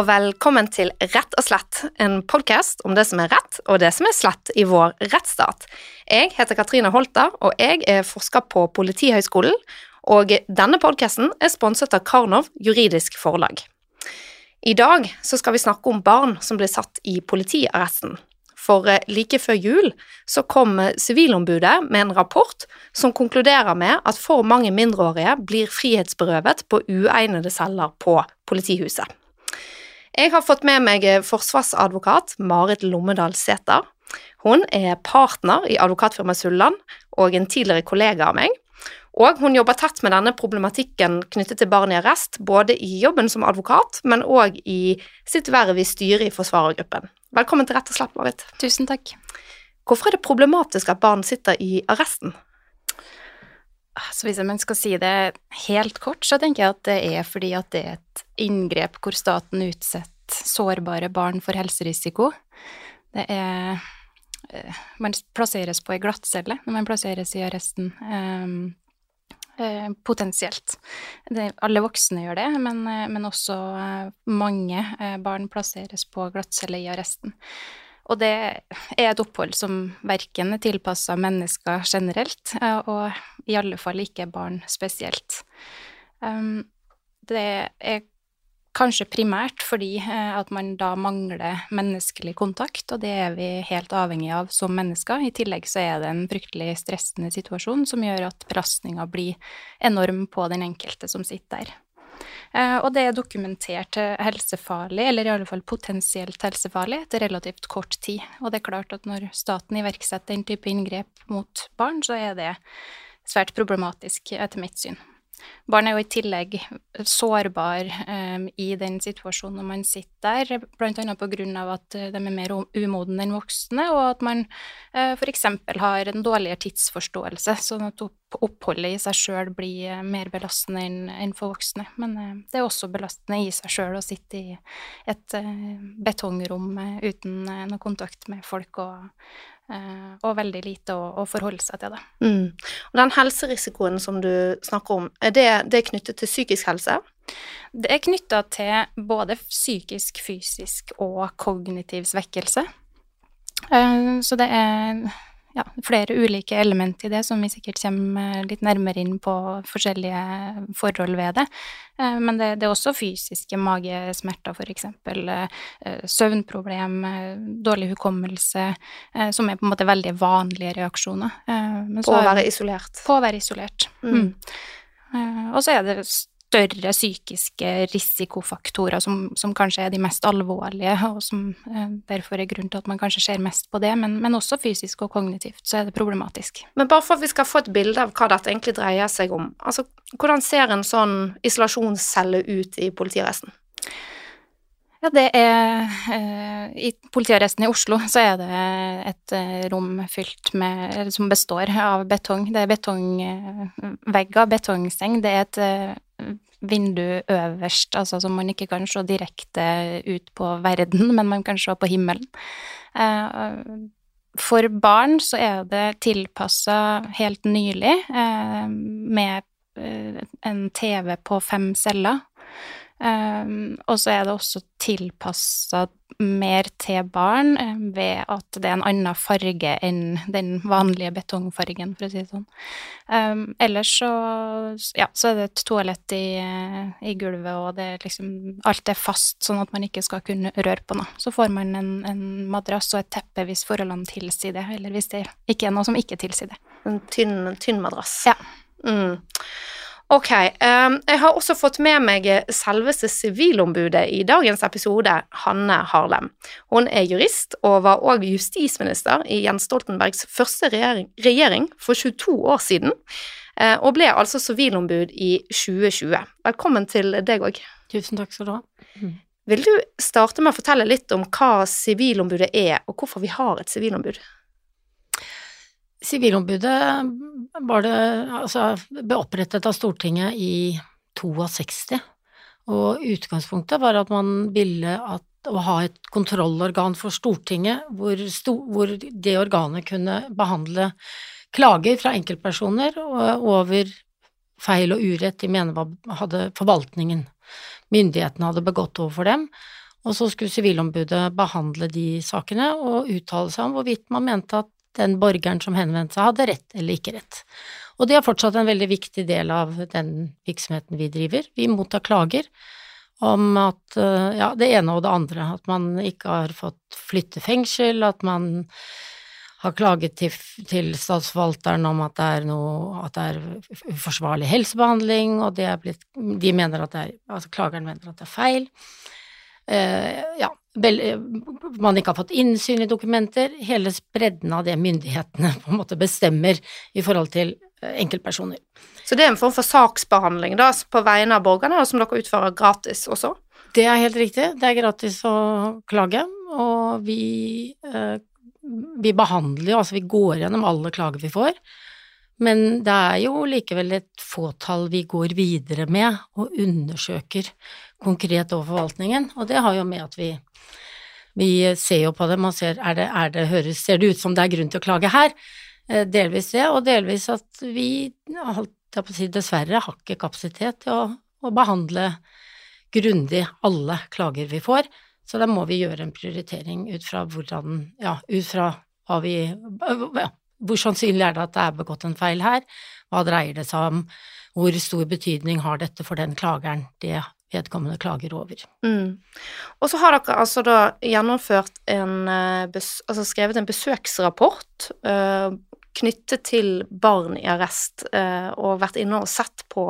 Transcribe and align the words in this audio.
og 0.00 0.06
velkommen 0.08 0.68
til 0.72 0.88
Rett 1.12 1.34
og 1.36 1.44
slett, 1.44 1.82
en 2.00 2.22
podkast 2.24 2.80
om 2.88 2.94
det 2.96 3.02
som 3.10 3.20
er 3.20 3.28
rett 3.34 3.58
og 3.66 3.82
det 3.82 3.90
som 3.92 4.06
er 4.08 4.14
slett 4.16 4.52
i 4.56 4.62
vår 4.64 4.94
rettsstat. 5.10 5.66
Jeg 6.08 6.30
heter 6.38 6.56
Katrine 6.56 6.92
Holter, 6.94 7.34
og 7.44 7.52
jeg 7.60 7.82
er 7.90 8.06
forsker 8.06 8.46
på 8.48 8.62
Politihøgskolen, 8.78 9.58
og 10.08 10.32
denne 10.48 10.80
podkasten 10.80 11.34
er 11.36 11.52
sponset 11.52 11.92
av 11.92 12.06
Karnov 12.08 12.48
juridisk 12.56 13.18
forlag. 13.20 13.60
I 14.64 14.72
dag 14.78 15.04
skal 15.20 15.58
vi 15.58 15.62
snakke 15.66 15.92
om 15.92 16.00
barn 16.06 16.38
som 16.40 16.56
blir 16.56 16.70
satt 16.70 17.02
i 17.04 17.18
politiarresten. 17.20 18.16
For 18.56 18.88
eh, 18.88 19.04
like 19.08 19.40
før 19.40 19.60
jul 19.60 19.92
så 20.28 20.46
kom 20.48 20.80
Sivilombudet 21.00 21.76
med 21.90 22.06
en 22.06 22.16
rapport 22.16 22.68
som 22.96 23.12
konkluderer 23.12 23.76
med 23.76 24.00
at 24.00 24.20
for 24.20 24.48
mange 24.48 24.72
mindreårige 24.72 25.36
blir 25.44 25.68
frihetsberøvet 25.68 26.68
på 26.72 26.84
uegnede 26.88 27.52
celler 27.52 27.92
på 28.00 28.22
politihuset. 28.48 29.10
Jeg 30.20 30.34
har 30.34 30.42
fått 30.44 30.66
med 30.68 30.82
meg 30.84 31.04
forsvarsadvokat 31.24 32.34
Marit 32.44 32.82
Lommedal 32.84 33.32
Sæther. 33.38 33.86
Hun 34.44 34.66
er 34.68 34.98
partner 35.06 35.64
i 35.64 35.78
advokatfirmaet 35.80 36.36
Sulland 36.36 36.76
og 37.16 37.36
en 37.38 37.46
tidligere 37.48 37.86
kollega 37.88 38.26
av 38.28 38.36
meg. 38.36 38.52
Og 39.16 39.40
hun 39.40 39.56
jobber 39.56 39.78
tett 39.80 40.02
med 40.04 40.12
denne 40.12 40.34
problematikken 40.36 41.22
knyttet 41.32 41.62
til 41.62 41.70
barn 41.72 41.94
i 41.94 41.96
arrest, 42.02 42.36
både 42.36 42.76
i 42.76 42.98
jobben 43.00 43.32
som 43.32 43.46
advokat, 43.48 44.02
men 44.04 44.20
òg 44.20 44.60
i 44.68 44.98
sitt 45.24 45.48
verv 45.54 45.80
i 45.80 45.88
styret 45.88 46.28
i 46.28 46.34
forsvarergruppen. 46.34 47.08
Velkommen 47.40 47.70
til 47.70 47.78
Rett 47.78 47.88
og 47.88 47.96
slett, 47.96 48.12
Marit. 48.18 48.44
Tusen 48.60 48.90
takk. 48.90 49.14
Hvorfor 49.88 50.10
er 50.10 50.18
det 50.18 50.26
problematisk 50.26 50.92
at 50.92 51.00
barn 51.00 51.24
sitter 51.24 51.56
i 51.64 51.80
arresten? 51.88 52.36
Så 54.12 54.28
hvis 54.28 54.44
man 54.44 54.60
skal 54.60 54.76
si 54.76 54.98
det 55.00 55.32
helt 55.66 56.00
kort, 56.02 56.28
så 56.28 56.36
tenker 56.36 56.66
jeg 56.66 56.76
at 56.76 56.84
det 56.90 56.98
er 57.16 57.24
fordi 57.24 57.54
at 57.56 57.72
det 57.72 57.86
er 57.86 57.96
et 57.96 58.26
inngrep 58.42 58.98
hvor 59.02 59.16
staten 59.16 59.64
utsetter 59.66 60.10
sårbare 60.46 61.08
barn 61.12 61.40
for 61.42 61.58
helserisiko. 61.58 62.30
Det 63.14 63.24
er 63.28 63.80
eh, 64.50 64.82
Man 65.02 65.16
plasseres 65.34 65.82
på 65.82 65.96
ei 65.96 66.02
glattcelle 66.02 66.60
når 66.64 66.76
man 66.76 66.86
plasseres 66.86 67.34
i 67.36 67.42
arresten. 67.46 67.90
Um, 68.00 68.76
Eh, 69.60 69.90
potensielt. 70.04 70.78
Det, 71.30 71.50
alle 71.60 71.82
voksne 71.84 72.22
gjør 72.24 72.38
det, 72.38 72.48
men, 72.64 72.78
eh, 72.88 73.08
men 73.12 73.28
også 73.28 73.56
mange 74.24 74.84
barn 75.20 75.48
plasseres 75.52 76.06
på 76.08 76.30
glattcelle 76.32 76.80
i 76.80 76.88
arresten. 76.88 77.34
Og 78.08 78.18
det 78.22 78.30
er 78.96 79.10
et 79.10 79.20
opphold 79.20 79.52
som 79.54 79.92
verken 80.00 80.54
er 80.56 80.62
tilpassa 80.64 81.14
mennesker 81.20 81.84
generelt, 81.84 82.56
og 82.88 83.12
i 83.46 83.54
alle 83.60 83.76
fall 83.78 84.00
ikke 84.02 84.26
barn 84.26 84.62
spesielt. 84.66 85.44
Det 87.30 87.44
er 87.78 88.02
Kanskje 88.70 89.08
primært 89.10 89.64
fordi 89.66 89.96
eh, 89.98 90.30
at 90.38 90.52
man 90.54 90.76
da 90.78 90.92
mangler 90.94 91.64
menneskelig 91.74 92.36
kontakt, 92.38 92.86
og 92.94 93.00
det 93.02 93.10
er 93.24 93.34
vi 93.34 93.48
helt 93.66 93.90
avhengig 93.90 94.30
av 94.36 94.52
som 94.54 94.70
mennesker. 94.76 95.24
I 95.26 95.32
tillegg 95.34 95.66
så 95.66 95.82
er 95.82 95.98
det 96.02 96.10
en 96.12 96.22
fryktelig 96.30 96.76
stressende 96.78 97.32
situasjon 97.34 97.82
som 97.90 98.06
gjør 98.06 98.28
at 98.28 98.46
belastninga 98.46 99.08
blir 99.10 99.34
enorm 99.82 100.22
på 100.30 100.46
den 100.54 100.62
enkelte 100.68 101.10
som 101.10 101.26
sitter 101.26 101.64
der. 101.64 101.74
Eh, 102.54 102.78
og 102.78 102.92
det 102.94 103.08
er 103.08 103.18
dokumentert 103.18 103.98
helsefarlig, 104.22 105.08
eller 105.10 105.26
i 105.26 105.34
alle 105.34 105.50
fall 105.50 105.66
potensielt 105.66 106.38
helsefarlig, 106.46 107.02
etter 107.08 107.26
relativt 107.26 107.66
kort 107.66 107.98
tid. 107.98 108.22
Og 108.38 108.52
det 108.54 108.62
er 108.62 108.68
klart 108.70 108.94
at 108.94 109.06
når 109.08 109.32
staten 109.34 109.82
iverksetter 109.82 110.30
den 110.30 110.46
type 110.46 110.70
inngrep 110.70 111.26
mot 111.26 111.66
barn, 111.80 112.04
så 112.06 112.14
er 112.14 112.38
det 112.38 112.52
svært 113.26 113.50
problematisk, 113.58 114.36
etter 114.38 114.62
mitt 114.62 114.78
syn. 114.78 114.98
Barn 115.70 115.86
er 115.86 115.96
jo 115.96 116.02
i 116.02 116.08
tillegg 116.10 116.56
sårbar 117.06 117.88
um, 118.06 118.46
i 118.60 118.72
den 118.78 118.98
situasjonen 119.02 119.60
når 119.60 119.68
man 119.68 119.84
sitter 119.86 120.10
der, 120.20 120.64
bl.a. 120.76 121.04
av 121.60 121.70
at 121.72 121.96
eh, 121.96 122.10
de 122.12 122.20
er 122.20 122.34
mer 122.34 122.52
umodne 122.52 123.24
enn 123.24 123.32
voksne, 123.32 123.86
og 123.94 124.00
at 124.04 124.24
man 124.24 124.42
uh, 124.92 125.14
f.eks. 125.14 125.46
har 125.80 126.10
en 126.10 126.24
dårligere 126.26 126.60
tidsforståelse, 126.66 127.54
sånn 127.64 127.86
at 127.86 128.04
oppholdet 128.36 128.96
i 128.96 129.00
seg 129.00 129.16
sjøl 129.16 129.52
blir 129.56 129.94
uh, 129.96 130.02
mer 130.04 130.28
belastende 130.32 130.82
enn, 130.84 130.98
enn 131.14 131.32
for 131.36 131.54
voksne. 131.54 131.86
Men 132.02 132.18
uh, 132.18 132.34
det 132.52 132.60
er 132.60 132.66
også 132.66 132.90
belastende 132.92 133.40
i 133.46 133.54
seg 133.54 133.72
sjøl 133.72 133.96
å 133.96 134.04
sitte 134.04 134.42
i 134.42 134.58
et 135.08 135.38
betongrom 136.04 136.74
uten 137.00 137.46
noe 137.46 137.80
kontakt 137.80 138.28
med 138.28 138.44
folk 138.46 138.82
og 138.82 139.08
Eh, 139.59 139.59
og 139.70 140.36
veldig 140.38 140.60
lite 140.64 140.96
å, 140.96 141.06
å, 141.22 141.26
forholde 141.28 141.62
seg 141.62 141.80
til 141.82 141.94
det. 141.94 142.00
Mm. 142.24 142.44
Og 142.90 143.00
den 143.00 143.14
helserisikoen 143.16 144.00
som 144.02 144.20
du 144.24 144.32
snakker 144.66 145.02
om, 145.02 145.08
er 145.22 145.34
det, 145.36 145.48
det 145.70 145.80
er 145.80 145.88
knyttet 145.92 146.20
til 146.20 146.30
psykisk 146.30 146.70
helse? 146.70 146.98
Det 147.70 147.90
er 147.92 148.02
knytta 148.02 148.42
til 148.50 149.06
både 149.06 149.38
psykisk, 149.44 150.18
fysisk 150.24 150.94
og 150.98 151.36
kognitiv 151.38 152.08
svekkelse. 152.10 152.66
Eh, 153.70 154.12
så 154.26 154.38
det 154.40 154.48
er 154.50 155.04
ja, 155.56 155.64
flere 155.86 156.14
ulike 156.14 156.58
element 156.60 157.04
i 157.04 157.10
det, 157.12 157.24
som 157.26 157.40
vi 157.42 157.50
sikkert 157.50 157.80
kommer 157.82 158.44
litt 158.46 158.62
nærmere 158.62 159.02
inn 159.02 159.18
på 159.22 159.34
forskjellige 159.66 160.22
forhold 160.78 161.16
ved 161.18 161.40
det. 161.40 161.46
Eh, 162.00 162.18
men 162.22 162.38
det, 162.40 162.52
det 162.60 162.68
er 162.68 162.74
også 162.74 162.94
fysiske 162.96 163.58
magesmerter, 163.60 164.56
eksempel. 164.72 165.28
Eh, 165.34 166.06
søvnproblem, 166.08 166.98
dårlig 167.66 167.90
hukommelse, 167.94 168.70
eh, 169.14 169.30
som 169.36 169.50
er 169.50 169.60
på 169.60 169.66
en 169.66 169.74
måte 169.74 169.88
veldig 169.88 170.14
vanlige 170.20 170.76
reaksjoner. 170.80 171.40
på 171.46 172.16
å 172.16 172.24
være 172.30 172.46
isolert? 172.46 173.04
På 173.06 173.18
å 173.18 173.24
være 173.24 173.42
isolert. 173.42 173.88
Mm. 174.02 174.34
Mm. 175.10 175.54
Og 175.54 175.64
så 175.64 175.74
er 175.74 175.86
det 175.86 175.98
større 176.50 176.92
psykiske 176.92 177.68
risikofaktorer 177.92 179.00
som, 179.02 179.28
som, 179.38 179.54
kanskje 179.54 179.86
er 179.86 179.94
de 179.94 180.00
mest 180.02 180.24
alvorlige, 180.26 180.96
og 181.06 181.22
som 181.22 181.50
eh, 181.70 181.94
derfor 182.10 182.42
er 182.42 182.50
grunnen 182.50 182.70
til 182.72 182.82
at 182.82 182.90
man 182.90 182.98
kanskje 182.98 183.22
ser 183.28 183.42
mest 183.42 183.70
på 183.70 183.80
det, 183.82 183.92
men, 183.98 184.18
men, 184.22 184.34
også 184.34 184.58
fysisk 184.62 185.06
og 185.06 185.12
kognitivt 185.14 185.62
så 185.62 185.80
er 185.80 185.88
det 185.88 185.96
problematisk. 185.96 186.64
Men 186.74 186.90
bare 186.90 187.06
for 187.06 187.16
at 187.16 187.24
vi 187.24 187.30
skal 187.30 187.48
få 187.48 187.62
et 187.62 187.72
bilde 187.74 188.02
av 188.02 188.14
hva 188.16 188.30
dette 188.34 188.50
egentlig 188.50 188.76
dreier 188.78 189.10
seg 189.10 189.34
om, 189.36 189.52
altså 189.62 189.86
hvordan 190.18 190.42
ser 190.42 190.74
en 190.74 190.86
sånn 190.86 191.18
isolasjonscelle 191.46 192.42
ut 192.48 192.80
i 192.82 192.90
politiarresten? 192.90 193.54
Ja, 195.00 195.08
det 195.08 195.30
er 195.32 195.86
eh, 196.12 196.64
I 196.76 196.90
politiarresten 197.12 197.64
i 197.64 197.70
Oslo 197.70 197.96
så 198.04 198.20
er 198.20 198.34
det 198.36 198.48
et 199.08 199.32
eh, 199.32 199.62
rom 199.72 200.02
fylt 200.12 200.52
med 200.52 201.08
Som 201.14 201.30
består 201.32 201.72
av 201.72 202.04
betong. 202.10 202.50
Det 202.52 202.60
er 202.60 202.68
betongvegger, 202.68 204.50
betongseng. 204.50 205.22
Det 205.24 205.32
er 205.32 205.46
et 205.46 205.60
eh, 205.64 205.94
vindu 206.60 207.22
øverst, 207.30 207.96
altså 207.96 208.20
som 208.20 208.36
man 208.36 208.50
ikke 208.52 208.66
kan 208.70 208.86
se 208.86 209.02
direkte 209.06 210.02
ut 210.06 210.30
på 210.34 210.56
verden, 210.64 211.12
men 211.16 211.28
man 211.28 211.44
kan 211.44 211.58
se 211.58 211.74
på 211.74 211.86
himmelen. 211.90 212.26
Eh, 212.96 213.88
for 214.38 214.68
barn 214.68 215.18
så 215.20 215.38
er 215.42 215.64
det 215.66 216.00
tilpassa 216.04 217.02
helt 217.18 217.44
nylig 217.44 217.96
eh, 218.08 218.66
med 218.70 219.42
eh, 219.76 220.20
en 220.46 220.70
TV 220.70 221.16
på 221.24 221.40
fem 221.42 221.72
celler 221.74 222.20
Um, 223.00 223.78
og 223.88 223.96
så 223.96 224.12
er 224.12 224.26
det 224.26 224.34
også 224.34 224.60
tilpassa 224.80 225.86
mer 226.20 226.66
til 226.76 227.06
barn 227.08 227.54
um, 227.56 227.86
ved 227.96 228.26
at 228.28 228.58
det 228.58 228.68
er 228.68 228.74
en 228.74 228.84
annen 228.84 229.16
farge 229.16 229.70
enn 229.80 230.18
den 230.28 230.58
vanlige 230.68 231.14
betongfargen, 231.16 231.94
for 231.96 232.04
å 232.04 232.10
si 232.12 232.18
det 232.20 232.28
sånn. 232.28 232.44
Um, 233.08 233.46
ellers 233.56 233.94
så, 234.02 234.10
ja, 235.00 235.08
så 235.16 235.30
er 235.30 235.38
det 235.38 235.48
et 235.48 235.64
toalett 235.70 236.16
i, 236.16 236.26
i, 237.00 237.16
gulvet, 237.16 237.54
og 237.56 237.80
det 237.80 237.88
er 237.94 238.04
liksom 238.04 238.28
Alt 238.68 238.92
er 238.92 239.00
fast, 239.00 239.38
sånn 239.48 239.62
at 239.64 239.72
man 239.72 239.88
ikke 239.88 240.04
skal 240.04 240.20
kunne 240.26 240.52
røre 240.58 240.84
på 240.84 241.00
noe. 241.00 241.08
Så 241.16 241.32
får 241.32 241.48
man 241.56 241.72
en, 241.80 241.92
en 242.04 242.24
madrass 242.52 242.92
og 242.92 243.00
et 243.00 243.12
teppe 243.16 243.48
hvis 243.48 243.64
forholdene 243.68 244.04
tilsier 244.10 244.52
det, 244.58 244.68
eller 244.76 244.92
hvis 244.92 245.08
det 245.14 245.24
ikke 245.48 245.70
er 245.70 245.76
noe 245.78 245.88
som 245.88 245.96
ikke 245.96 246.20
tilsier 246.20 246.52
det. 246.52 246.60
En 246.84 247.00
tynn, 247.08 247.54
tynn 247.64 247.80
madrass. 247.80 248.18
Ja. 248.28 248.36
Mm. 248.84 249.22
Ok, 250.10 250.30
um, 250.34 250.96
jeg 251.06 251.18
har 251.22 251.36
også 251.38 251.54
fått 251.54 251.76
med 251.78 252.02
meg 252.02 252.24
selveste 252.50 253.06
sivilombudet 253.06 254.08
i 254.10 254.24
dagens 254.26 254.64
episode, 254.66 255.12
Hanne 255.44 255.76
Harlem. 255.86 256.32
Hun 256.74 256.88
er 256.90 257.06
jurist 257.06 257.54
og 257.62 257.84
var 257.84 258.02
òg 258.02 258.24
justisminister 258.26 259.22
i 259.30 259.38
Jens 259.44 259.68
Stoltenbergs 259.68 260.26
første 260.26 260.72
regjering, 260.72 261.06
regjering 261.22 261.68
for 261.78 261.94
22 261.94 262.34
år 262.42 262.58
siden, 262.64 262.96
uh, 263.54 263.76
og 263.76 263.94
ble 264.00 264.10
altså 264.10 264.42
sivilombud 264.42 265.14
i 265.14 265.36
2020. 265.46 266.26
Velkommen 266.48 266.90
til 266.90 267.14
deg 267.22 267.46
òg. 267.46 267.62
Tusen 267.94 268.18
takk 268.18 268.34
skal 268.34 268.50
du 268.50 268.54
ha. 268.56 268.60
Mm. 268.98 269.14
Vil 269.54 269.62
du 269.62 269.72
starte 270.02 270.42
med 270.42 270.50
å 270.50 270.58
fortelle 270.58 270.90
litt 270.90 271.14
om 271.14 271.22
hva 271.30 271.62
sivilombudet 271.70 272.50
er, 272.50 272.82
og 272.90 272.98
hvorfor 272.98 273.22
vi 273.22 273.30
har 273.30 273.62
et 273.62 273.70
sivilombud? 273.70 274.18
Sivilombudet 276.00 276.76
altså, 277.68 278.70
ble 278.88 279.18
opprettet 279.18 279.66
av 279.68 279.74
Stortinget 279.76 280.36
i 280.40 280.78
62, 281.20 281.98
og 282.70 283.02
utgangspunktet 283.04 283.82
var 283.82 283.98
at 284.00 284.12
man 284.12 284.48
ville 284.54 284.94
at, 284.96 285.26
å 285.48 285.60
ha 285.64 285.76
et 285.84 285.98
kontrollorgan 286.12 286.96
for 286.96 287.12
Stortinget, 287.12 287.86
hvor, 287.96 288.20
sto, 288.32 288.54
hvor 288.72 288.92
det 288.96 289.36
organet 289.40 289.88
kunne 289.88 290.22
behandle 290.36 290.90
klager 291.56 291.96
fra 292.00 292.14
enkeltpersoner 292.16 292.96
over 293.00 293.92
feil 294.60 294.94
og 294.94 295.04
urett. 295.04 295.40
De 295.40 295.48
mener 295.52 295.92
hadde 296.20 296.46
forvaltningen, 296.56 297.26
myndighetene 297.92 298.50
hadde 298.50 298.64
begått 298.64 299.00
overfor 299.02 299.28
dem, 299.28 299.48
Og 300.08 300.14
så 300.16 300.30
skulle 300.32 300.52
Sivilombudet 300.52 301.26
behandle 301.36 301.88
de 301.92 302.22
sakene 302.24 302.70
og 302.72 303.10
uttale 303.12 303.52
seg 303.52 303.66
om 303.66 303.74
hvorvidt 303.76 304.06
man 304.14 304.24
mente 304.24 304.62
at 304.62 304.70
den 304.98 305.18
borgeren 305.22 305.60
som 305.62 305.76
henvendte 305.78 306.16
seg, 306.16 306.30
hadde 306.30 306.48
rett 306.50 306.76
eller 306.76 306.98
ikke 306.98 307.14
rett. 307.18 307.42
Og 308.00 308.08
det 308.08 308.16
er 308.16 308.24
fortsatt 308.24 308.56
en 308.56 308.68
veldig 308.68 308.88
viktig 308.90 309.26
del 309.28 309.52
av 309.52 309.74
den 309.92 310.14
virksomheten 310.48 310.98
vi 310.98 311.10
driver. 311.12 311.46
Vi 311.56 311.68
mottar 311.68 312.02
klager 312.04 312.48
om 313.20 313.52
at 313.60 313.98
eh, 314.00 314.38
ja, 314.40 314.54
det 314.56 314.70
ene 314.72 314.96
og 314.96 315.04
det 315.04 315.12
andre, 315.12 315.52
at 315.58 315.68
man 315.68 315.92
ikke 316.00 316.32
har 316.32 316.54
fått 316.56 316.96
flytte 316.96 317.42
fengsel, 317.44 318.00
at 318.06 318.24
man 318.24 318.64
har 319.60 319.74
klaget 319.76 320.16
til, 320.16 320.32
til 320.68 320.94
statsforvalteren 320.96 321.84
om 321.84 322.00
at 322.06 322.14
det 322.16 322.28
er 322.38 322.46
noe 322.48 323.02
at 323.04 323.18
det 323.18 323.26
er 323.34 323.40
uforsvarlig 323.92 324.48
helsebehandling, 324.48 325.36
og 325.44 325.58
det 325.58 325.66
er 325.68 325.82
blitt 325.82 326.06
De 326.16 326.52
mener 326.56 326.80
at 326.80 326.94
det 326.94 327.02
er 327.02 327.12
Altså 327.28 327.52
klageren 327.52 327.84
mener 327.84 328.08
at 328.08 328.16
det 328.16 328.24
er 328.24 328.32
feil. 328.32 328.70
Eh, 329.68 330.22
ja, 330.40 330.48
man 330.78 331.98
ikke 331.98 332.12
har 332.12 332.18
fått 332.20 332.30
innsyn 332.30 332.84
i 332.84 332.88
dokumenter, 332.90 333.50
hele 333.66 333.90
spredden 333.92 334.52
av 334.54 334.64
det 334.64 334.76
myndighetene 334.78 335.52
på 335.64 335.72
en 335.72 335.80
måte 335.80 335.98
bestemmer 335.98 336.60
i 336.94 337.02
forhold 337.02 337.32
til 337.34 337.56
eh, 337.82 337.96
enkeltpersoner. 338.04 338.60
Så 339.04 339.18
det 339.18 339.26
er 339.26 339.32
en 339.32 339.40
form 339.40 339.54
for 339.54 339.66
saksbehandling 339.66 340.54
da, 340.60 340.70
på 340.70 341.02
vegne 341.02 341.40
av 341.40 341.44
borgerne, 341.46 341.82
som 341.86 341.98
dere 341.98 342.22
utfører 342.22 342.54
gratis 342.54 343.08
også? 343.10 343.34
Det 343.74 343.86
er 343.86 344.02
helt 344.02 344.18
riktig, 344.18 344.52
det 344.58 344.66
er 344.66 344.78
gratis 344.78 345.20
å 345.26 345.80
klage, 345.90 346.22
og 346.50 347.02
vi, 347.06 347.74
eh, 347.86 348.16
vi 349.02 349.14
behandler 349.14 349.74
jo, 349.74 349.80
altså 349.82 349.98
vi 349.98 350.06
går 350.10 350.44
gjennom 350.44 350.66
alle 350.66 350.92
klager 350.94 351.22
vi 351.22 351.32
får. 351.32 351.58
Men 352.40 352.80
det 352.86 352.94
er 352.94 353.18
jo 353.26 353.44
likevel 353.44 353.98
et 353.98 354.22
fåtall 354.24 354.86
vi 354.92 355.02
går 355.08 355.34
videre 355.36 355.84
med 355.92 356.16
og 356.40 356.54
undersøker 356.56 357.50
konkret 358.00 358.52
over 358.56 358.68
forvaltningen, 358.72 359.30
og 359.36 359.48
det 359.50 359.60
har 359.60 359.76
jo 359.76 359.86
med 359.88 360.04
at 360.06 360.16
vi, 360.18 360.30
vi 361.38 361.50
ser 361.78 362.06
jo 362.06 362.14
på 362.16 362.28
dem 362.30 362.48
og 362.48 362.54
ser 362.56 362.80
er 362.80 362.96
det, 362.98 363.08
er 363.22 363.34
det 363.34 363.48
høres, 363.50 363.82
ser 363.84 364.00
det 364.00 364.14
ut 364.14 364.22
som 364.22 364.36
det 364.36 364.46
er 364.46 364.54
grunn 364.56 364.72
til 364.72 364.80
å 364.80 364.86
klage 364.86 365.12
her. 365.12 365.34
Eh, 365.90 366.06
delvis 366.08 366.52
det, 366.54 366.66
og 366.70 366.84
delvis 366.86 367.28
at 367.32 367.62
vi 367.62 368.10
si, 369.12 369.28
dessverre 369.28 369.82
har 369.84 369.96
ikke 369.98 370.20
kapasitet 370.24 370.84
til 370.86 370.96
å, 370.96 371.04
å 371.44 371.54
behandle 371.54 372.12
grundig 372.94 373.44
alle 373.66 374.00
klager 374.10 374.50
vi 374.50 374.60
får, 374.62 374.88
så 375.26 375.38
da 375.38 375.46
må 375.46 375.62
vi 375.68 375.78
gjøre 375.82 376.08
en 376.08 376.14
prioritering 376.14 376.88
ut 376.90 377.04
fra 377.06 377.22
hvordan, 377.28 377.82
ja, 378.02 378.16
ut 378.26 378.46
fra 378.46 378.72
hva 379.06 379.18
vi, 379.22 379.34
hvor 380.58 380.78
sannsynlig 380.78 381.26
er 381.26 381.36
det 381.36 381.44
at 381.44 381.54
det 381.54 381.66
er 381.66 381.76
begått 381.78 382.06
en 382.06 382.16
feil 382.18 382.42
her? 382.42 382.64
Hva 383.10 383.22
dreier 383.26 383.54
det 383.56 383.66
seg 383.68 383.92
om? 383.92 384.02
Hvor 384.58 384.74
stor 384.82 385.06
betydning 385.10 385.62
har 385.62 385.78
dette 385.78 386.06
for 386.06 386.18
den 386.18 386.34
klageren 386.38 386.88
det 387.02 387.20
vedkommende 387.52 387.98
klager 388.00 388.34
over? 388.36 388.62
Mm. 388.86 389.18
Og 389.80 389.90
så 389.90 390.00
har 390.02 390.16
dere 390.16 390.38
altså 390.42 390.64
da 390.66 390.78
gjennomført 391.04 391.82
en 391.90 392.28
eh, 392.28 392.68
Altså 392.70 393.24
skrevet 393.26 393.58
en 393.58 393.66
besøksrapport 393.68 394.90
uh, 395.06 395.56
knyttet 395.98 396.44
til 396.46 396.68
barn 396.90 397.36
i 397.38 397.46
arrest, 397.50 398.04
uh, 398.14 398.52
og 398.54 398.80
vært 398.82 398.98
inne 399.00 399.22
og 399.22 399.30
sett 399.30 399.64
på 399.72 399.84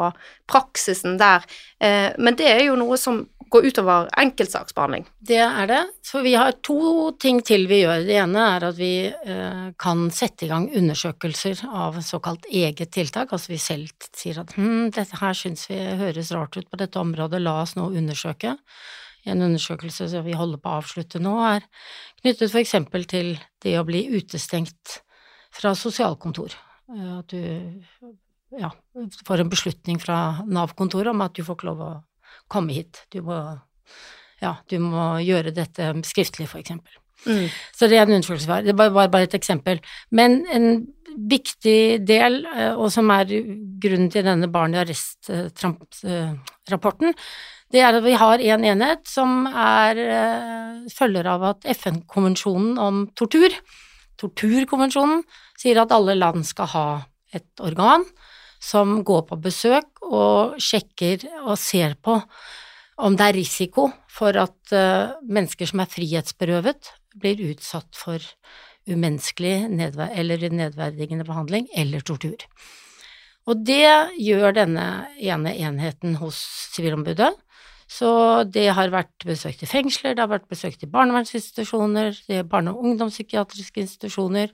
praksisen 0.51 1.19
der. 1.21 1.45
Uh, 1.83 2.11
men 2.19 2.39
det 2.39 2.49
er 2.49 2.65
jo 2.65 2.79
noe 2.81 2.99
som 3.01 3.25
gå 3.51 3.63
utover 3.67 4.09
enkeltsaksbehandling? 4.21 5.07
Det 5.27 5.41
er 5.43 5.67
det. 5.71 5.81
For 6.07 6.25
vi 6.27 6.37
har 6.39 6.57
to 6.67 7.11
ting 7.21 7.41
til 7.47 7.67
vi 7.71 7.83
gjør. 7.83 8.05
Det 8.07 8.17
ene 8.23 8.45
er 8.55 8.67
at 8.71 8.79
vi 8.79 8.93
eh, 9.11 9.67
kan 9.81 10.07
sette 10.15 10.47
i 10.47 10.51
gang 10.51 10.69
undersøkelser 10.79 11.65
av 11.67 11.99
såkalt 12.07 12.47
eget 12.47 12.93
tiltak. 12.95 13.35
Altså 13.35 13.53
vi 13.55 13.61
selv 13.63 14.09
sier 14.17 14.41
at 14.45 14.55
hm, 14.57 14.91
dette 14.95 15.21
her 15.21 15.37
syns 15.37 15.67
vi 15.71 15.81
høres 16.01 16.33
rart 16.37 16.57
ut 16.59 16.71
på 16.71 16.81
dette 16.81 17.03
området, 17.03 17.43
la 17.43 17.61
oss 17.65 17.77
nå 17.79 17.91
undersøke. 17.91 18.57
En 19.29 19.45
undersøkelse 19.45 20.09
som 20.09 20.25
vi 20.25 20.39
holder 20.39 20.63
på 20.63 20.71
å 20.71 20.81
avslutte 20.81 21.21
nå, 21.21 21.35
er 21.45 21.67
knyttet 22.23 22.57
eksempel 22.57 23.05
til 23.11 23.35
det 23.65 23.77
å 23.77 23.87
bli 23.89 24.07
utestengt 24.15 25.01
fra 25.53 25.75
sosialkontor. 25.77 26.55
Eh, 26.95 27.11
at 27.19 27.35
du 27.35 28.15
ja, 28.59 28.71
får 29.27 29.43
en 29.43 29.51
beslutning 29.51 30.01
fra 30.03 30.45
Nav-kontoret 30.47 31.13
om 31.13 31.21
at 31.23 31.37
du 31.37 31.45
får 31.47 31.59
ikke 31.59 31.69
lov 31.71 31.83
å 31.85 31.91
komme 32.51 32.75
hit, 32.77 33.05
du 33.15 33.21
må, 33.27 33.39
ja, 34.43 34.53
du 34.71 34.77
må 34.83 35.05
gjøre 35.25 35.57
dette 35.57 35.93
skriftlig, 36.09 36.49
for 36.51 36.59
eksempel. 36.63 36.93
Mm. 37.27 37.49
Så 37.77 37.87
det 37.91 37.97
er 37.99 38.05
en 38.07 38.15
unnskyldsvar. 38.17 38.61
Det 38.65 38.79
var 38.79 38.91
bare 38.97 39.23
et 39.27 39.35
eksempel. 39.37 39.77
Men 40.11 40.47
en 40.53 40.87
viktig 41.31 42.07
del, 42.07 42.47
eh, 42.47 42.75
og 42.75 42.93
som 42.95 43.11
er 43.13 43.27
grunnen 43.83 44.11
til 44.13 44.25
denne 44.25 44.49
barn 44.53 44.75
i 44.75 44.79
arrest-rapporten, 44.81 47.15
det 47.71 47.81
er 47.81 47.95
at 47.95 48.05
vi 48.05 48.13
har 48.19 48.39
en 48.55 48.65
enhet 48.67 49.07
som 49.07 49.47
er 49.47 49.97
eh, 50.03 50.89
følger 50.91 51.27
av 51.31 51.43
at 51.53 51.65
FN-konvensjonen 51.77 52.79
om 52.83 53.09
tortur, 53.19 53.51
torturkonvensjonen, 54.21 55.23
sier 55.61 55.77
at 55.83 55.93
alle 55.95 56.15
land 56.19 56.41
skal 56.49 56.67
ha 56.73 56.87
et 57.37 57.51
organ 57.63 58.03
som 58.61 59.01
går 59.07 59.25
på 59.31 59.39
besøk 59.41 60.03
og 60.05 60.59
sjekker 60.61 61.25
og 61.47 61.57
ser 61.59 61.97
på 62.03 62.21
om 63.01 63.17
det 63.17 63.31
er 63.31 63.39
risiko 63.39 63.87
for 64.13 64.37
at 64.37 64.75
uh, 64.77 65.17
mennesker 65.25 65.71
som 65.71 65.81
er 65.81 65.89
frihetsberøvet, 65.89 66.91
blir 67.21 67.41
utsatt 67.49 67.97
for 67.97 68.21
umenneskelig 68.91 69.71
nedver 69.73 70.13
eller 70.21 70.45
nedverdigende 70.53 71.25
behandling 71.25 71.69
eller 71.79 72.05
tortur. 72.05 72.45
Og 73.49 73.63
det 73.67 74.13
gjør 74.21 74.55
denne 74.55 74.87
ene 75.19 75.55
enheten 75.57 76.19
hos 76.21 76.39
Sivilombudet. 76.75 77.33
Så 77.91 78.11
det 78.47 78.69
har 78.77 78.93
vært 78.93 79.25
besøkt 79.27 79.65
i 79.65 79.69
fengsler, 79.69 80.15
det 80.15 80.23
har 80.23 80.31
vært 80.31 80.51
besøkt 80.51 80.85
i 80.87 80.91
barnevernsinstitusjoner, 80.91 82.15
det 82.29 82.37
er 82.39 82.47
barne- 82.47 82.71
og 82.71 82.85
ungdomspsykiatriske 82.87 83.83
institusjoner, 83.83 84.53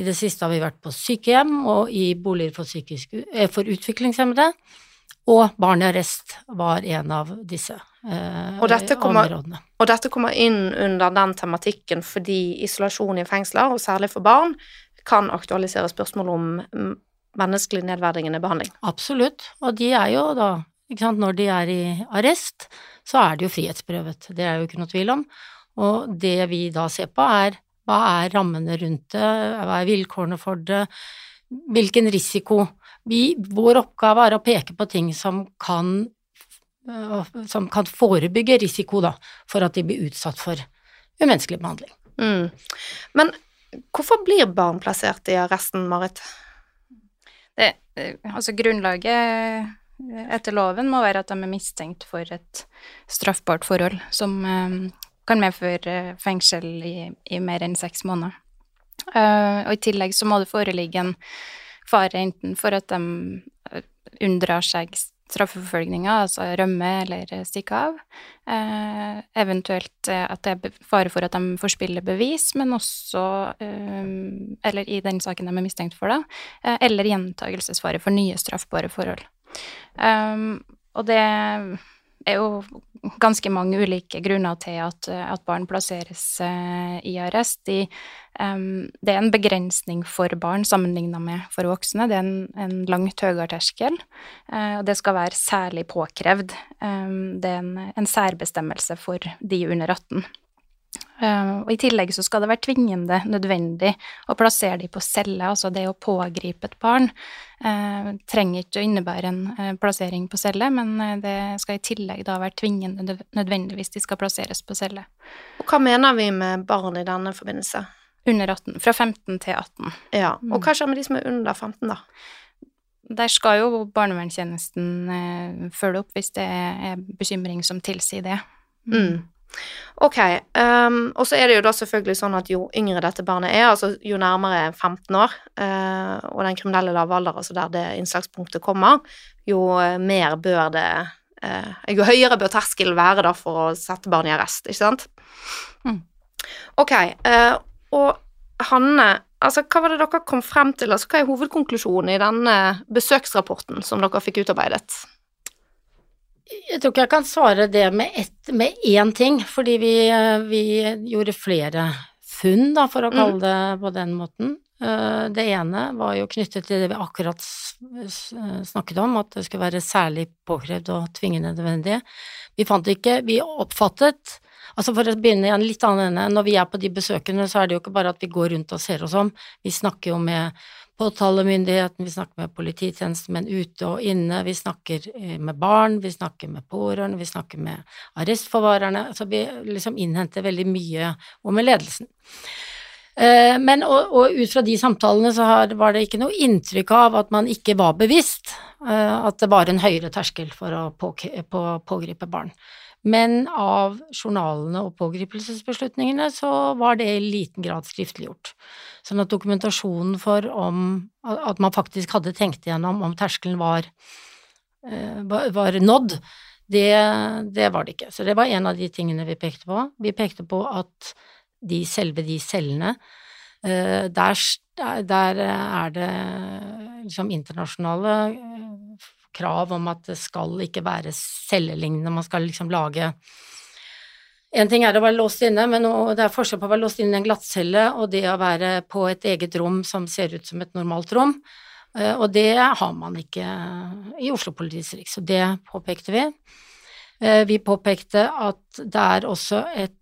i 0.00 0.04
det 0.06 0.16
siste 0.16 0.46
har 0.46 0.52
vi 0.52 0.62
vært 0.62 0.80
på 0.80 0.92
sykehjem 0.94 1.66
og 1.68 1.90
i 1.92 2.14
boliger 2.16 2.54
for, 2.56 2.68
psykisk, 2.68 3.12
eh, 3.20 3.50
for 3.52 3.68
utviklingshemmede. 3.68 4.48
Og 5.30 5.58
barn 5.60 5.84
i 5.84 5.88
arrest 5.90 6.38
var 6.56 6.86
en 6.88 7.12
av 7.12 7.34
disse 7.46 7.76
eh, 7.76 8.56
og 8.56 8.72
kommer, 9.02 9.28
områdene. 9.28 9.60
Og 9.78 9.90
dette 9.90 10.10
kommer 10.12 10.32
inn 10.32 10.72
under 10.72 11.12
den 11.14 11.36
tematikken 11.36 12.02
fordi 12.06 12.62
isolasjon 12.64 13.20
i 13.20 13.26
fengsler, 13.28 13.74
og 13.74 13.82
særlig 13.82 14.10
for 14.14 14.24
barn, 14.24 14.56
kan 15.06 15.30
aktualisere 15.32 15.88
spørsmål 15.92 16.32
om 16.32 16.48
menneskelig 17.38 17.84
nedverdigende 17.88 18.40
behandling. 18.42 18.72
Absolutt, 18.86 19.44
og 19.60 19.78
de 19.78 19.92
er 19.96 20.12
jo 20.16 20.26
da 20.36 20.50
sant, 20.98 21.20
Når 21.22 21.36
de 21.38 21.46
er 21.46 21.70
i 21.70 21.82
arrest, 22.10 22.66
så 23.06 23.20
er 23.22 23.36
de 23.36 23.46
jo 23.46 23.52
frihetsberøvet, 23.52 24.32
det 24.34 24.44
er 24.44 24.58
jo 24.58 24.66
ikke 24.66 24.80
noe 24.80 24.90
tvil 24.90 25.12
om. 25.14 25.26
Og 25.78 26.10
det 26.18 26.48
vi 26.50 26.64
da 26.74 26.88
ser 26.90 27.12
på, 27.14 27.22
er 27.22 27.60
hva 27.90 27.98
er 28.22 28.34
rammene 28.36 28.78
rundt 28.78 29.16
det, 29.16 29.30
hva 29.66 29.80
er 29.80 29.88
vilkårene 29.88 30.38
for 30.40 30.62
det, 30.66 30.84
hvilken 31.74 32.10
risiko 32.14 32.62
vi, 33.10 33.34
Vår 33.38 33.80
oppgave 33.80 34.26
er 34.28 34.36
å 34.36 34.42
peke 34.44 34.74
på 34.76 34.86
ting 34.90 35.08
som 35.16 35.42
kan, 35.58 36.02
øh, 36.86 37.30
som 37.48 37.68
kan 37.72 37.88
forebygge 37.88 38.60
risiko 38.60 39.00
da, 39.02 39.14
for 39.48 39.64
at 39.64 39.74
de 39.78 39.86
blir 39.88 40.04
utsatt 40.10 40.38
for 40.38 40.60
umenneskelig 41.20 41.58
behandling. 41.62 41.94
Mm. 42.20 42.50
Men 43.16 43.32
hvorfor 43.90 44.20
blir 44.26 44.52
barn 44.52 44.82
plassert 44.84 45.32
i 45.32 45.38
arresten, 45.40 45.88
Marit? 45.88 46.20
Det, 47.56 47.72
altså 48.28 48.54
grunnlaget 48.56 49.76
etter 50.32 50.54
loven 50.56 50.88
må 50.92 51.02
være 51.04 51.24
at 51.24 51.32
de 51.32 51.36
er 51.36 51.50
mistenkt 51.50 52.06
for 52.08 52.24
et 52.24 52.64
straffbart 53.10 53.66
forhold 53.68 53.98
som 54.14 54.38
øh, 54.44 54.78
kan 55.28 55.42
medføre 55.42 55.92
eh, 55.92 56.16
fengsel 56.20 56.66
i, 56.86 56.96
i 57.30 57.40
mer 57.42 57.64
enn 57.64 57.76
seks 57.78 58.04
måneder. 58.08 58.36
Uh, 59.14 59.64
og 59.64 59.74
i 59.74 59.80
tillegg 59.80 60.12
så 60.14 60.26
må 60.28 60.38
det 60.42 60.50
foreligge 60.50 61.00
en 61.00 61.14
fare 61.88 62.20
enten 62.20 62.52
for 62.58 62.76
at 62.76 62.90
de 62.92 63.00
eh, 63.72 63.86
unndrar 64.22 64.62
seg 64.64 64.92
straffeforfølgninga, 65.30 66.16
altså 66.24 66.44
rømme 66.58 66.88
eller 67.04 67.30
stikke 67.46 67.80
av, 67.86 67.98
uh, 68.50 69.20
eventuelt 69.38 70.10
at 70.10 70.42
det 70.42 70.56
er 70.56 70.80
fare 70.82 71.12
for 71.14 71.22
at 71.22 71.36
de 71.36 71.54
forspiller 71.60 72.02
bevis, 72.04 72.48
men 72.58 72.74
også 72.74 73.22
uh, 73.62 74.10
Eller 74.66 74.90
i 74.90 74.98
den 75.04 75.22
saken 75.22 75.46
de 75.46 75.54
er 75.54 75.64
mistenkt 75.64 75.94
for, 75.96 76.10
da, 76.10 76.76
eller 76.82 77.06
gjentagelsesfare 77.06 78.02
for 78.02 78.12
nye 78.14 78.36
straffbare 78.38 78.90
forhold. 78.90 79.22
Um, 79.94 80.60
og 80.98 81.06
det 81.06 81.22
er 82.28 82.40
jo 82.40 82.62
ganske 83.20 83.50
mange 83.52 83.78
ulike 83.80 84.20
grunner 84.24 84.58
til 84.60 84.76
at, 84.84 85.08
at 85.08 85.44
barn 85.48 85.66
plasseres 85.68 86.24
uh, 86.44 86.98
i 87.06 87.14
arrest. 87.22 87.62
De, 87.68 87.84
um, 88.36 88.90
det 89.00 89.14
er 89.14 89.22
en 89.22 89.32
begrensning 89.32 90.02
for 90.06 90.32
barn 90.40 90.66
sammenlignet 90.68 91.22
med 91.24 91.46
for 91.54 91.68
voksne. 91.70 92.08
Det 92.10 92.18
er 92.18 92.26
en, 92.26 92.34
en 92.60 92.76
langt 92.90 93.24
høyere 93.24 93.48
terskel, 93.54 93.96
uh, 94.52 94.80
og 94.80 94.84
det 94.88 94.98
skal 95.00 95.16
være 95.16 95.38
særlig 95.38 95.86
påkrevd. 95.90 96.54
Um, 96.82 97.40
det 97.40 97.54
er 97.54 97.64
en, 97.64 97.72
en, 97.96 98.10
særbestemmelse 98.10 98.98
for 99.00 99.30
de 99.40 99.64
under 99.70 99.96
18. 99.96 100.26
Uh, 101.20 101.60
og 101.66 101.72
I 101.74 101.76
tillegg 101.80 102.14
så 102.16 102.22
skal 102.24 102.40
det 102.40 102.48
være 102.48 102.62
tvingende 102.64 103.18
nødvendig 103.28 103.90
å 104.32 104.36
plassere 104.40 104.78
de 104.80 104.88
på 104.88 105.02
celle, 105.04 105.50
altså 105.50 105.68
det 105.72 105.84
å 105.88 105.92
pågripe 105.92 106.70
et 106.70 106.78
barn. 106.80 107.10
eh, 107.60 108.06
trenger 108.24 108.62
ikke 108.64 108.80
å 108.80 108.84
innebære 108.86 109.28
en 109.28 109.40
uh, 109.52 109.72
plassering 109.76 110.28
på 110.32 110.38
celle, 110.40 110.70
men 110.72 111.20
det 111.20 111.60
skal 111.60 111.76
i 111.76 111.82
tillegg 111.84 112.22
da 112.24 112.38
være 112.40 112.56
tvingende 112.56 113.18
nødvendig 113.36 113.76
hvis 113.76 113.92
de 113.92 114.00
skal 114.00 114.16
plasseres 114.16 114.62
på 114.64 114.74
celle. 114.78 115.04
Og 115.60 115.68
Hva 115.68 115.80
mener 115.82 116.16
vi 116.16 116.30
med 116.32 116.64
barn 116.68 116.96
i 116.96 117.04
denne 117.04 117.34
forbindelse? 117.36 117.82
Under 118.30 118.54
18. 118.54 118.80
Fra 118.80 118.92
15 118.92 119.38
til 119.44 119.54
18. 119.58 119.92
Ja, 120.16 120.38
Og 120.40 120.56
mm. 120.56 120.62
hva 120.64 120.74
skjer 120.76 120.88
med 120.88 121.00
de 121.00 121.04
som 121.04 121.18
er 121.18 121.28
under 121.28 121.52
15, 121.52 121.88
da? 121.88 121.98
Der 123.10 123.28
skal 123.28 123.58
jo 123.58 123.84
barnevernstjenesten 123.92 125.70
følge 125.74 126.04
opp 126.04 126.14
hvis 126.14 126.30
det 126.36 126.44
er 126.46 127.00
bekymring 127.18 127.64
som 127.66 127.80
tilsier 127.82 128.22
det. 128.24 128.38
Mm. 128.86 129.24
Ok, 130.00 130.16
um, 130.56 131.10
og 131.12 131.26
så 131.28 131.36
er 131.36 131.50
det 131.50 131.58
jo 131.58 131.64
da 131.66 131.72
selvfølgelig 131.76 132.16
sånn 132.16 132.36
at 132.38 132.48
jo 132.48 132.62
yngre 132.76 133.02
dette 133.04 133.24
barnet 133.26 133.52
er, 133.52 133.66
altså 133.68 133.90
jo 134.06 134.16
nærmere 134.20 134.70
15 134.72 135.18
år, 135.18 135.34
uh, 135.60 136.16
og 136.30 136.40
den 136.46 136.56
kriminelle 136.56 136.94
lavalder, 136.96 137.36
altså 137.36 137.56
der 137.56 137.72
det 137.74 137.82
innslagspunktet 137.98 138.64
kommer, 138.64 139.02
jo 139.48 139.60
uh, 139.76 139.98
mer 140.00 140.38
bør 140.40 140.72
det 140.72 140.88
uh, 141.44 141.70
Jo 141.92 142.08
høyere 142.08 142.40
bør 142.40 142.54
terskelen 142.54 142.96
være 142.96 143.26
da 143.28 143.34
for 143.36 143.66
å 143.66 143.68
sette 143.76 144.12
barn 144.12 144.30
i 144.30 144.32
arrest, 144.32 144.70
ikke 144.70 144.80
sant? 144.80 145.06
Mm. 145.84 146.00
Ok, 146.80 146.92
og 147.96 148.66
Hanne, 148.70 149.06
altså 149.44 149.62
hva 149.68 149.82
var 149.84 149.92
det 149.92 150.00
dere 150.00 150.20
kom 150.28 150.40
frem 150.44 150.72
til, 150.76 150.92
altså 150.92 151.08
hva 151.12 151.20
er 151.20 151.28
hovedkonklusjonen 151.28 152.14
i 152.14 152.20
denne 152.20 152.56
besøksrapporten 152.92 153.84
som 153.84 154.00
dere 154.00 154.22
fikk 154.24 154.42
utarbeidet? 154.46 155.02
Jeg 156.50 156.80
tror 156.80 156.92
ikke 156.92 157.04
jeg 157.04 157.12
kan 157.12 157.26
svare 157.28 157.68
det 157.70 157.86
med, 157.94 158.10
ett, 158.18 158.52
med 158.54 158.74
én 158.86 159.12
ting, 159.14 159.38
fordi 159.46 159.76
vi, 159.82 159.94
vi, 160.50 160.64
gjorde 161.12 161.34
flere 161.36 161.86
funn, 162.26 162.72
da, 162.74 162.88
for 162.90 163.06
å 163.06 163.12
kalle 163.14 163.38
mm. 163.38 163.44
det 163.44 163.80
på 163.82 163.92
den 163.94 164.14
måten. 164.18 164.56
Eh, 164.82 165.24
det 165.34 165.46
ene 165.52 165.90
var 165.98 166.16
jo 166.18 166.28
knyttet 166.30 166.66
til 166.66 166.82
det 166.82 166.90
vi 166.90 166.98
akkurat 166.98 167.42
snakket 168.66 169.02
om, 169.02 169.18
at 169.20 169.36
det 169.36 169.44
skulle 169.46 169.66
være 169.66 169.82
særlig 169.84 170.26
påkrevd 170.48 170.92
og 170.94 171.10
tvingende 171.16 171.52
nødvendig. 171.54 172.00
Vi 172.56 172.66
fant 172.68 172.88
ikke 172.90 173.20
Vi 173.24 173.40
oppfattet 173.40 174.40
Altså 174.78 174.92
For 174.94 175.08
å 175.08 175.16
begynne 175.18 175.48
i 175.48 175.52
en 175.52 175.64
litt 175.64 175.82
annen 175.84 176.12
ende, 176.12 176.28
når 176.30 176.44
vi 176.46 176.56
er 176.60 176.68
på 176.70 176.78
de 176.80 176.90
besøkene, 176.94 177.48
så 177.50 177.60
er 177.60 177.68
det 177.68 177.74
jo 177.74 177.80
ikke 177.82 177.94
bare 177.94 178.12
at 178.14 178.20
vi 178.22 178.30
går 178.30 178.52
rundt 178.54 178.74
og 178.76 178.82
ser 178.82 179.02
oss 179.02 179.16
om, 179.18 179.32
vi 179.66 179.72
snakker 179.74 180.12
jo 180.12 180.20
med 180.22 180.60
påtalemyndigheten, 181.00 182.04
vi 182.04 182.12
snakker 182.12 182.42
med 182.42 182.54
polititjenestemenn 182.56 183.48
ute 183.48 183.88
og 183.88 184.02
inne, 184.04 184.42
vi 184.44 184.52
snakker 184.56 185.06
eh, 185.14 185.36
med 185.40 185.56
barn, 185.60 185.96
vi 186.04 186.12
snakker 186.12 186.50
med 186.52 186.66
pårørende, 186.68 187.16
vi 187.20 187.28
snakker 187.28 187.62
med 187.64 187.86
arrestforvarerne, 188.20 189.06
så 189.16 189.24
vi 189.30 189.46
liksom 189.64 189.96
innhenter 189.96 190.44
veldig 190.44 190.66
mye, 190.68 191.14
og 191.44 191.56
med 191.56 191.66
ledelsen. 191.70 192.10
Eh, 193.16 193.56
men 193.60 193.82
og, 193.86 194.12
og 194.12 194.36
ut 194.36 194.52
fra 194.52 194.62
de 194.64 194.76
samtalene 194.80 195.32
så 195.36 195.48
har, 195.48 195.72
var 195.80 195.96
det 195.96 196.04
ikke 196.06 196.20
noe 196.20 196.36
inntrykk 196.36 196.92
av 196.96 197.16
at 197.22 197.32
man 197.34 197.48
ikke 197.50 197.78
var 197.80 197.96
bevisst 197.98 198.52
eh, 198.86 199.16
at 199.16 199.40
det 199.40 199.48
var 199.50 199.72
en 199.72 199.80
høyere 199.82 200.12
terskel 200.12 200.52
for 200.54 200.76
å 200.76 200.84
på, 200.92 201.14
på, 201.16 201.64
pågripe 201.88 202.28
barn. 202.30 202.52
Men 203.08 203.46
av 203.48 203.96
journalene 204.12 204.82
og 204.84 204.96
pågripelsesbeslutningene 204.98 206.26
så 206.34 206.50
var 206.76 206.98
det 207.00 207.06
i 207.08 207.22
liten 207.22 207.64
grad 207.64 207.88
skriftliggjort. 207.88 208.52
Sånn 209.06 209.22
at 209.22 209.30
dokumentasjonen 209.32 210.18
for 210.20 210.44
om 210.52 211.08
at 211.24 211.62
man 211.62 211.72
faktisk 211.72 212.12
hadde 212.18 212.34
tenkt 212.36 212.68
igjennom 212.68 213.00
om 213.06 213.16
terskelen 213.16 213.56
var, 213.60 213.88
eh, 214.84 215.22
var 215.24 215.80
nådd, 215.80 216.18
det, 216.70 216.92
det, 217.56 217.70
var 217.72 217.84
det 217.84 217.96
ikke. 217.96 218.10
Så 218.12 218.24
det 218.26 218.36
var 218.38 218.52
en 218.52 218.68
av 218.70 218.76
de 218.78 218.88
tingene 218.92 219.24
vi 219.26 219.38
pekte 219.40 219.66
på. 219.66 219.88
Vi 219.98 220.12
pekte 220.14 220.44
på 220.46 220.60
at 220.68 221.14
de 221.60 221.80
selve 221.88 222.22
de 222.24 222.36
cellene 222.40 222.94
eh, 223.64 224.06
der, 224.12 224.44
der 225.08 225.40
er 225.48 225.96
det 225.96 226.10
liksom 227.08 227.32
internasjonale 227.34 228.14
eh, 228.36 228.69
krav 229.36 229.72
om 229.76 229.88
at 229.92 230.04
det 230.10 230.18
skal 230.18 230.58
ikke 230.64 230.82
være 230.86 231.12
cellelignende, 231.14 232.12
man 232.12 232.26
skal 232.26 232.46
liksom 232.46 232.72
lage 232.72 233.12
en 234.50 234.66
ting 234.66 234.82
er 234.82 234.96
å 234.98 235.02
være 235.02 235.14
låst 235.14 235.44
inne, 235.46 235.62
men 235.70 235.84
det 236.18 236.24
er 236.24 236.32
forskjell 236.34 236.58
på 236.58 236.66
å 236.66 236.72
være 236.72 236.82
låst 236.82 236.98
inne 237.02 237.14
i 237.14 237.20
en 237.20 237.26
glattcelle 237.26 237.84
og 237.94 238.10
det 238.10 238.24
å 238.26 238.38
være 238.40 238.80
på 238.90 239.04
et 239.06 239.26
eget 239.30 239.54
rom 239.60 239.84
som 239.86 240.08
ser 240.10 240.34
ut 240.34 240.46
som 240.46 240.62
et 240.64 240.72
normalt 240.74 241.12
rom. 241.14 241.36
Eh, 241.98 242.14
og 242.16 242.32
det 242.34 242.58
har 242.58 242.96
man 242.96 243.14
ikke 243.18 243.46
i 244.18 244.32
Oslo 244.34 244.54
politidistrikt, 244.58 245.12
så 245.12 245.22
det 245.22 245.44
påpekte 245.70 246.14
vi. 246.14 246.24
Eh, 247.22 247.44
vi 247.46 247.60
påpekte 247.62 248.26
at 248.26 248.82
det 248.82 249.06
er 249.06 249.28
også 249.30 249.62
et 249.70 249.96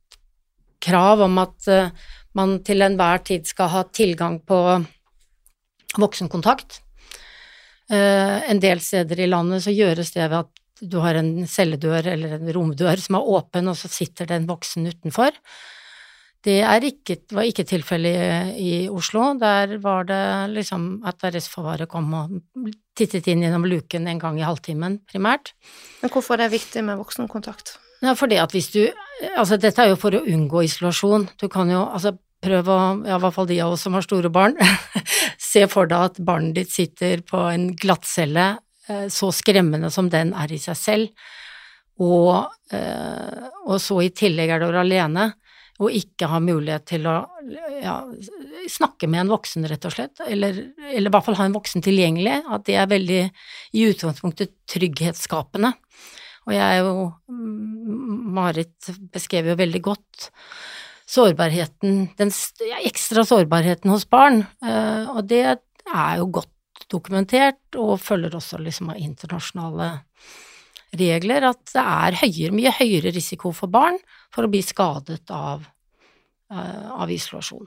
krav 0.80 1.26
om 1.28 1.40
at 1.44 1.68
eh, 1.68 1.92
man 2.38 2.58
til 2.64 2.84
enhver 2.86 3.20
tid 3.28 3.48
skal 3.48 3.72
ha 3.74 3.84
tilgang 3.92 4.40
på 4.48 4.62
voksenkontakt. 5.98 6.80
En 7.88 8.60
del 8.60 8.82
steder 8.84 9.22
i 9.24 9.28
landet 9.30 9.62
så 9.64 9.72
gjøres 9.72 10.10
det 10.12 10.26
ved 10.26 10.42
at 10.42 10.58
du 10.80 10.98
har 11.02 11.18
en 11.18 11.32
celledør 11.48 12.06
eller 12.12 12.36
en 12.36 12.52
romdør 12.54 13.00
som 13.02 13.18
er 13.18 13.32
åpen, 13.38 13.70
og 13.70 13.76
så 13.78 13.90
sitter 13.90 14.28
det 14.28 14.36
en 14.38 14.48
voksen 14.50 14.86
utenfor. 14.86 15.34
Det 16.44 16.60
ikke, 16.86 17.16
var 17.34 17.48
ikke 17.48 17.64
tilfellet 17.66 18.54
i, 18.54 18.84
i 18.84 18.88
Oslo. 18.88 19.32
Der 19.40 19.74
var 19.82 20.06
det 20.06 20.20
liksom 20.54 21.02
at 21.08 21.24
arrestforvaret 21.26 21.90
kom 21.90 22.14
og 22.14 22.38
tittet 22.96 23.26
inn 23.26 23.42
gjennom 23.42 23.66
luken 23.66 24.06
en 24.06 24.22
gang 24.22 24.38
i 24.38 24.46
halvtimen, 24.46 25.00
primært. 25.10 25.52
Men 26.02 26.14
hvorfor 26.14 26.38
er 26.38 26.46
det 26.46 26.60
viktig 26.60 26.84
med 26.86 27.00
voksenkontakt? 27.00 27.74
Ja, 28.04 28.14
fordi 28.14 28.38
at 28.38 28.54
hvis 28.54 28.72
du 28.74 28.84
Altså, 29.34 29.56
dette 29.58 29.82
er 29.82 29.88
jo 29.90 29.96
for 29.98 30.14
å 30.14 30.20
unngå 30.22 30.60
isolasjon. 30.62 31.24
Du 31.42 31.48
kan 31.50 31.66
jo 31.72 31.80
altså 31.82 32.12
prøve 32.38 32.70
å, 32.70 32.82
ja, 33.02 33.16
i 33.16 33.22
hvert 33.24 33.34
fall 33.34 33.48
de 33.50 33.56
av 33.64 33.72
oss 33.74 33.82
som 33.82 33.96
har 33.98 34.04
store 34.06 34.30
barn, 34.30 34.54
se 35.48 35.64
for 35.72 35.88
deg 35.88 36.12
at 36.12 36.18
barnet 36.24 36.58
ditt 36.60 36.74
sitter 36.74 37.24
på 37.26 37.40
en 37.48 37.70
glattcelle 37.78 38.50
Eh, 38.88 39.08
så 39.08 39.32
skremmende 39.32 39.90
som 39.92 40.08
den 40.08 40.32
er 40.36 40.52
i 40.52 40.60
seg 40.60 40.76
selv, 40.78 41.26
og, 42.00 42.48
eh, 42.72 43.48
og 43.66 43.76
så 43.82 44.00
i 44.04 44.14
tillegg 44.14 44.54
er 44.54 44.62
du 44.62 44.70
alene 44.70 45.32
og 45.78 45.94
ikke 45.94 46.26
har 46.26 46.40
mulighet 46.42 46.86
til 46.90 47.04
å 47.06 47.20
ja, 47.82 48.00
snakke 48.70 49.06
med 49.06 49.20
en 49.20 49.34
voksen, 49.34 49.66
rett 49.70 49.84
og 49.86 49.94
slett, 49.94 50.22
eller, 50.24 50.56
eller, 50.88 51.06
i 51.06 51.12
hvert 51.14 51.26
fall 51.26 51.38
ha 51.38 51.46
en 51.46 51.54
voksen 51.54 51.84
tilgjengelig, 51.86 52.40
at 52.50 52.64
det 52.66 52.78
er 52.80 52.90
veldig 52.90 53.20
i 53.78 53.84
utgangspunktet 53.86 54.56
trygghetsskapende. 54.72 55.70
Og 56.48 56.56
jeg 56.56 56.64
er 56.64 56.80
jo 56.82 57.12
Marit 58.38 58.90
beskrev 59.12 59.52
jo 59.52 59.58
veldig 59.60 59.82
godt 59.84 60.30
sårbarheten, 61.08 62.08
den 62.18 62.32
ekstra 62.84 63.24
sårbarheten 63.24 63.90
hos 63.90 64.04
barn, 64.10 64.42
eh, 64.64 65.08
og 65.08 65.24
det 65.30 65.44
er 65.48 66.20
jo 66.20 66.28
godt 66.40 66.84
dokumentert, 66.92 67.62
og 67.76 67.98
følger 68.00 68.36
også 68.36 68.60
liksom 68.62 68.92
av 68.92 69.00
internasjonale 69.00 69.88
regler, 70.98 71.48
at 71.50 71.72
det 71.72 71.82
er 71.84 72.20
høyere, 72.22 72.54
mye 72.56 72.72
høyere 72.78 73.12
risiko 73.14 73.52
for 73.56 73.72
barn 73.72 73.98
for 74.32 74.46
å 74.46 74.52
bli 74.52 74.62
skadet 74.64 75.28
av, 75.34 75.66
uh, 76.52 76.86
av 77.02 77.12
isolasjon. 77.12 77.66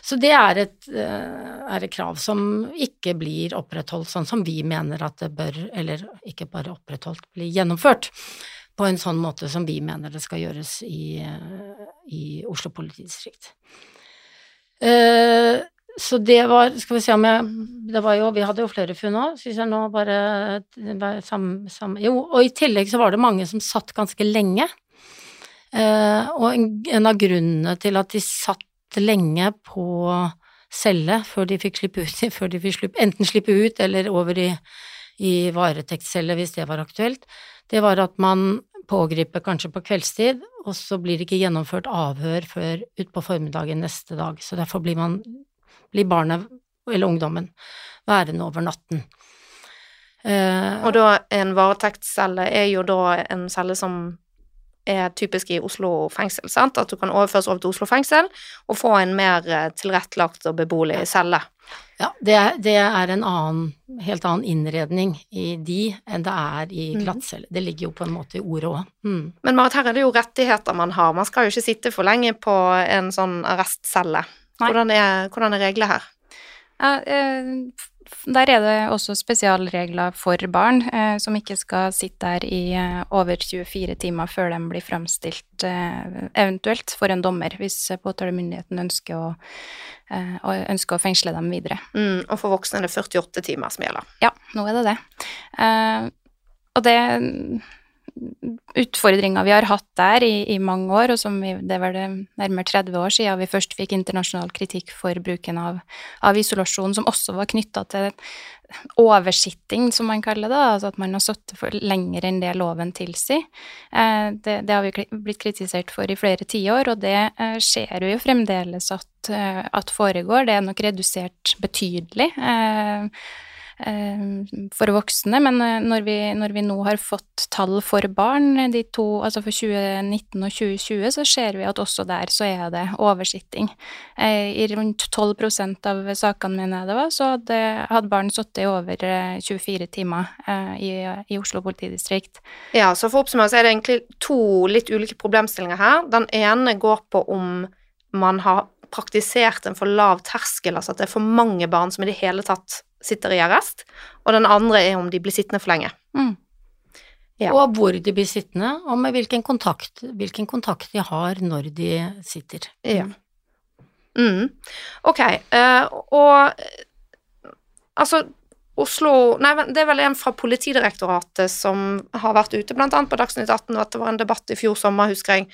Så 0.00 0.16
det 0.20 0.32
er 0.36 0.62
et, 0.64 0.78
uh, 0.88 1.68
er 1.68 1.84
et, 1.84 1.92
krav 1.92 2.16
som 2.20 2.70
ikke 2.72 3.12
blir 3.20 3.56
opprettholdt 3.58 4.08
sånn 4.08 4.28
som 4.28 4.44
vi 4.46 4.62
mener 4.64 5.04
at 5.04 5.20
det 5.20 5.32
bør, 5.36 5.58
eller 5.72 6.06
ikke 6.28 6.48
bare 6.48 6.72
opprettholdt, 6.72 7.28
bli 7.36 7.50
gjennomført 7.52 8.08
på 8.76 8.86
en 8.88 8.98
sånn 9.00 9.20
måte 9.20 9.50
som 9.52 9.66
vi 9.68 9.80
mener 9.84 10.12
det 10.12 10.22
skal 10.24 10.40
gjøres 10.42 10.78
i, 10.86 11.20
i 12.08 12.24
Oslo 12.48 12.72
politidistrikt. 12.74 13.52
Uh, 14.82 15.60
så 16.00 16.18
det 16.18 16.40
var 16.48 16.72
Skal 16.80 16.96
vi 16.96 17.02
se 17.04 17.12
om 17.14 17.24
jeg 17.26 17.44
Det 17.92 18.00
var 18.02 18.16
jo 18.18 18.30
Vi 18.34 18.42
hadde 18.42 18.64
jo 18.64 18.70
flere 18.70 18.96
funn 18.98 19.18
òg, 19.18 19.36
syns 19.38 19.60
jeg 19.60 19.68
nå 19.68 19.82
bare 19.92 20.16
sam, 21.22 21.68
sam, 21.70 21.96
Jo, 22.00 22.16
og 22.24 22.44
i 22.44 22.52
tillegg 22.56 22.88
så 22.90 23.00
var 23.00 23.12
det 23.12 23.20
mange 23.22 23.46
som 23.46 23.60
satt 23.62 23.92
ganske 23.94 24.24
lenge. 24.24 24.66
Eh, 25.72 26.30
og 26.36 26.48
en, 26.50 26.66
en, 26.92 27.08
av 27.08 27.18
grunnene 27.20 27.76
til 27.80 27.96
at 28.00 28.10
de 28.12 28.20
satt 28.20 28.98
lenge 29.00 29.52
på 29.64 29.84
celle 30.72 31.20
før 31.28 31.48
de 31.48 31.60
fikk 31.60 31.80
slippe 31.80 32.04
ut, 32.04 32.24
før 32.36 32.52
de 32.52 32.60
fikk 32.60 32.78
slippe, 32.78 33.00
enten 33.00 33.28
slippe 33.28 33.54
ut 33.56 33.80
eller 33.80 34.10
over 34.12 34.40
i, 34.40 34.50
i 35.24 35.32
varetektscelle 35.54 36.36
hvis 36.36 36.56
det 36.58 36.68
var 36.68 36.82
aktuelt, 36.84 37.24
det 37.70 37.82
var 37.84 38.00
at 38.02 38.18
man 38.20 38.62
pågriper 38.88 39.40
kanskje 39.44 39.70
på 39.72 39.82
kveldstid, 39.86 40.42
og 40.66 40.74
så 40.76 40.98
blir 41.00 41.18
det 41.18 41.26
ikke 41.26 41.40
gjennomført 41.40 41.88
avhør 41.88 42.46
før 42.48 42.82
utpå 43.00 43.22
formiddagen 43.24 43.80
neste 43.82 44.18
dag. 44.18 44.40
Så 44.42 44.58
derfor 44.58 44.82
blir 44.84 44.98
man 44.98 45.20
blir 45.92 46.08
barnet 46.08 46.46
eller 46.90 47.06
ungdommen 47.06 47.50
værende 48.06 48.44
over 48.44 48.64
natten. 48.64 49.04
Uh, 50.22 50.84
og 50.86 50.92
da 50.94 51.06
en 51.34 51.54
varetektscelle 51.58 52.46
er 52.46 52.68
jo 52.70 52.84
da 52.86 53.24
en 53.30 53.48
celle 53.50 53.74
som 53.78 54.18
er 54.86 55.10
typisk 55.14 55.50
i 55.50 55.60
Oslo 55.62 56.08
fengsel, 56.10 56.48
sant? 56.50 56.78
At 56.78 56.90
du 56.90 56.96
kan 56.98 57.10
overføres 57.10 57.48
over 57.48 57.60
til 57.62 57.70
Oslo 57.70 57.86
fengsel 57.86 58.28
og 58.66 58.78
få 58.78 58.96
en 58.98 59.14
mer 59.14 59.46
eh, 59.46 59.68
tilrettelagt 59.78 60.46
og 60.50 60.56
beboelig 60.58 61.04
celle. 61.06 61.38
Ja, 62.02 62.08
det 62.18 62.34
er, 62.34 62.56
det 62.58 62.72
er 62.82 63.10
en 63.14 63.22
annen, 63.22 63.66
helt 64.02 64.24
annen 64.26 64.42
innredning 64.48 65.12
i 65.30 65.52
de 65.62 65.92
enn 66.10 66.24
det 66.26 66.32
er 66.34 66.72
i 66.74 66.86
glattcelle. 66.96 67.46
Mm. 67.46 67.54
Det 67.54 67.62
ligger 67.62 67.86
jo 67.86 67.92
på 68.00 68.06
en 68.08 68.14
måte 68.16 68.40
i 68.40 68.42
ordet 68.42 68.70
òg. 68.72 68.88
Mm. 69.06 69.20
Men 69.46 69.58
Marit, 69.58 69.76
her 69.78 69.90
er 69.90 69.94
det 69.94 70.02
jo 70.02 70.10
rettigheter 70.16 70.74
man 70.74 70.94
har. 70.96 71.14
Man 71.14 71.28
skal 71.28 71.46
jo 71.46 71.54
ikke 71.54 71.64
sitte 71.68 71.92
for 71.94 72.08
lenge 72.08 72.34
på 72.34 72.56
en 72.82 73.12
sånn 73.14 73.44
arrestcelle. 73.46 74.24
Hvordan 74.62 74.90
er, 74.94 75.30
hvordan 75.30 75.54
er 75.54 75.62
reglene 75.68 75.94
her? 75.94 76.10
Der 78.26 78.50
er 78.50 78.60
det 78.62 78.76
også 78.92 79.14
spesialregler 79.18 80.12
for 80.14 80.36
barn, 80.52 80.82
eh, 80.92 81.18
som 81.22 81.34
ikke 81.38 81.56
skal 81.58 81.92
sitte 81.92 82.18
der 82.26 82.44
i 82.46 82.72
eh, 82.78 83.02
over 83.10 83.36
24 83.36 83.94
timer 83.98 84.26
før 84.30 84.50
de 84.54 84.58
blir 84.70 84.82
framstilt, 84.84 85.64
eh, 85.64 86.28
eventuelt 86.34 86.94
for 86.98 87.12
en 87.12 87.22
dommer, 87.22 87.54
hvis 87.58 87.76
påtalemyndigheten 88.02 88.78
ønsker 88.82 89.14
å, 89.14 89.34
eh, 90.10 90.38
å- 90.42 90.66
ønsker 90.72 90.96
å 90.96 91.02
fengsle 91.02 91.32
dem 91.34 91.50
videre. 91.50 91.78
Mm, 91.94 92.24
og 92.28 92.38
for 92.38 92.56
voksne 92.56 92.78
er 92.78 92.88
det 92.88 92.94
48 92.94 93.42
timer 93.42 93.70
som 93.70 93.84
gjelder. 93.86 94.04
Ja, 94.22 94.30
nå 94.54 94.66
er 94.68 94.72
det 94.80 94.84
det. 94.90 94.98
Eh, 95.58 96.10
og 96.76 96.82
det 96.82 96.98
utfordringa 98.76 99.42
vi 99.46 99.52
har 99.54 99.66
hatt 99.68 99.86
der 99.98 100.24
i, 100.26 100.34
i 100.54 100.58
mange 100.62 100.92
år, 100.92 101.14
og 101.14 101.20
som 101.20 101.38
vi, 101.42 101.54
det 101.64 101.78
var 101.80 101.94
det 101.96 102.06
nærmere 102.40 102.68
30 102.68 102.98
år 102.98 103.14
siden 103.14 103.40
vi 103.40 103.50
først 103.50 103.76
fikk 103.78 103.94
internasjonal 103.96 104.52
kritikk 104.54 104.92
for 104.96 105.16
bruken 105.24 105.60
av, 105.60 105.80
av 106.24 106.38
isolasjon, 106.38 106.96
som 106.96 107.08
også 107.08 107.36
var 107.38 107.50
knytta 107.52 107.84
til 107.92 108.10
oversitting, 109.00 109.90
som 109.92 110.08
man 110.08 110.22
kaller 110.24 110.48
det, 110.48 110.56
altså 110.56 110.90
at 110.92 110.98
man 111.00 111.12
har 111.16 111.22
sittet 111.24 111.58
for 111.60 111.74
lenger 111.76 112.24
enn 112.24 112.40
det 112.40 112.54
loven 112.56 112.92
tilsier. 112.96 113.44
Eh, 113.92 114.32
det, 114.32 114.58
det 114.68 114.76
har 114.76 114.86
vi 114.86 115.06
blitt 115.12 115.42
kritisert 115.42 115.92
for 115.92 116.08
i 116.08 116.16
flere 116.16 116.48
tiår, 116.48 116.92
og 116.94 117.02
det 117.04 117.16
eh, 117.18 117.58
ser 117.60 117.92
vi 118.00 118.14
jo 118.14 118.22
fremdeles 118.22 118.88
at, 118.94 119.32
eh, 119.32 119.62
at 119.64 119.92
foregår. 119.92 120.48
Det 120.48 120.56
er 120.56 120.68
nok 120.68 120.84
redusert 120.88 121.56
betydelig. 121.62 122.32
Eh, 122.36 123.08
for 124.76 124.92
voksne, 124.94 125.40
men 125.42 125.58
eh, 125.64 125.78
når 125.82 126.04
vi, 126.06 126.16
når 126.38 126.54
vi 126.54 126.62
nå 126.64 126.76
har 126.86 127.00
fått 127.00 127.46
tall 127.52 127.80
for 127.84 128.06
barn, 128.14 128.54
de 128.72 128.82
to, 128.94 129.04
altså 129.26 129.42
for 129.44 129.54
2019 129.54 130.38
og 130.38 130.54
2020, 130.54 131.10
så 131.16 131.24
ser 131.26 131.58
vi 131.58 131.66
at 131.68 131.80
også 131.82 132.06
der 132.08 132.32
så 132.32 132.46
er 132.46 132.72
det 132.74 132.84
oversitting. 133.02 133.70
Eh, 134.16 134.52
I 134.62 134.68
rundt 134.72 135.08
12% 135.10 135.90
av 135.90 136.12
sakene, 136.18 136.62
mine 136.62 136.82
det 136.88 136.96
var, 136.96 137.10
så 137.14 137.32
hadde, 137.34 137.60
hadde 137.90 138.12
barn 138.12 138.30
sittet 138.32 138.64
i 138.64 138.70
over 138.70 139.06
eh, 139.08 139.36
24 139.42 139.90
timer 139.92 140.32
eh, 140.46 140.74
i, 140.78 140.92
i 141.34 141.40
Oslo 141.40 141.62
politidistrikt. 141.64 142.42
Ja, 142.76 142.92
så 142.94 143.10
for 143.10 143.22
å 143.22 143.26
oppsummere 143.26 143.52
så 143.52 143.60
er 143.60 143.66
det 143.66 143.74
egentlig 143.74 144.00
to 144.22 144.40
litt 144.70 144.92
ulike 144.92 145.18
problemstillinger 145.20 145.80
her. 145.80 146.04
Den 146.12 146.28
ene 146.36 146.76
går 146.80 147.06
på 147.12 147.24
om 147.32 147.66
man 148.12 148.42
har 148.44 148.66
praktisert 148.92 149.66
en 149.68 149.76
for 149.78 149.90
lav 149.90 150.22
terskel, 150.26 150.76
altså 150.78 150.92
at 150.94 151.00
det 151.00 151.08
er 151.08 151.14
for 151.14 151.24
mange 151.24 151.68
barn 151.70 151.92
som 151.94 152.04
i 152.04 152.10
det 152.10 152.18
hele 152.20 152.44
tatt 152.46 152.82
sitter 153.02 153.34
i 153.34 153.40
arrest, 153.42 153.86
og 154.22 154.36
den 154.36 154.46
andre 154.46 154.82
er 154.84 154.96
om 154.98 155.10
de 155.10 155.20
blir 155.22 155.34
sittende 155.34 155.60
for 155.62 155.72
lenge. 155.72 155.90
Mm. 156.16 156.36
Ja. 157.42 157.54
Og 157.56 157.74
hvor 157.74 157.96
de 157.96 158.14
blir 158.14 158.28
sittende, 158.28 158.76
og 158.86 159.00
med 159.02 159.16
hvilken 159.16 159.42
kontakt, 159.42 160.04
hvilken 160.04 160.46
kontakt 160.46 160.92
de 160.94 161.02
har 161.02 161.40
når 161.42 161.72
de 161.74 161.90
sitter. 162.26 162.68
Ja. 162.86 163.08
Mm. 164.18 164.52
Ok, 165.08 165.20
uh, 165.56 165.84
og 166.12 166.52
altså 167.96 168.22
Oslo 168.82 169.36
Nei, 169.42 169.52
det 169.68 169.82
er 169.82 169.88
vel 169.88 170.00
en 170.00 170.14
fra 170.16 170.32
Politidirektoratet 170.36 171.50
som 171.52 171.98
har 172.16 172.36
vært 172.36 172.54
ute, 172.56 172.76
blant 172.76 172.94
annet 172.96 173.10
på 173.10 173.18
Dagsnytt 173.20 173.50
18, 173.50 173.74
og 173.74 173.82
at 173.82 173.92
det 173.92 174.00
var 174.00 174.12
en 174.12 174.20
debatt 174.20 174.52
i 174.52 174.56
fjor 174.56 174.78
sommer, 174.80 175.12
husker 175.12 175.40
jeg, 175.40 175.48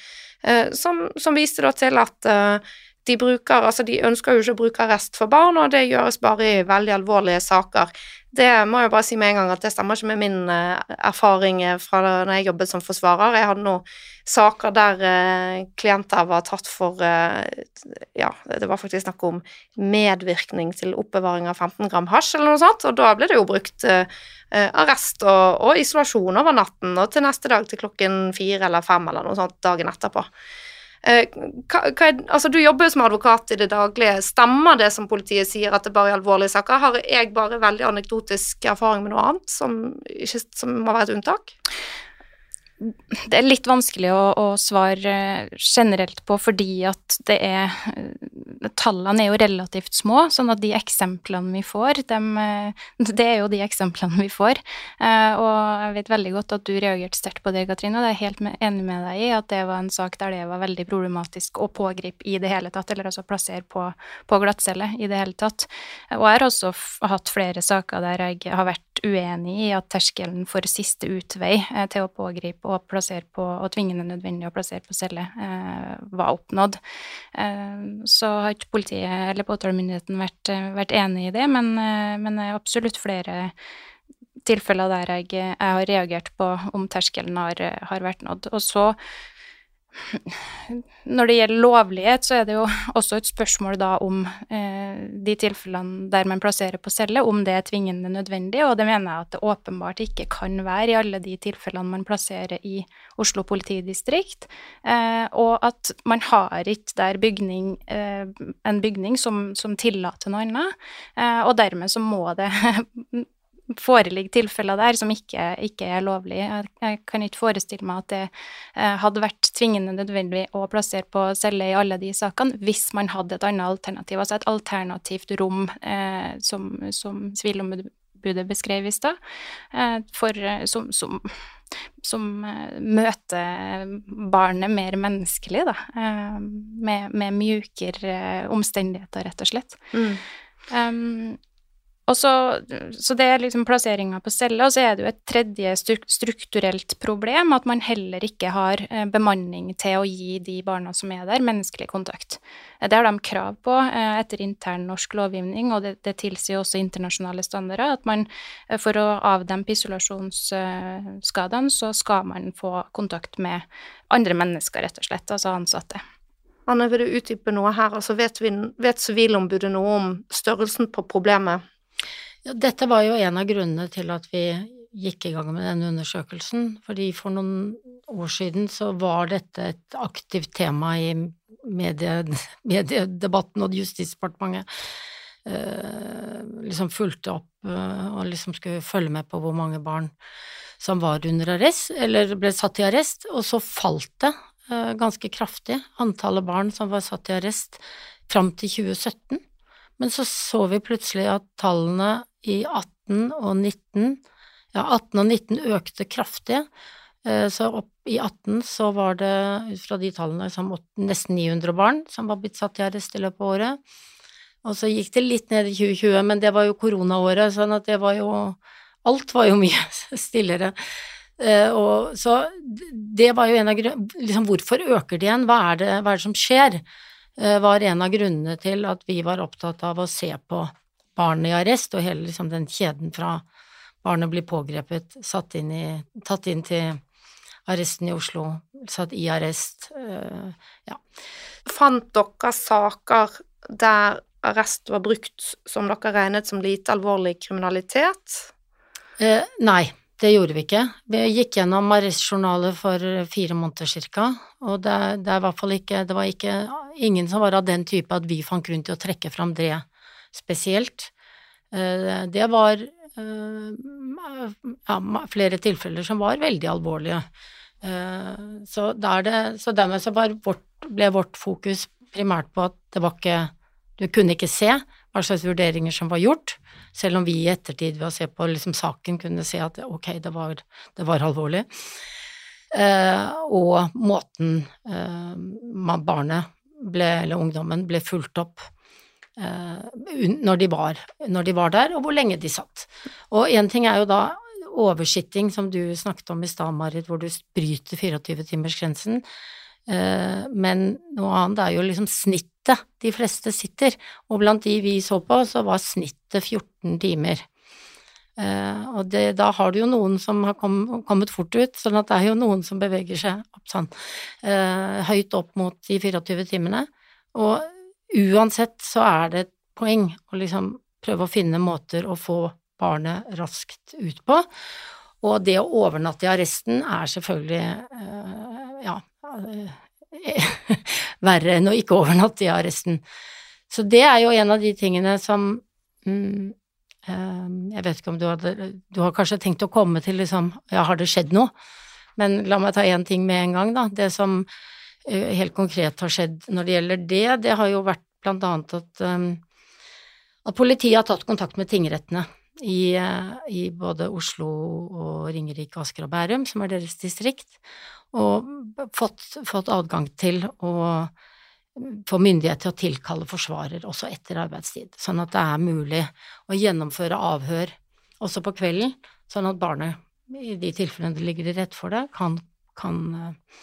eh, 0.47 0.68
som, 0.76 1.09
som 1.18 1.38
viste 1.38 1.64
da 1.66 1.73
til 1.75 1.99
at 1.99 2.28
eh, 2.30 2.76
de 3.09 3.17
bruker 3.21 3.65
Altså, 3.69 3.85
de 3.87 3.99
ønsker 4.05 4.37
jo 4.37 4.45
ikke 4.45 4.55
å 4.55 4.61
bruke 4.62 4.85
arrest 4.85 5.17
for 5.19 5.31
barn, 5.33 5.59
og 5.61 5.73
det 5.73 5.87
gjøres 5.88 6.21
bare 6.23 6.47
i 6.47 6.65
veldig 6.69 6.95
alvorlige 7.00 7.41
saker. 7.43 7.93
Det 8.38 8.49
må 8.69 8.83
jeg 8.83 8.91
bare 8.93 9.07
si 9.07 9.17
med 9.17 9.33
en 9.33 9.38
gang 9.41 9.50
at 9.55 9.62
det 9.65 9.71
stemmer 9.73 9.97
ikke 9.97 10.11
med 10.11 10.21
min 10.21 10.50
eh, 10.53 10.97
erfaring 11.09 11.62
eh, 11.65 11.79
fra 11.81 12.03
når 12.29 12.35
jeg 12.37 12.49
jobbet 12.51 12.71
som 12.71 12.85
forsvarer. 12.85 13.38
Jeg 13.38 13.49
hadde 13.49 13.64
noen 13.64 13.94
saker 14.29 14.75
der 14.77 15.05
eh, 15.09 15.62
klienter 15.81 16.29
var 16.29 16.44
tatt 16.44 16.68
for 16.68 17.01
Ja, 17.01 18.29
det 18.44 18.68
var 18.68 18.81
faktisk 18.81 19.07
snakk 19.07 19.25
om 19.25 19.40
medvirkning 19.81 20.75
til 20.77 20.92
oppbevaring 20.99 21.49
av 21.49 21.57
15 21.57 21.88
gram 21.88 22.11
hasj 22.12 22.37
eller 22.37 22.53
noe 22.53 22.61
sånt, 22.61 22.85
og 22.90 22.99
da 23.01 23.14
ble 23.16 23.31
det 23.31 23.38
jo 23.38 23.49
brukt 23.49 23.87
arrest 23.88 25.25
og, 25.25 25.61
og 25.64 25.81
isolasjon 25.81 26.40
over 26.40 26.57
natten 26.57 26.97
og 26.99 27.12
til 27.12 27.25
neste 27.25 27.51
dag 27.53 27.68
til 27.68 27.81
klokken 27.81 28.35
fire 28.37 28.68
eller 28.68 28.85
fem 28.85 29.09
eller 29.09 29.25
noe 29.25 29.38
sånt 29.38 29.57
dagen 29.64 29.88
etterpå. 29.88 30.25
Eh, 31.06 31.28
hva, 31.70 31.82
hva 31.92 32.08
er, 32.11 32.18
altså, 32.26 32.50
du 32.50 32.58
jobber 32.61 32.88
jo 32.88 32.94
som 32.96 33.04
advokat 33.06 33.54
i 33.54 33.61
det 33.61 33.70
daglige. 33.72 34.18
Stemmer 34.24 34.78
det 34.80 34.90
som 34.94 35.08
politiet 35.11 35.50
sier, 35.50 35.74
at 35.74 35.87
det 35.87 35.94
bare 35.94 36.12
er 36.12 36.18
alvorlige 36.18 36.54
saker? 36.56 36.82
Har 36.82 36.98
jeg 37.04 37.32
bare 37.37 37.61
veldig 37.62 37.87
anekdotisk 37.92 38.68
erfaring 38.72 39.06
med 39.06 39.14
noe 39.14 39.24
annet 39.30 39.52
som, 39.52 39.78
ikke, 40.08 40.42
som 40.58 40.74
må 40.82 40.94
være 40.94 41.11
et 41.11 41.16
unntak? 41.18 41.56
Det 42.79 43.35
er 43.35 43.47
litt 43.47 43.67
vanskelig 43.67 44.11
å, 44.14 44.23
å 44.38 44.47
svare 44.61 45.49
generelt 45.59 46.21
på 46.29 46.37
fordi 46.38 46.85
at 46.87 47.17
det 47.27 47.38
er 47.43 47.75
Tallene 48.79 49.23
er 49.23 49.29
jo 49.31 49.38
relativt 49.38 49.95
små, 49.95 50.25
sånn 50.35 50.51
at 50.51 50.61
de 50.62 50.73
eksemplene 50.75 51.53
vi 51.55 51.62
får, 51.67 52.01
dem, 52.11 52.33
det 53.19 53.25
er 53.25 53.37
jo 53.43 53.51
de 53.51 53.61
eksemplene 53.62 54.19
vi 54.19 54.29
får. 54.33 54.59
Eh, 54.99 55.38
Og 55.38 55.85
jeg 55.85 55.95
vet 55.99 56.11
veldig 56.11 56.33
godt 56.35 56.55
at 56.57 56.64
du 56.67 56.73
reagerte 56.75 57.21
sterkt 57.21 57.45
på 57.45 57.53
det, 57.55 57.67
Katrine, 57.71 57.99
og 57.99 58.07
det 58.07 58.11
er 58.11 58.17
jeg 58.17 58.23
helt 58.25 58.43
enig 58.71 58.87
med 58.88 59.07
deg 59.07 59.23
i, 59.23 59.31
at 59.37 59.49
det 59.53 59.62
var 59.69 59.83
en 59.83 59.93
sak 59.95 60.19
der 60.21 60.35
det 60.35 60.49
var 60.51 60.62
veldig 60.64 60.87
problematisk 60.91 61.62
å 61.62 61.71
pågripe 61.71 62.27
i 62.27 62.38
det 62.43 62.51
hele 62.51 62.73
tatt, 62.75 62.91
eller 62.95 63.11
altså 63.11 63.27
plassere 63.27 63.62
på, 63.62 63.87
på 64.27 64.43
glattcelle 64.43 64.91
i 64.99 65.11
det 65.11 65.23
hele 65.23 65.38
tatt. 65.38 65.69
Og 66.19 66.27
jeg 66.27 66.38
har 66.38 66.47
også 66.49 66.75
hatt 67.14 67.33
flere 67.33 67.62
saker 67.64 68.05
der 68.05 68.27
jeg 68.27 68.55
har 68.55 68.67
vært 68.69 68.88
uenig 69.04 69.54
i 69.66 69.70
at 69.76 69.88
terskelen 69.92 70.46
for 70.48 70.66
siste 70.68 71.08
utvei 71.11 71.54
eh, 71.61 71.87
til 71.92 72.06
å 72.06 72.12
pågripe 72.12 72.68
og 72.68 72.87
på, 72.88 73.44
og 73.44 73.70
tvingende 73.74 74.06
nødvendig 74.06 74.48
å 74.48 74.54
plassere 74.54 74.84
på 74.87 74.96
celle, 74.96 75.26
eh, 75.38 75.94
var 76.12 76.37
oppnådd. 76.37 76.78
Eh, 77.38 77.84
så 78.08 78.32
har 78.44 78.56
ikke 78.56 78.72
politiet 78.78 79.32
eller 79.32 79.48
påtalemyndigheten 79.48 80.20
vært, 80.20 80.52
vært 80.76 80.94
enig 80.96 81.28
i 81.28 81.34
det, 81.34 81.46
men, 81.50 81.74
men 81.74 82.38
det 82.38 82.48
er 82.48 82.58
absolutt 82.58 83.00
flere 83.00 83.50
tilfeller 84.48 84.88
der 84.88 85.11
jeg, 85.18 85.32
jeg 85.34 85.56
har 85.61 85.88
reagert 85.88 86.30
på 86.38 86.52
om 86.74 86.87
terskelen 86.88 87.37
har, 87.37 87.61
har 87.90 88.04
vært 88.04 88.24
nådd. 88.24 88.48
Og 88.54 88.62
så 88.64 88.87
når 91.09 91.29
det 91.29 91.37
gjelder 91.38 91.62
lovlighet, 91.62 92.27
så 92.27 92.38
er 92.38 92.46
det 92.48 92.55
jo 92.57 92.64
også 92.98 93.18
et 93.18 93.29
spørsmål 93.31 93.79
da 93.81 93.90
om 94.05 94.20
eh, 94.53 94.98
de 95.24 95.35
tilfellene 95.40 96.09
der 96.12 96.29
man 96.29 96.42
plasserer 96.42 96.79
på 96.83 96.92
celle, 96.92 97.22
om 97.24 97.40
det 97.46 97.55
er 97.55 97.64
tvingende 97.66 98.11
nødvendig, 98.12 98.62
og 98.66 98.77
det 98.79 98.87
mener 98.88 99.11
jeg 99.11 99.27
at 99.27 99.33
det 99.35 99.42
åpenbart 99.42 100.03
ikke 100.05 100.29
kan 100.33 100.61
være 100.66 100.92
i 100.92 100.98
alle 101.01 101.22
de 101.24 101.37
tilfellene 101.48 101.94
man 101.96 102.07
plasserer 102.09 102.59
i 102.62 102.83
Oslo 103.18 103.42
politidistrikt, 103.48 104.46
eh, 104.85 105.27
og 105.33 105.59
at 105.66 105.94
man 106.09 106.22
har 106.29 106.68
ikke 106.68 106.96
der 106.98 107.18
bygning, 107.22 107.74
eh, 107.88 108.29
en 108.68 108.83
bygning 108.85 109.18
som, 109.18 109.51
som 109.59 109.77
tillater 109.77 110.33
noe 110.33 110.44
annet, 110.46 110.79
eh, 111.16 111.42
og 111.42 111.57
dermed 111.59 111.90
så 111.90 112.03
må 112.03 112.22
det 112.38 112.53
foreligger 113.76 114.33
tilfeller 114.38 114.78
der 114.81 114.96
som 114.96 115.11
ikke, 115.12 115.50
ikke 115.66 115.88
er 115.98 116.04
lovlig. 116.04 116.38
Jeg, 116.40 116.68
jeg 116.81 117.00
kan 117.09 117.24
ikke 117.24 117.40
forestille 117.42 117.87
meg 117.88 118.04
at 118.04 118.09
det 118.12 118.22
eh, 118.24 118.96
hadde 119.02 119.22
vært 119.24 119.50
tvingende 119.59 119.94
nødvendig 119.96 120.46
å 120.57 120.64
plassere 120.72 121.09
på 121.11 121.26
celle 121.38 121.70
i 121.70 121.76
alle 121.76 122.00
de 122.00 122.14
sakene 122.16 122.59
hvis 122.64 122.88
man 122.96 123.11
hadde 123.12 123.37
et 123.37 123.46
annet 123.48 123.68
alternativ, 123.68 124.22
altså 124.22 124.38
et 124.38 124.48
alternativt 124.50 125.35
rom, 125.40 125.66
eh, 125.83 126.35
som, 126.44 126.70
som 126.94 127.28
Sivilombudet 127.37 128.46
beskrev 128.48 128.88
i 128.88 128.94
stad, 128.94 129.20
eh, 129.72 129.98
eh, 130.00 130.64
som, 130.70 130.88
som, 130.92 131.20
som 132.04 132.28
eh, 132.48 132.78
møter 132.81 133.92
barnet 134.33 134.72
mer 134.72 134.96
menneskelig, 135.00 135.66
da, 135.68 135.76
eh, 135.92 136.40
med, 136.40 137.12
med 137.12 137.37
mjukere 137.37 138.48
omstendigheter, 138.54 139.28
rett 139.28 139.44
og 139.44 139.52
slett. 139.52 139.78
Mm. 139.92 140.16
Um, 140.68 141.37
og 142.09 142.16
så, 142.16 142.31
så 142.97 143.14
det 143.18 143.25
er 143.29 143.42
liksom 143.42 143.66
plasseringa 143.68 144.21
på 144.25 144.31
cella. 144.33 144.64
og 144.66 144.73
så 144.73 144.81
er 144.81 144.97
det 144.97 145.03
jo 145.05 145.11
et 145.11 145.27
tredje 145.29 145.75
strukturelt 146.09 146.94
problem 147.05 147.53
at 147.53 147.68
man 147.68 147.83
heller 147.85 148.25
ikke 148.25 148.49
har 148.55 148.81
eh, 148.88 149.05
bemanning 149.12 149.75
til 149.77 149.99
å 150.01 150.07
gi 150.09 150.38
de 150.44 150.62
barna 150.64 150.94
som 150.97 151.12
er 151.12 151.27
der, 151.29 151.44
menneskelig 151.44 151.88
kontakt. 151.92 152.40
Eh, 152.81 152.88
Det 152.88 152.97
har 152.97 153.05
de 153.05 153.18
krav 153.21 153.61
på 153.61 153.77
eh, 153.77 154.18
etter 154.23 154.40
intern 154.40 154.87
norsk 154.88 155.14
lovgivning, 155.21 155.73
og 155.77 155.85
det, 155.85 155.99
det 156.03 156.16
tilsier 156.25 156.62
også 156.62 156.81
internasjonale 156.81 157.44
standarder, 157.44 157.99
at 157.99 158.05
man 158.09 158.25
for 158.81 158.97
å 158.97 159.21
avdempe 159.35 159.73
isolasjonsskadene, 159.77 161.71
så 161.71 161.92
skal 161.92 162.25
man 162.25 162.53
få 162.57 162.88
kontakt 162.97 163.37
med 163.38 163.61
andre 164.09 164.35
mennesker, 164.35 164.81
rett 164.83 164.99
og 164.99 165.05
slett, 165.05 165.29
altså 165.29 165.53
ansatte. 165.53 166.01
Anne, 166.68 166.88
vil 166.92 167.05
du 167.05 167.16
utdype 167.16 167.53
noe 167.53 167.73
her? 167.73 167.94
Altså, 167.97 168.16
vet, 168.16 168.40
vi, 168.44 168.51
vet 168.81 169.01
Sivilombudet 169.01 169.71
noe 169.73 169.97
om 169.97 170.14
størrelsen 170.33 170.90
på 170.92 171.05
problemet? 171.09 171.64
Dette 172.44 172.87
var 172.88 173.05
jo 173.05 173.16
en 173.18 173.40
av 173.40 173.48
grunnene 173.48 173.88
til 173.92 174.11
at 174.14 174.29
vi 174.33 174.44
gikk 174.98 175.29
i 175.29 175.35
gang 175.35 175.51
med 175.53 175.66
denne 175.66 175.90
undersøkelsen, 175.92 176.79
fordi 176.87 177.11
for 177.16 177.35
noen 177.35 177.74
år 178.09 178.31
siden 178.33 178.68
så 178.72 178.92
var 178.98 179.29
dette 179.31 179.72
et 179.74 179.98
aktivt 179.98 180.55
tema 180.57 180.94
i 181.01 181.12
medie, 181.68 182.22
mediedebatten 182.68 183.66
og 183.66 183.77
Justisdepartementet. 183.77 184.66
eh, 185.48 186.40
liksom 186.64 186.90
fulgte 186.92 187.33
opp 187.38 187.68
eh, 187.68 188.07
og 188.12 188.27
liksom 188.29 188.55
skulle 188.57 188.85
følge 188.85 189.12
med 189.12 189.29
på 189.29 189.40
hvor 189.40 189.55
mange 189.57 189.81
barn 189.81 190.11
som 190.79 191.01
var 191.01 191.24
under 191.27 191.55
arrest, 191.57 191.90
eller 191.90 192.35
ble 192.38 192.53
satt 192.55 192.79
i 192.79 192.87
arrest, 192.87 193.27
og 193.33 193.44
så 193.46 193.61
falt 193.62 194.12
det 194.22 194.33
eh, 194.70 194.92
ganske 194.98 195.31
kraftig, 195.33 195.81
antallet 195.98 196.46
barn 196.46 196.72
som 196.74 196.90
var 196.92 197.05
satt 197.05 197.31
i 197.31 197.38
arrest, 197.38 197.81
fram 198.29 198.53
til 198.61 198.70
2017. 198.92 199.40
Men 199.98 200.12
så 200.14 200.24
så 200.28 200.66
vi 200.70 200.80
plutselig 200.84 201.26
at 201.30 201.46
tallene 201.58 202.22
i 202.46 202.62
18 202.62 203.32
og 203.34 203.52
19, 203.56 204.18
ja, 204.76 204.84
18 204.84 205.22
og 205.22 205.26
19 205.26 205.74
økte 205.74 206.06
kraftig. 206.06 206.62
Eh, 207.26 207.48
så 207.52 207.70
opp 207.80 207.90
i 208.08 208.18
18 208.22 208.62
så 208.66 208.92
var 208.96 209.18
det, 209.20 209.34
ut 209.72 209.82
fra 209.82 209.98
de 210.00 210.12
tallene, 210.14 210.48
nesten 211.02 211.37
900 211.37 211.74
barn 211.76 212.04
som 212.11 212.30
var 212.30 212.38
blitt 212.40 212.58
satt 212.61 212.78
i 212.78 212.87
arrest 212.87 213.16
i 213.18 213.22
løpet 213.24 213.42
av 213.42 213.52
året. 213.52 213.98
Og 214.68 214.76
så 214.76 214.90
gikk 214.90 215.12
det 215.14 215.24
litt 215.24 215.52
ned 215.54 215.70
i 215.70 215.76
2020, 215.76 216.22
men 216.26 216.42
det 216.42 216.52
var 216.54 216.66
jo 216.68 216.78
koronaåret, 216.78 217.54
sånn 217.54 217.74
at 217.76 217.87
det 217.88 218.00
var 218.02 218.18
jo 218.18 218.32
Alt 219.08 219.30
var 219.32 219.46
jo 219.46 219.54
mye 219.61 220.18
stillere. 220.18 220.72
Uh, 221.38 221.70
og, 221.70 222.16
så 222.18 222.40
det 222.90 223.30
var 223.38 223.46
jo 223.46 223.61
en 223.61 223.70
av 223.70 223.76
grunnene 223.78 224.24
liksom, 224.26 224.48
Hvorfor 224.48 224.82
øker 224.82 225.20
det 225.20 225.28
igjen? 225.28 225.44
Hva 225.46 225.58
er 225.70 225.78
det, 225.78 225.90
hva 226.02 226.12
er 226.12 226.18
det 226.18 226.24
som 226.24 226.34
skjer? 226.34 226.80
Uh, 227.40 227.59
var 227.62 227.85
en 227.87 228.03
av 228.03 228.11
grunnene 228.11 228.57
til 228.59 228.87
at 228.88 229.05
vi 229.07 229.20
var 229.27 229.42
opptatt 229.42 229.85
av 229.87 230.01
å 230.03 230.09
se 230.11 230.31
på 230.38 230.62
barnet 231.18 231.51
i 231.53 231.57
arrest, 231.59 231.94
og 231.94 232.03
hele 232.03 232.27
liksom, 232.27 232.51
den 232.51 232.66
kjeden 232.70 233.12
fra 233.14 233.37
barnet 234.05 234.31
blir 234.33 234.46
pågrepet, 234.46 235.18
inn 235.59 235.70
i, 235.74 235.85
tatt 236.27 236.46
inn 236.51 236.62
til 236.66 236.98
arresten 237.68 238.09
i 238.09 238.14
Oslo, 238.14 238.46
satt 238.88 239.12
i 239.12 239.29
arrest, 239.31 239.90
uh, 239.96 240.51
ja. 240.88 240.98
Fant 241.68 242.11
dere 242.16 242.53
saker 242.55 243.38
der 243.68 244.22
arrest 244.48 244.90
var 244.90 245.03
brukt 245.05 245.55
som 245.68 245.88
dere 245.90 246.14
regnet 246.14 246.48
som 246.48 246.62
lite 246.62 246.94
alvorlig 246.94 247.37
kriminalitet? 247.42 248.38
Uh, 249.20 249.42
nei, 249.61 249.85
det 250.18 250.33
gjorde 250.33 250.54
vi 250.57 250.64
ikke. 250.64 250.83
Vi 251.07 251.20
gikk 251.31 251.61
gjennom 251.61 251.92
arrestjournaler 251.94 252.74
for 252.74 253.02
fire 253.31 253.54
måneder 253.54 253.87
cirka, 253.87 254.33
og 254.66 254.81
det, 254.83 255.22
det, 255.26 255.37
ikke 255.76 256.04
Det 256.04 256.16
var 256.16 256.24
ikke 256.24 256.54
ingen 256.96 257.28
som 257.28 257.40
var 257.40 257.54
av 257.54 257.64
den 257.64 257.85
type 257.85 258.14
at 258.14 258.26
vi 258.26 258.42
fant 258.42 258.64
grunn 258.64 258.83
til 258.83 258.96
å 258.96 258.98
trekke 258.98 259.31
fram 259.31 259.54
det 259.54 259.76
spesielt. 260.35 261.12
Eh, 261.72 262.26
det 262.26 262.48
var 262.50 262.83
eh, 262.83 263.68
ja, 264.88 264.98
flere 265.31 265.59
tilfeller 265.59 266.02
som 266.02 266.18
var 266.18 266.42
veldig 266.42 266.68
alvorlige. 266.68 267.22
Eh, 267.83 268.64
så, 268.66 268.92
det, 268.92 269.61
så 269.62 269.72
dermed 269.72 270.02
så 270.02 270.11
vårt, 270.11 270.66
ble 270.88 271.12
vårt 271.14 271.38
fokus 271.38 271.87
primært 272.12 272.50
på 272.54 272.66
at 272.66 272.76
det 272.94 273.04
var 273.04 273.14
ikke 273.18 273.38
du 273.98 274.07
kunne 274.14 274.37
ikke 274.37 274.50
se 274.50 274.70
hva 275.12 275.23
slags 275.25 275.47
vurderinger 275.47 275.94
som 275.94 276.11
var 276.11 276.21
gjort, 276.23 276.59
selv 276.94 277.21
om 277.21 277.27
vi 277.27 277.40
i 277.42 277.51
ettertid 277.53 277.99
ved 277.99 278.09
å 278.11 278.14
se 278.14 278.29
på 278.29 278.49
liksom 278.51 278.77
saken 278.77 279.18
kunne 279.23 279.44
se 279.47 279.61
at 279.64 279.81
ok, 279.85 280.14
det 280.25 280.33
var, 280.35 280.61
det 280.97 281.07
var 281.09 281.25
alvorlig. 281.25 281.64
Eh, 282.77 283.29
og 283.49 283.94
måten 283.97 284.59
eh, 284.85 285.37
barnet 286.05 286.51
ble, 286.85 287.12
eller 287.25 287.40
ungdommen 287.40 287.87
ble 287.88 288.01
fulgt 288.05 288.38
opp 288.42 288.61
eh, 289.40 289.81
når, 290.37 290.61
de 290.61 290.68
var, 290.71 291.01
når 291.27 291.49
de 291.49 291.57
var 291.57 291.73
der, 291.75 291.97
og 291.97 292.05
hvor 292.05 292.16
lenge 292.16 292.37
de 292.40 292.53
satt. 292.53 292.85
Og 293.33 293.49
én 293.49 293.71
ting 293.73 293.88
er 293.88 294.03
jo 294.03 294.11
da 294.11 294.23
oversitting, 294.79 295.49
som 295.51 295.71
du 295.73 295.97
snakket 295.97 296.31
om 296.35 296.44
i 296.44 296.51
stad, 296.51 296.77
Marit, 296.77 297.09
hvor 297.09 297.18
du 297.18 297.27
bryter 297.57 297.99
24-timersgrensen. 297.99 299.23
Eh, 299.88 300.44
men 300.53 300.90
noe 301.16 301.37
annet 301.42 301.62
er 301.64 301.77
jo 301.79 301.85
liksom 301.87 302.09
snittet 302.11 302.85
de 303.01 303.12
fleste 303.14 303.53
sitter, 303.57 303.94
og 304.29 304.42
blant 304.42 304.66
de 304.66 304.74
vi 304.85 304.98
så 305.05 305.22
på, 305.24 305.40
så 305.48 305.62
var 305.64 305.81
snittet 305.81 306.42
14 306.42 306.98
timer. 307.01 307.40
Eh, 308.38 308.83
og 308.92 309.09
det, 309.11 309.33
da 309.38 309.48
har 309.57 309.72
du 309.72 309.81
jo 309.81 309.88
noen 309.88 310.18
som 310.20 310.44
har 310.46 310.59
kommet 310.61 311.33
fort 311.33 311.57
ut, 311.57 311.81
sånn 311.81 311.96
at 311.98 312.11
det 312.11 312.18
er 312.18 312.29
jo 312.29 312.37
noen 312.38 312.62
som 312.66 312.83
beveger 312.83 313.18
seg 313.18 313.40
opp 313.57 313.64
sånn, 313.70 313.88
eh, 314.44 315.01
høyt 315.09 315.38
opp 315.38 315.57
mot 315.59 315.79
de 315.88 315.98
24 316.05 316.46
timene. 316.53 316.85
Og 317.40 317.64
uansett 318.18 318.77
så 318.85 319.03
er 319.07 319.33
det 319.33 319.46
et 319.46 319.55
poeng 319.79 320.11
å 320.29 320.38
liksom 320.38 320.74
prøve 321.05 321.24
å 321.24 321.33
finne 321.33 321.61
måter 321.62 322.05
å 322.05 322.18
få 322.18 322.42
barnet 322.79 323.27
raskt 323.40 323.96
ut 323.96 324.20
på. 324.27 324.42
Og 325.27 325.42
det 325.42 325.57
å 325.59 325.70
overnatte 325.81 326.29
i 326.29 326.31
arresten 326.31 326.83
er 326.85 327.09
selvfølgelig 327.11 327.62
ja, 328.85 329.01
verre 331.29 331.59
enn 331.59 331.71
å 331.71 331.77
ikke 331.77 331.99
overnatte 331.99 332.47
i 332.47 332.53
arresten. 332.53 333.03
Så 333.69 333.85
det 333.85 334.05
er 334.07 334.23
jo 334.25 334.33
en 334.33 334.55
av 334.55 334.62
de 334.62 334.73
tingene 334.77 335.19
som 335.21 335.51
mm, 336.09 336.47
eh, 337.11 337.49
Jeg 337.75 337.85
vet 337.85 338.01
ikke 338.01 338.14
om 338.14 338.21
du 338.21 338.25
hadde 338.25 338.71
Du 338.88 339.03
har 339.05 339.12
kanskje 339.12 339.37
tenkt 339.43 339.67
å 339.67 339.69
komme 339.69 340.01
til 340.01 340.17
liksom 340.17 340.49
Ja, 340.73 340.87
har 340.88 340.97
det 340.97 341.11
skjedd 341.12 341.35
noe? 341.37 341.53
Men 342.17 342.47
la 342.49 342.57
meg 342.62 342.73
ta 342.75 342.87
én 342.88 343.05
ting 343.05 343.27
med 343.29 343.43
en 343.43 343.59
gang, 343.59 343.75
da. 343.77 343.85
Det 343.93 344.09
som 344.11 344.41
helt 345.09 345.55
konkret 345.57 346.01
har 346.03 346.12
skjedd 346.12 346.49
når 346.53 346.67
det 346.67 346.73
gjelder 346.73 347.05
det, 347.12 347.29
det 347.45 347.53
har 347.61 347.69
jo 347.71 347.85
vært 347.87 348.03
blant 348.25 348.43
annet 348.45 348.75
at, 348.77 349.03
at 350.51 350.59
politiet 350.59 350.99
har 350.99 351.07
tatt 351.07 351.23
kontakt 351.29 351.57
med 351.57 351.71
tingrettene 351.71 352.27
i, 352.62 352.97
i, 353.49 353.71
både 353.71 354.09
Oslo 354.11 354.49
og 354.88 355.29
Ringerike, 355.35 355.81
Asker 355.81 356.07
og 356.07 356.12
Bærum, 356.12 356.47
som 356.49 356.64
er 356.64 356.75
deres 356.75 356.97
distrikt, 357.01 357.49
og 358.16 358.88
fått, 358.97 359.25
fått 359.47 359.68
adgang 359.73 360.09
til 360.16 360.44
å 360.64 360.73
få 362.09 362.18
myndighet 362.18 362.62
til 362.62 362.73
å 362.73 362.79
tilkalle 362.79 363.27
forsvarer 363.29 363.85
også 363.87 364.09
etter 364.11 364.40
arbeidstid, 364.42 364.97
sånn 364.99 365.23
at 365.23 365.33
det 365.35 365.42
er 365.42 365.62
mulig 365.62 366.03
å 366.49 366.57
gjennomføre 366.57 367.18
avhør 367.33 367.73
også 368.25 368.42
på 368.42 368.55
kvelden, 368.59 368.94
sånn 369.31 369.47
at 369.51 369.61
barnet, 369.61 370.01
i 370.29 370.57
de 370.61 370.73
tilfellene 370.75 371.16
det 371.16 371.25
ligger 371.25 371.51
i 371.51 371.55
rett 371.57 371.77
for 371.77 371.94
det, 371.94 372.03
kan, 372.16 372.35
kan 372.77 372.99
uh, 373.14 373.61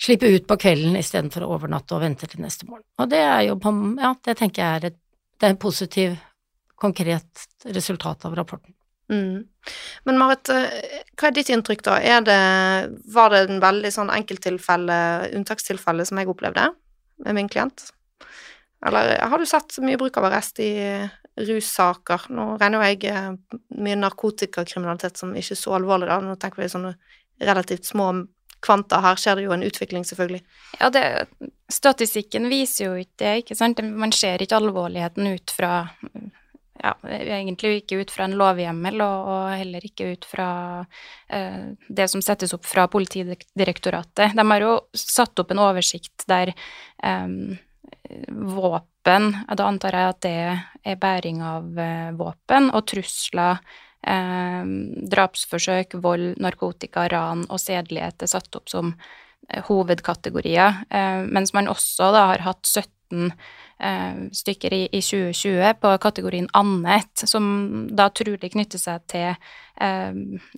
slippe 0.00 0.28
ut 0.28 0.48
på 0.48 0.58
kvelden 0.60 0.98
istedenfor 1.00 1.46
å 1.46 1.52
overnatte 1.56 1.96
og 1.96 2.02
vente 2.04 2.28
til 2.28 2.42
neste 2.44 2.68
morgen. 2.68 2.84
Og 3.00 3.08
det 3.12 3.22
er 3.22 3.46
jo 3.48 3.56
ja, 4.00 4.12
det 4.26 4.36
tenker 4.40 4.64
jeg 4.64 4.80
er 4.80 4.90
et, 4.90 4.98
det 5.40 5.48
er 5.48 5.54
en 5.54 5.62
positiv, 5.62 6.18
konkret 6.80 7.46
resultat 7.76 8.26
av 8.28 8.36
rapporten. 8.36 8.74
Mm. 9.10 9.44
Men 10.04 10.18
Marit, 10.18 10.48
eh, 10.48 11.00
hva 11.18 11.28
er 11.28 11.36
ditt 11.36 11.50
inntrykk, 11.52 11.82
da? 11.86 11.98
Det, 12.24 12.40
var 13.12 13.32
det 13.34 13.40
en 13.46 13.62
veldig 13.62 13.90
sånn 13.94 14.12
enkelttilfelle, 14.14 14.98
unntakstilfelle, 15.36 16.06
som 16.06 16.20
jeg 16.20 16.30
opplevde 16.30 16.70
med 17.26 17.36
min 17.36 17.50
klient? 17.50 17.90
Eller 18.86 19.18
har 19.18 19.38
du 19.38 19.46
sett 19.48 19.76
mye 19.84 19.98
bruk 20.00 20.16
av 20.16 20.30
arrest 20.30 20.60
i 20.64 20.72
russaker? 21.36 22.30
Nå 22.32 22.54
regner 22.60 22.78
jo 22.78 22.88
jeg 22.88 23.10
eh, 23.12 23.32
mye 23.82 23.98
narkotikakriminalitet 24.00 25.20
som 25.20 25.34
ikke 25.36 25.56
er 25.56 25.64
så 25.64 25.76
alvorlig, 25.76 26.08
da. 26.08 26.20
Nå 26.24 26.38
tenker 26.40 26.62
vi 26.62 26.70
sånne 26.72 26.94
relativt 27.40 27.90
små 27.90 28.12
kvanta. 28.64 29.00
Her 29.04 29.20
skjer 29.20 29.40
det 29.40 29.46
jo 29.48 29.54
en 29.56 29.64
utvikling, 29.66 30.04
selvfølgelig. 30.06 30.42
Ja, 30.78 30.90
det, 30.92 31.04
statistikken 31.72 32.48
viser 32.52 32.90
jo 32.90 32.98
ikke 33.00 33.24
det, 33.24 33.36
ikke 33.44 33.58
sant. 33.58 33.80
Man 33.82 34.12
ser 34.16 34.42
ikke 34.42 34.60
alvorligheten 34.60 35.28
ut 35.34 35.54
fra 35.56 35.88
ja, 36.82 36.94
egentlig 37.04 37.82
ikke 37.82 38.00
ut 38.00 38.12
fra 38.12 38.26
en 38.26 38.36
lovhjemmel, 38.40 39.00
og, 39.04 39.28
og 39.32 39.42
heller 39.60 39.84
ikke 39.84 40.12
ut 40.14 40.26
fra 40.28 40.50
eh, 41.28 41.72
det 41.88 42.06
som 42.12 42.22
settes 42.24 42.54
opp 42.56 42.66
fra 42.68 42.86
Politidirektoratet. 42.90 44.36
De 44.36 44.46
har 44.52 44.64
jo 44.64 44.76
satt 44.96 45.42
opp 45.42 45.52
en 45.52 45.62
oversikt 45.66 46.26
der 46.30 46.54
eh, 46.54 47.28
våpen 48.30 49.30
Da 49.48 49.66
antar 49.66 49.96
jeg 49.96 50.12
at 50.12 50.20
det 50.24 50.34
er 50.92 51.00
bæring 51.00 51.44
av 51.44 51.78
eh, 51.78 52.10
våpen, 52.16 52.70
og 52.74 52.86
trusler, 52.90 53.60
eh, 54.06 54.74
drapsforsøk, 55.14 55.98
vold, 56.02 56.34
narkotika, 56.42 57.08
ran 57.12 57.46
og 57.48 57.60
sedelighet 57.62 58.24
er 58.24 58.32
satt 58.32 58.56
opp 58.56 58.72
som 58.72 58.94
eh, 59.48 59.60
hovedkategorier, 59.68 60.84
eh, 60.88 61.26
mens 61.28 61.52
man 61.56 61.68
også 61.72 62.12
da 62.16 62.30
har 62.32 62.48
hatt 62.48 62.64
17 62.64 62.88
Eh, 63.10 63.36
stykker 64.32 64.74
i, 64.76 64.82
i, 64.92 65.00
2020 65.00 65.74
på 65.80 65.96
kategorien 66.02 66.48
annet, 66.52 67.24
som 67.24 67.88
da 67.96 68.10
trolig 68.12 68.52
knytter 68.52 68.80
seg 68.80 69.04
til 69.08 69.28
eh, 69.80 70.12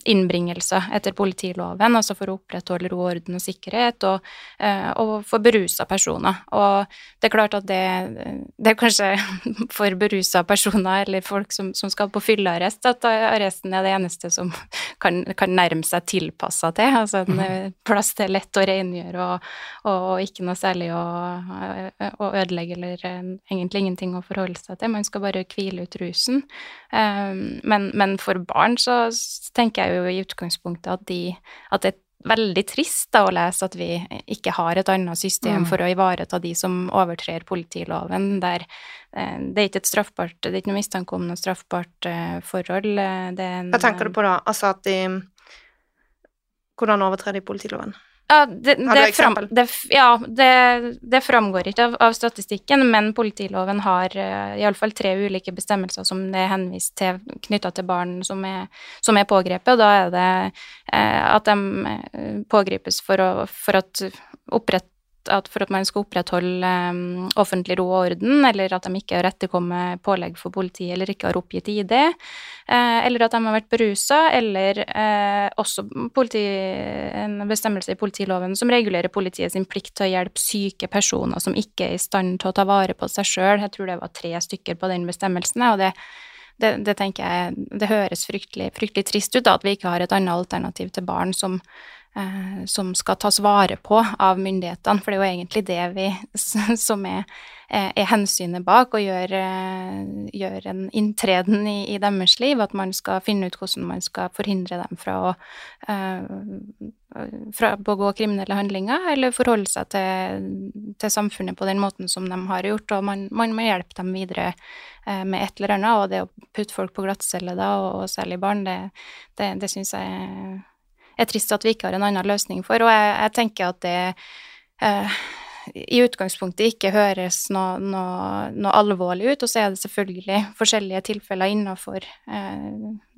innbringelser 0.05 0.89
etter 0.93 1.15
politiloven, 1.15 1.95
altså 1.95 2.15
for 2.17 2.31
å 2.31 2.37
opprettholde 2.37 2.91
ro, 2.91 3.01
orden 3.07 3.37
og 3.37 3.43
sikkerhet, 3.43 4.03
og, 4.09 4.33
eh, 4.59 4.89
og 4.99 5.13
for 5.27 5.43
berusa 5.43 5.87
personer. 5.89 6.43
Og 6.55 6.89
det 7.21 7.29
er 7.29 7.35
klart 7.35 7.57
at 7.57 7.67
det, 7.69 7.81
det 8.57 8.73
er 8.73 8.79
kanskje 8.79 9.13
for 9.77 9.97
berusa 9.99 10.43
personer 10.47 11.07
eller 11.07 11.25
folk 11.25 11.55
som, 11.55 11.73
som 11.77 11.91
skal 11.93 12.11
på 12.13 12.23
fyllearrest, 12.23 12.85
at 12.89 13.07
arresten 13.07 13.73
er 13.73 13.85
det 13.85 13.95
eneste 13.95 14.31
som 14.33 14.51
kan, 15.03 15.23
kan 15.37 15.55
nærme 15.55 15.85
seg 15.87 16.07
tilpassa 16.09 16.73
til. 16.75 16.99
Altså 17.03 17.23
en 17.23 17.37
mhm. 17.37 17.77
plass 17.87 18.13
til 18.17 18.33
lett 18.33 18.59
å 18.59 18.65
rengjøre 18.67 19.23
og, 19.23 19.51
og, 19.89 20.11
ikke 20.23 20.45
noe 20.45 20.57
særlig 20.57 20.91
å, 20.95 21.03
å 22.19 22.31
ødelegge 22.33 22.77
eller 22.77 23.12
egentlig 23.51 23.83
ingenting 23.83 24.15
å 24.17 24.23
forholde 24.25 24.59
seg 24.59 24.79
til, 24.81 24.91
man 24.93 25.05
skal 25.07 25.23
bare 25.25 25.45
hvile 25.49 25.85
ut 25.87 25.97
rusen. 26.01 26.43
Um, 26.91 27.59
men, 27.63 27.91
men, 27.97 28.17
for 28.21 28.39
barn 28.49 28.77
så 28.81 29.05
tenker 29.55 29.85
jeg 29.85 29.99
jo 29.99 30.09
i 30.11 30.23
utgangspunktet 30.23 30.91
at, 30.95 31.05
de, 31.09 31.35
at 31.73 31.85
det, 31.85 31.95
veldig 32.23 32.63
trist 32.69 33.09
da, 33.11 33.25
å 33.27 33.33
lese 33.35 33.65
at 33.67 33.73
vi 33.75 33.89
ikke 34.31 34.53
har 34.55 34.79
et 34.79 34.89
annet 34.89 35.19
system 35.19 35.63
Mm. 35.63 35.67
for 35.67 35.83
å 35.83 35.89
ivareta 35.91 36.39
de 36.39 36.53
som 36.55 36.89
overtrer 36.95 37.43
politiloven, 37.43 38.39
der 38.39 38.63
eh, 39.11 39.37
det 39.39 39.59
er 39.59 39.67
ikke 39.69 39.81
et 39.83 39.91
straffbart, 39.91 40.37
det 40.41 40.53
er 40.53 40.61
ikke 40.61 40.71
noe 40.71 40.79
mistanke 40.79 41.17
om 41.17 41.27
noe 41.27 41.35
straffbart 41.39 42.07
eh, 42.07 42.39
forhold. 42.39 42.97
eh, 42.97 43.31
Det 43.35 43.43
er 43.43 43.59
en, 43.59 43.71
Hva 43.73 43.81
tenker 43.83 44.07
du 44.07 44.15
på 44.15 44.23
da? 44.23 44.39
Altså 44.45 44.71
at 44.71 44.83
de 44.87 45.21
Hvordan 46.79 47.03
overtrer 47.05 47.35
de 47.35 47.41
politiloven? 47.45 47.93
Ja, 48.27 48.45
det, 48.45 48.75
det, 48.75 49.11
fram, 49.13 49.35
det, 49.51 49.67
ja, 49.89 50.19
det, 50.27 50.95
det 51.01 51.21
framgår 51.21 51.67
ikke 51.67 51.85
av, 51.85 51.97
av 51.99 52.13
statistikken, 52.15 52.85
men 52.89 53.11
politiloven 53.13 53.81
har 53.83 54.15
uh, 54.15 54.55
iallfall 54.57 54.95
tre 54.95 55.11
ulike 55.25 55.51
bestemmelser 55.53 56.07
som 56.07 56.23
det 56.31 56.39
er 56.45 56.53
henvist 56.53 56.95
til 56.97 57.19
knytta 57.47 57.73
til 57.75 57.85
barn 57.89 58.15
som 58.25 58.41
er, 58.47 58.71
som 59.03 59.19
er 59.19 59.27
pågrepet, 59.29 59.75
og 59.75 59.81
da 59.81 59.91
er 59.97 60.13
det 60.15 60.31
uh, 60.95 61.35
at 61.35 61.51
de 61.51 61.91
eh, 61.91 62.39
pågripes 62.49 63.01
for, 63.03 63.21
å, 63.21 63.45
for 63.49 63.81
at 63.83 64.05
opprett 64.53 64.87
at 65.31 65.47
for 65.51 65.63
at 65.63 65.71
man 65.73 65.85
skal 65.87 66.03
opprettholde 66.03 66.71
um, 66.91 67.27
offentlig 67.39 67.77
ro 67.79 67.85
og 67.91 67.99
orden, 68.07 68.43
eller 68.47 68.73
at 68.75 68.87
de 68.87 68.99
ikke 68.99 69.19
har 69.19 69.27
etterkommet 69.29 70.01
pålegg 70.03 70.35
for 70.39 70.53
politiet 70.53 70.95
eller 70.95 71.11
ikke 71.13 71.29
har 71.29 71.39
oppgitt 71.39 71.69
ID, 71.71 71.93
uh, 71.93 72.99
eller 73.05 73.25
at 73.25 73.35
de 73.35 73.41
har 73.45 73.57
vært 73.57 73.69
berusa, 73.71 74.19
eller 74.35 74.81
uh, 74.83 75.47
også 75.61 75.85
politi, 76.15 76.43
en 77.23 77.39
bestemmelse 77.49 77.95
i 77.95 77.99
politiloven 77.99 78.57
som 78.59 78.71
regulerer 78.73 79.13
politiet 79.13 79.53
sin 79.53 79.67
plikt 79.69 79.95
til 79.97 80.09
å 80.09 80.11
hjelpe 80.15 80.41
syke 80.41 80.91
personer 80.91 81.43
som 81.43 81.55
ikke 81.57 81.87
er 81.87 81.97
i 81.97 82.01
stand 82.01 82.39
til 82.41 82.51
å 82.51 82.57
ta 82.57 82.67
vare 82.67 82.97
på 82.97 83.09
seg 83.11 83.27
sjøl. 83.27 83.63
Jeg 83.63 83.73
tror 83.73 83.89
det 83.89 83.99
var 84.01 84.13
tre 84.13 84.35
stykker 84.43 84.79
på 84.79 84.91
den 84.91 85.07
bestemmelsen, 85.09 85.65
og 85.71 85.79
det, 85.81 85.93
det, 86.61 86.75
det 86.85 86.95
tenker 86.99 87.25
jeg 87.25 87.67
Det 87.79 87.89
høres 87.89 88.27
fryktelig, 88.29 88.71
fryktelig 88.77 89.07
trist 89.09 89.35
ut, 89.35 89.43
da, 89.45 89.57
at 89.57 89.65
vi 89.65 89.77
ikke 89.77 89.91
har 89.91 90.03
et 90.03 90.15
annet 90.15 90.35
alternativ 90.35 90.93
til 90.93 91.05
barn 91.07 91.33
som 91.37 91.59
eh, 91.59 92.02
som 92.69 92.91
skal 92.93 93.17
tas 93.17 93.39
vare 93.41 93.73
på 93.81 93.97
av 93.97 94.37
myndighetene, 94.37 95.01
for 95.01 95.09
det 95.09 95.17
er 95.17 95.21
jo 95.23 95.29
egentlig 95.31 95.63
det 95.65 95.85
vi 95.95 96.07
som 96.87 97.07
er, 97.09 97.23
er 97.25 97.53
er 97.73 98.05
hensynet 98.09 98.65
bak, 98.65 98.93
og 98.93 99.01
gjør, 99.01 99.31
eh, 99.33 100.01
gjør 100.37 100.67
en 100.69 100.81
inntreden 100.93 101.67
i, 101.67 101.77
i 101.95 101.99
deres 102.01 102.35
liv, 102.39 102.61
at 102.61 102.73
man 102.77 102.93
skal 102.93 103.21
finne 103.25 103.49
ut 103.49 103.57
hvordan 103.57 103.87
man 103.89 104.03
skal 104.03 104.29
forhindre 104.35 104.77
dem 104.83 104.99
fra 104.99 105.15
å 105.21 105.31
eh, 105.89 106.27
fra 107.53 107.75
begå 107.77 108.09
kriminelle 108.17 108.57
handlinger, 108.57 109.07
eller 109.13 109.33
forholde 109.33 109.69
seg 109.69 109.89
til, 109.93 110.47
til 111.01 111.13
samfunnet 111.13 111.57
på 111.57 111.67
den 111.69 111.81
måten 111.81 112.09
som 112.09 112.27
de 112.29 112.37
har 112.49 112.69
gjort, 112.69 112.97
og 112.97 113.07
man, 113.09 113.27
man 113.31 113.55
må 113.57 113.65
hjelpe 113.65 113.97
dem 113.97 114.13
videre 114.13 114.51
eh, 114.51 115.23
med 115.23 115.41
et 115.41 115.61
eller 115.61 115.77
annet, 115.77 115.95
og 115.97 116.13
det 116.13 116.23
å 116.25 116.31
putte 116.53 116.77
folk 116.77 116.93
på 116.93 117.07
glattcelle 117.07 117.57
da, 117.57 117.73
og, 117.81 118.03
og 118.03 118.11
særlig 118.11 118.41
barn, 118.43 118.65
det, 118.67 118.77
det, 119.39 119.55
det 119.61 119.71
syns 119.71 119.95
jeg 119.97 120.61
er 121.17 121.29
trist 121.29 121.53
at 121.55 121.65
vi 121.65 121.75
ikke 121.75 121.89
har 121.89 121.97
en 121.97 122.07
annen 122.09 122.27
løsning 122.27 122.63
for, 122.65 122.83
og 122.83 122.91
jeg, 122.91 123.13
jeg 123.19 123.35
tenker 123.39 123.71
at 123.71 123.81
det 123.85 123.97
eh, 124.81 125.23
i 125.71 126.01
utgangspunktet 126.03 126.73
ikke 126.73 126.91
høres 126.93 127.45
noe, 127.53 127.77
noe, 127.79 128.49
noe 128.51 128.73
alvorlig 128.75 129.31
ut, 129.31 129.45
og 129.45 129.51
så 129.51 129.61
er 129.61 129.71
det 129.71 129.79
selvfølgelig 129.79 130.39
forskjellige 130.57 131.03
tilfeller 131.07 131.53
innenfor 131.53 132.03
eh, 132.03 132.65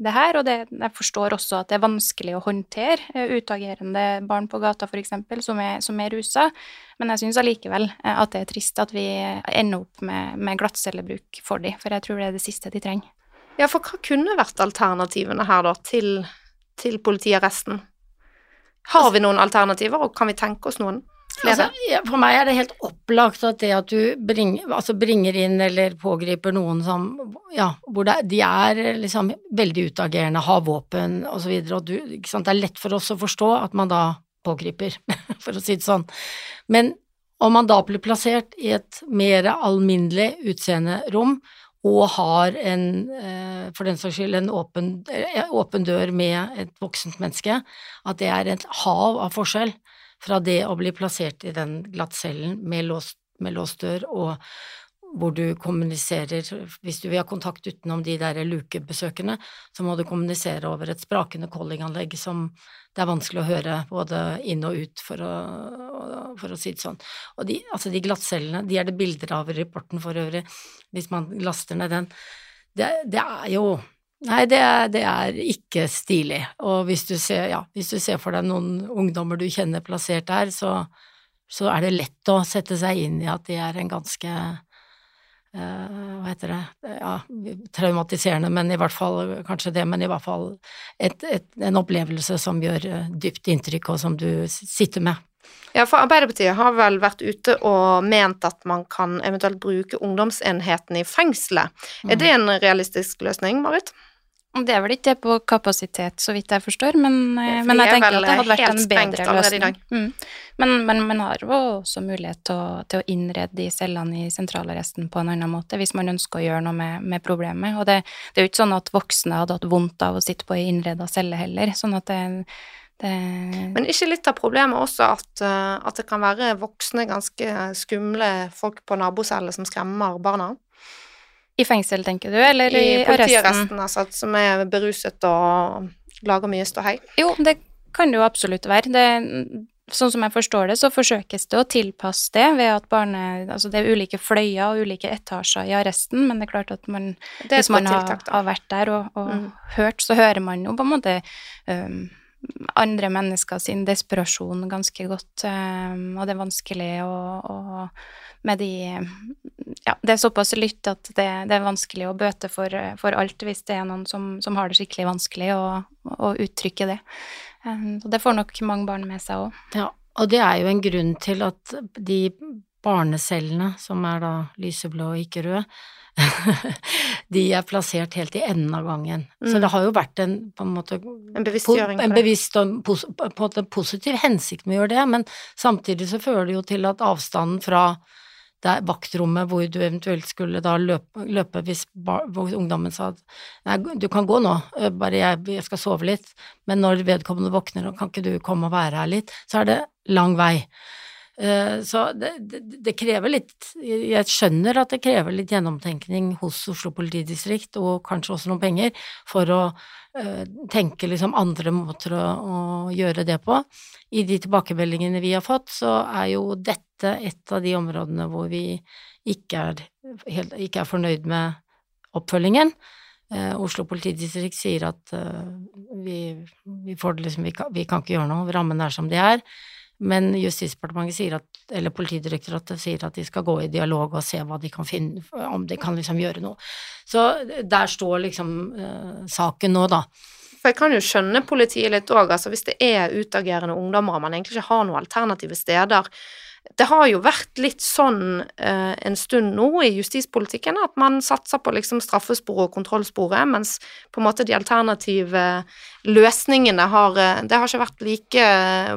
det 0.05 0.13
her, 0.13 0.39
og 0.39 0.45
det, 0.47 0.57
jeg 0.69 0.95
forstår 0.97 1.37
også 1.37 1.61
at 1.61 1.71
det 1.71 1.79
er 1.79 1.85
vanskelig 1.87 2.35
å 2.37 2.43
håndtere 2.45 3.01
eh, 3.15 3.35
utagerende 3.39 4.05
barn 4.29 4.49
på 4.51 4.61
gata, 4.63 4.89
eksempel, 4.95 5.41
som 5.43 5.59
som 5.81 5.99
er 5.99 6.13
rusa, 6.13 6.49
men 6.99 7.11
jeg 7.13 7.23
syns 7.23 7.39
allikevel 7.41 7.89
eh, 7.89 8.13
at 8.13 8.35
det 8.35 8.43
er 8.43 8.51
trist 8.53 8.79
at 8.79 8.93
vi 8.93 9.05
ender 9.15 9.83
opp 9.83 10.05
med, 10.05 10.37
med 10.37 10.59
glattcellebruk 10.61 11.41
for 11.43 11.63
dem, 11.63 11.77
for 11.81 11.95
jeg 11.95 12.05
tror 12.05 12.21
det 12.21 12.29
er 12.29 12.37
det 12.37 12.45
siste 12.45 12.71
de 12.73 12.83
trenger. 12.83 13.09
Ja, 13.55 13.69
for 13.71 13.79
hva 13.79 13.97
kunne 14.03 14.35
vært 14.35 14.59
alternativene 14.59 15.47
her, 15.47 15.63
da, 15.63 15.73
til, 15.87 16.25
til 16.79 16.99
politiarresten? 17.03 17.81
Har 18.93 19.11
vi 19.11 19.21
noen 19.23 19.41
alternativer, 19.41 20.05
og 20.05 20.15
kan 20.17 20.29
vi 20.29 20.37
tenke 20.37 20.69
oss 20.69 20.79
noen? 20.81 21.01
Altså, 21.43 21.67
for 22.07 22.19
meg 22.21 22.37
er 22.37 22.47
det 22.47 22.55
helt 22.55 22.73
opplagt 22.85 23.41
at 23.43 23.59
det 23.59 23.71
at 23.75 23.89
du 23.91 24.15
bringer, 24.23 24.69
altså 24.71 24.95
bringer 24.97 25.35
inn 25.35 25.57
eller 25.61 25.97
pågriper 25.99 26.53
noen 26.55 26.79
som 26.85 27.09
Ja, 27.55 27.73
hvor 27.83 28.07
det, 28.07 28.21
de 28.31 28.39
er 28.45 28.95
liksom 29.01 29.33
veldig 29.57 29.89
utagerende, 29.91 30.43
har 30.45 30.63
våpen 30.63 31.23
osv., 31.25 31.33
og, 31.33 31.41
så 31.43 31.51
videre, 31.51 31.79
og 31.79 31.89
du, 31.89 32.15
ikke 32.17 32.31
sant, 32.31 32.47
det 32.47 32.55
er 32.55 32.61
lett 32.61 32.79
for 32.79 32.95
oss 32.95 33.11
å 33.11 33.19
forstå 33.19 33.49
at 33.57 33.75
man 33.75 33.91
da 33.91 34.03
pågriper, 34.45 34.95
for 35.43 35.57
å 35.57 35.63
si 35.63 35.75
det 35.75 35.85
sånn. 35.85 36.05
Men 36.71 36.93
om 37.43 37.55
man 37.55 37.67
da 37.67 37.81
blir 37.83 38.03
plassert 38.03 38.55
i 38.61 38.71
et 38.77 39.01
mer 39.11 39.49
alminnelig 39.55 40.37
utseende 40.53 41.01
rom, 41.13 41.39
og 41.85 42.07
har 42.15 42.55
en, 42.57 42.85
eh, 43.13 43.71
for 43.77 43.85
den 43.85 43.97
saks 43.97 44.17
skyld, 44.17 44.35
en 44.35 44.49
åpen, 44.49 45.03
eh, 45.11 45.45
åpen 45.51 45.85
dør 45.85 46.11
med 46.11 46.57
et 46.57 46.71
voksent 46.81 47.19
menneske, 47.21 47.61
at 48.05 48.17
det 48.17 48.27
er 48.27 48.47
et 48.47 48.65
hav 48.83 49.19
av 49.21 49.33
forskjell 49.33 49.73
fra 50.19 50.39
det 50.39 50.63
å 50.65 50.77
bli 50.77 50.91
plassert 50.91 51.45
i 51.45 51.51
den 51.51 51.83
glattcellen 51.83 52.63
med 52.63 52.89
med 53.39 53.53
låst 53.53 53.79
dør, 53.79 54.03
og 54.09 54.37
hvor 55.15 55.31
du 55.31 55.55
kommuniserer 55.55 56.43
Hvis 56.83 57.01
du 57.01 57.09
vil 57.09 57.19
ha 57.19 57.23
kontakt 57.23 57.67
utenom 57.67 58.03
de 58.03 58.17
der 58.17 58.43
lukebesøkene, 58.43 59.37
så 59.75 59.83
må 59.83 59.95
du 59.95 60.03
kommunisere 60.03 60.65
over 60.65 60.89
et 60.89 60.99
sprakende 60.99 61.49
callinganlegg 61.51 62.17
som 62.17 62.49
det 62.95 63.03
er 63.03 63.09
vanskelig 63.09 63.41
å 63.41 63.49
høre 63.49 63.79
både 63.89 64.19
inn 64.47 64.63
og 64.67 64.77
ut, 64.79 65.01
for 65.03 65.19
å, 65.19 65.33
for 66.39 66.55
å 66.55 66.59
si 66.59 66.71
det 66.75 66.83
sånn. 66.83 66.99
Og 67.35 67.49
de, 67.49 67.59
altså 67.75 67.91
de 67.91 68.01
glattcellene, 68.03 68.63
de 68.69 68.79
er 68.79 68.87
det 68.87 68.95
bilder 68.95 69.33
av 69.35 69.51
i 69.51 69.57
rapporten 69.57 69.99
for 70.03 70.15
øvrig, 70.19 70.45
hvis 70.95 71.11
man 71.11 71.27
laster 71.43 71.79
ned 71.79 71.91
den. 71.91 72.07
Det, 72.75 72.91
det 73.11 73.21
er 73.21 73.51
jo 73.55 73.67
Nei, 74.25 74.45
det 74.49 74.57
er, 74.57 74.87
det 74.89 75.01
er 75.05 75.35
ikke 75.37 75.83
stilig. 75.91 76.39
Og 76.65 76.85
hvis 76.87 77.03
du, 77.05 77.13
ser, 77.21 77.49
ja, 77.51 77.59
hvis 77.75 77.91
du 77.91 77.99
ser 78.01 78.17
for 78.17 78.33
deg 78.33 78.47
noen 78.47 78.87
ungdommer 78.87 79.37
du 79.37 79.43
kjenner 79.51 79.83
plassert 79.85 80.25
der, 80.31 80.49
så, 80.55 80.71
så 81.51 81.67
er 81.69 81.83
det 81.83 81.91
lett 81.93 82.31
å 82.31 82.39
sette 82.47 82.77
seg 82.79 83.03
inn 83.03 83.19
i 83.21 83.29
at 83.29 83.43
de 83.45 83.59
er 83.61 83.77
en 83.77 83.91
ganske 83.91 84.31
hva 85.55 86.31
heter 86.31 86.51
det, 86.51 86.95
ja, 86.99 87.13
traumatiserende, 87.75 88.49
men 88.51 88.71
i 88.71 88.79
hvert 88.79 88.93
fall 88.93 89.37
kanskje 89.47 89.71
det, 89.75 89.85
men 89.87 90.03
i 90.03 90.09
hvert 90.11 90.23
fall 90.25 90.49
et, 90.99 91.23
et, 91.23 91.47
en 91.63 91.79
opplevelse 91.79 92.39
som 92.41 92.59
gjør 92.63 92.89
eh, 92.89 93.07
dypt 93.11 93.47
inntrykk, 93.53 93.93
og 93.93 94.01
som 94.01 94.17
du 94.19 94.45
sitter 94.51 95.05
med. 95.05 95.21
Ja, 95.75 95.83
for 95.83 95.99
Arbeiderpartiet 95.99 96.55
har 96.55 96.75
vel 96.77 97.01
vært 97.03 97.21
ute 97.21 97.57
og 97.67 98.05
ment 98.07 98.45
at 98.47 98.63
man 98.67 98.85
kan 98.91 99.17
eventuelt 99.27 99.59
bruke 99.63 99.99
ungdomsenheten 99.99 101.01
i 101.01 101.03
fengselet. 101.07 101.73
Er 102.07 102.19
det 102.19 102.31
en 102.31 102.47
realistisk 102.63 103.25
løsning, 103.25 103.59
Marit? 103.65 103.91
Det 104.55 104.71
er 104.71 104.79
vel 104.85 104.93
ikke 104.95 105.09
det 105.09 105.19
på 105.19 105.35
kapasitet, 105.43 106.21
så 106.23 106.31
vidt 106.35 106.53
jeg 106.55 106.63
forstår, 106.63 106.95
men, 106.95 107.15
eh, 107.41 107.59
men 107.67 107.81
jeg 107.81 107.89
er 107.89 107.97
tenker 107.97 108.15
at 108.15 108.23
det 108.23 108.35
hadde 108.37 108.51
vært 108.53 108.69
en 108.69 108.85
bedre 108.93 109.25
løsning. 109.35 109.75
Mm. 109.91 110.05
Men, 110.61 110.71
men 110.87 111.01
man 111.09 111.23
har 111.25 111.43
jo 111.43 111.49
også 111.51 111.99
mulighet 112.05 112.39
til 112.47 112.55
å, 112.55 112.69
til 112.87 113.01
å 113.01 113.05
innrede 113.11 113.51
de 113.59 113.67
cellene 113.73 114.21
i 114.23 114.31
sentralarresten 114.31 115.09
på 115.11 115.19
en 115.19 115.33
annen 115.33 115.51
måte, 115.51 115.75
hvis 115.81 115.91
man 115.97 116.13
ønsker 116.13 116.39
å 116.39 116.45
gjøre 116.45 116.63
noe 116.69 116.77
med, 116.77 117.03
med 117.03 117.25
problemet. 117.25 117.75
Og 117.75 117.83
det, 117.89 117.99
det 118.31 118.39
er 118.39 118.47
jo 118.47 118.53
ikke 118.53 118.63
sånn 118.63 118.77
at 118.77 118.93
voksne 118.95 119.43
hadde 119.43 119.59
hatt 119.59 119.67
vondt 119.75 120.07
av 120.07 120.21
å 120.21 120.23
sitte 120.23 120.47
på 120.47 120.55
ei 120.55 120.69
innreda 120.71 121.09
celle 121.11 121.41
heller, 121.41 121.75
sånn 121.75 121.99
at 121.99 122.07
det, 122.07 122.21
det 123.03 123.15
Men 123.75 123.91
ikke 123.91 124.07
litt 124.07 124.31
av 124.31 124.39
problemet 124.39 124.79
også 124.79 125.11
at, 125.17 125.31
eh, 125.43 125.73
at 125.83 125.99
det 125.99 126.07
kan 126.07 126.23
være 126.23 126.55
voksne, 126.63 127.09
ganske 127.11 127.71
skumle 127.75 128.31
folk 128.55 128.85
på 128.87 129.03
nabocelle 129.03 129.51
som 129.51 129.67
skremmer 129.67 130.15
barna? 130.23 130.53
I 131.57 131.65
fengsel, 131.65 132.03
tenker 132.03 132.31
du, 132.33 132.37
eller 132.43 132.73
i, 132.73 132.81
I 132.81 132.95
arresten? 133.03 133.13
politiarresten, 133.13 133.79
altså, 133.79 134.03
som 134.11 134.35
er 134.35 134.65
beruset 134.67 135.23
og 135.29 135.87
lager 136.27 136.51
mye 136.51 136.65
ståhei. 136.67 136.97
Jo, 137.19 137.29
det 137.39 137.57
kan 137.95 138.11
det 138.11 138.19
jo 138.19 138.25
absolutt 138.25 138.65
være. 138.67 138.91
Det, 138.91 139.05
sånn 139.95 140.11
som 140.11 140.25
jeg 140.25 140.33
forstår 140.33 140.67
det, 140.71 140.75
så 140.81 140.89
forsøkes 140.91 141.47
det 141.51 141.59
å 141.61 141.63
tilpasse 141.69 142.33
det 142.35 142.47
ved 142.57 142.71
at 142.73 142.89
barne... 142.91 143.45
Altså 143.53 143.69
det 143.71 143.83
er 143.83 143.91
ulike 143.93 144.17
fløyer 144.19 144.73
og 144.73 144.81
ulike 144.83 145.07
etasjer 145.13 145.69
i 145.69 145.75
arresten, 145.77 146.25
men 146.27 146.41
det 146.41 146.47
er 146.49 146.51
klart 146.57 146.73
at 146.75 146.87
man 146.91 147.13
Hvis 147.47 147.69
man 147.71 147.87
har, 147.87 148.17
har 148.27 148.43
vært 148.47 148.67
der 148.73 148.91
og, 148.97 149.07
og 149.15 149.31
Mm. 149.35 149.51
hørt, 149.77 150.01
så 150.01 150.15
hører 150.17 150.41
man 150.43 150.65
jo 150.65 150.75
på 150.75 150.83
en 150.83 150.91
måte 150.91 151.15
um, 151.69 152.09
andre 152.75 153.09
mennesker 153.13 153.59
sin 153.61 153.85
desperasjon 153.87 154.67
ganske 154.71 155.07
godt, 155.09 155.45
um, 155.47 156.15
og 156.19 156.27
det 156.27 156.35
er 156.35 156.41
vanskelig 156.41 156.91
å, 157.05 157.15
å 157.41 157.87
med 158.45 158.61
de 158.61 158.71
Ja, 159.85 159.95
det 160.01 160.15
er 160.15 160.21
såpass 160.21 160.53
lytt 160.57 160.87
at 160.89 161.09
det, 161.17 161.25
det 161.49 161.55
er 161.55 161.65
vanskelig 161.65 162.07
å 162.09 162.17
bøte 162.17 162.49
for, 162.49 162.73
for 163.01 163.17
alt 163.17 163.41
hvis 163.45 163.63
det 163.65 163.79
er 163.79 163.87
noen 163.89 164.05
som, 164.09 164.35
som 164.41 164.57
har 164.59 164.69
det 164.69 164.77
skikkelig 164.79 165.07
vanskelig, 165.09 165.49
å, 165.57 165.65
å 166.15 166.31
uttrykke 166.41 166.87
det. 166.89 166.99
Og 167.65 168.07
det 168.13 168.21
får 168.21 168.37
nok 168.37 168.61
mange 168.69 168.85
barn 168.89 169.07
med 169.09 169.21
seg 169.23 169.47
òg. 169.47 169.59
Ja, 169.77 169.89
og 170.21 170.29
det 170.31 170.41
er 170.41 170.61
jo 170.61 170.69
en 170.69 170.81
grunn 170.85 171.13
til 171.21 171.41
at 171.45 171.75
de 171.97 172.19
barnecellene, 172.85 173.73
som 173.81 174.05
er 174.05 174.21
da 174.21 174.33
lyseblå 174.61 175.13
og 175.13 175.21
ikke 175.25 175.45
røde, 175.47 175.65
de 177.35 177.43
er 177.53 177.65
plassert 177.67 178.15
helt 178.15 178.35
i 178.39 178.43
enden 178.45 178.73
av 178.77 178.87
gangen. 178.87 179.25
Så 179.43 179.57
Mm. 179.57 179.61
det 179.61 179.71
har 179.73 179.83
jo 179.83 179.91
vært 179.91 180.19
en 180.23 180.35
på 180.55 180.63
en 180.63 180.73
måte 180.75 180.99
En 181.35 181.43
bevisstgjøring 181.43 181.99
en 182.01 182.15
bevisst 182.15 182.55
og 182.55 182.83
pos, 182.83 183.05
på 183.05 183.25
en 183.25 183.39
måte 183.39 183.63
positiv 183.67 184.15
hensikt 184.21 184.65
med 184.65 184.77
å 184.77 184.79
gjøre 184.81 184.95
det, 184.95 185.07
men 185.09 185.25
samtidig 185.57 186.07
så 186.09 186.21
fører 186.21 186.45
det 186.45 186.53
jo 186.55 186.61
til 186.61 186.85
at 186.85 187.03
avstanden 187.03 187.61
fra 187.61 187.97
det 188.65 188.71
er 188.71 188.85
vaktrommet 188.87 189.49
hvor 189.49 189.65
du 189.69 189.77
eventuelt 189.77 190.25
skulle 190.25 190.61
da 190.63 190.75
løpe, 190.81 191.25
løpe 191.29 191.61
hvis 191.67 191.85
bar, 191.93 192.25
hvor 192.33 192.49
ungdommen 192.55 192.93
sa 192.93 193.11
nei, 193.67 193.77
du 193.77 194.07
kan 194.09 194.25
gå 194.25 194.39
nå, 194.41 194.55
bare 194.97 195.19
jeg, 195.19 195.43
jeg, 195.59 195.65
skal 195.67 195.81
sove 195.81 196.07
litt, 196.09 196.31
men 196.65 196.81
når 196.81 197.03
vedkommende 197.05 197.53
våkner, 197.53 197.91
kan 197.99 198.09
ikke 198.09 198.25
du 198.25 198.31
komme 198.39 198.69
og 198.69 198.73
være 198.73 199.03
her 199.03 199.11
litt, 199.11 199.33
så 199.51 199.61
er 199.61 199.69
det 199.69 199.79
lang 200.09 200.33
vei. 200.39 200.65
Eh, 201.37 201.81
så 201.81 202.13
det, 202.13 202.31
det, 202.39 202.61
det, 202.79 202.93
krever 202.95 203.27
litt 203.33 203.73
Jeg 203.83 204.23
skjønner 204.31 204.77
at 204.79 204.93
det 204.93 205.01
krever 205.03 205.35
litt 205.35 205.51
gjennomtenkning 205.51 206.29
hos 206.39 206.61
Oslo 206.71 206.93
politidistrikt, 206.95 207.75
og 207.81 208.05
kanskje 208.07 208.35
også 208.37 208.51
noen 208.51 208.61
penger, 208.61 208.93
for 209.27 209.51
å 209.51 209.59
uh, 209.73 210.45
tenke 210.71 211.09
liksom 211.11 211.35
andre 211.35 211.73
måter 211.75 212.15
å, 212.15 212.23
å, 212.23 212.55
gjøre 212.95 213.27
det 213.27 213.41
på. 213.43 213.59
I 214.15 214.23
de 214.23 214.39
tilbakemeldingene 214.45 215.19
vi 215.23 215.35
har 215.35 215.43
fått, 215.43 215.73
så 215.75 215.97
er 216.07 216.31
jo 216.37 216.55
dette 216.55 217.17
et 217.19 217.51
av 217.51 217.63
de 217.65 217.75
områdene 217.75 218.29
hvor 218.31 218.47
vi 218.47 218.79
ikke 219.27 219.69
er, 219.73 219.85
helt, 220.31 220.55
ikke 220.55 220.85
er 220.85 220.87
fornøyd 220.93 221.27
med 221.27 221.59
oppfølgingen. 222.15 222.71
Eh, 223.35 223.53
Oslo 223.59 223.83
politidistrikt 223.89 224.55
sier 224.55 224.87
at 224.87 225.11
vi, 226.05 226.19
vi, 226.63 226.95
får 226.95 227.17
det 227.17 227.27
liksom, 227.27 227.47
vi 227.49 227.55
kan, 227.57 227.73
vi 227.75 227.83
kan, 227.89 228.05
ikke 228.05 228.15
gjøre 228.15 228.31
noe, 228.31 228.47
rammene 228.55 228.87
er 228.87 228.95
som 228.95 229.11
de 229.11 229.19
er. 229.19 229.43
Men 230.03 230.33
Justisdepartementet 230.35 231.15
sier 231.15 231.37
at, 231.37 231.45
eller 231.71 231.93
Politidirektoratet 231.95 232.81
sier 232.81 233.03
at 233.07 233.15
de 233.15 233.23
skal 233.25 233.45
gå 233.47 233.55
i 233.63 233.71
dialog 233.71 234.17
og 234.17 234.23
se 234.25 234.41
hva 234.43 234.59
de 234.61 234.71
kan 234.73 234.87
finne, 234.87 235.23
om 235.47 235.63
de 235.67 235.77
kan 235.79 235.95
liksom 235.95 236.19
gjøre 236.19 236.43
noe. 236.43 236.57
Så 237.07 237.23
der 237.63 237.91
står 237.91 238.25
liksom 238.27 238.55
uh, 238.75 239.21
saken 239.31 239.75
nå, 239.77 239.85
da. 239.91 240.03
For 240.59 240.73
jeg 240.73 240.79
kan 240.79 240.95
jo 240.95 241.03
skjønne 241.03 241.45
politiet 241.47 241.93
litt 241.93 242.11
òg, 242.11 242.31
altså 242.33 242.51
hvis 242.51 242.65
det 242.67 242.75
er 242.81 243.13
utagerende 243.13 243.77
ungdommer 243.77 244.17
og 244.17 244.25
man 244.25 244.33
egentlig 244.33 244.57
ikke 244.57 244.69
har 244.71 244.87
noen 244.87 244.99
alternative 244.99 245.55
steder 245.55 246.09
det 246.75 246.87
har 246.89 247.05
jo 247.07 247.21
vært 247.23 247.59
litt 247.61 247.83
sånn 247.83 248.41
eh, 248.41 248.93
en 249.07 249.15
stund 249.19 249.53
nå 249.55 249.69
i 249.85 249.93
justispolitikken 249.95 250.79
at 250.81 250.95
man 250.99 251.21
satser 251.23 251.61
på 251.63 251.71
liksom 251.75 252.01
straffesporet 252.03 252.67
og 252.67 252.75
kontrollsporet, 252.75 253.47
mens 253.47 253.77
på 254.11 254.21
en 254.21 254.27
måte 254.27 254.45
de 254.47 254.55
alternative 254.57 255.45
løsningene 256.09 256.89
har 256.91 257.19
eh, 257.21 257.43
Det 257.47 257.59
har 257.59 257.69
ikke 257.69 257.83
vært 257.85 258.05
like 258.07 258.47
eh, 258.49 258.95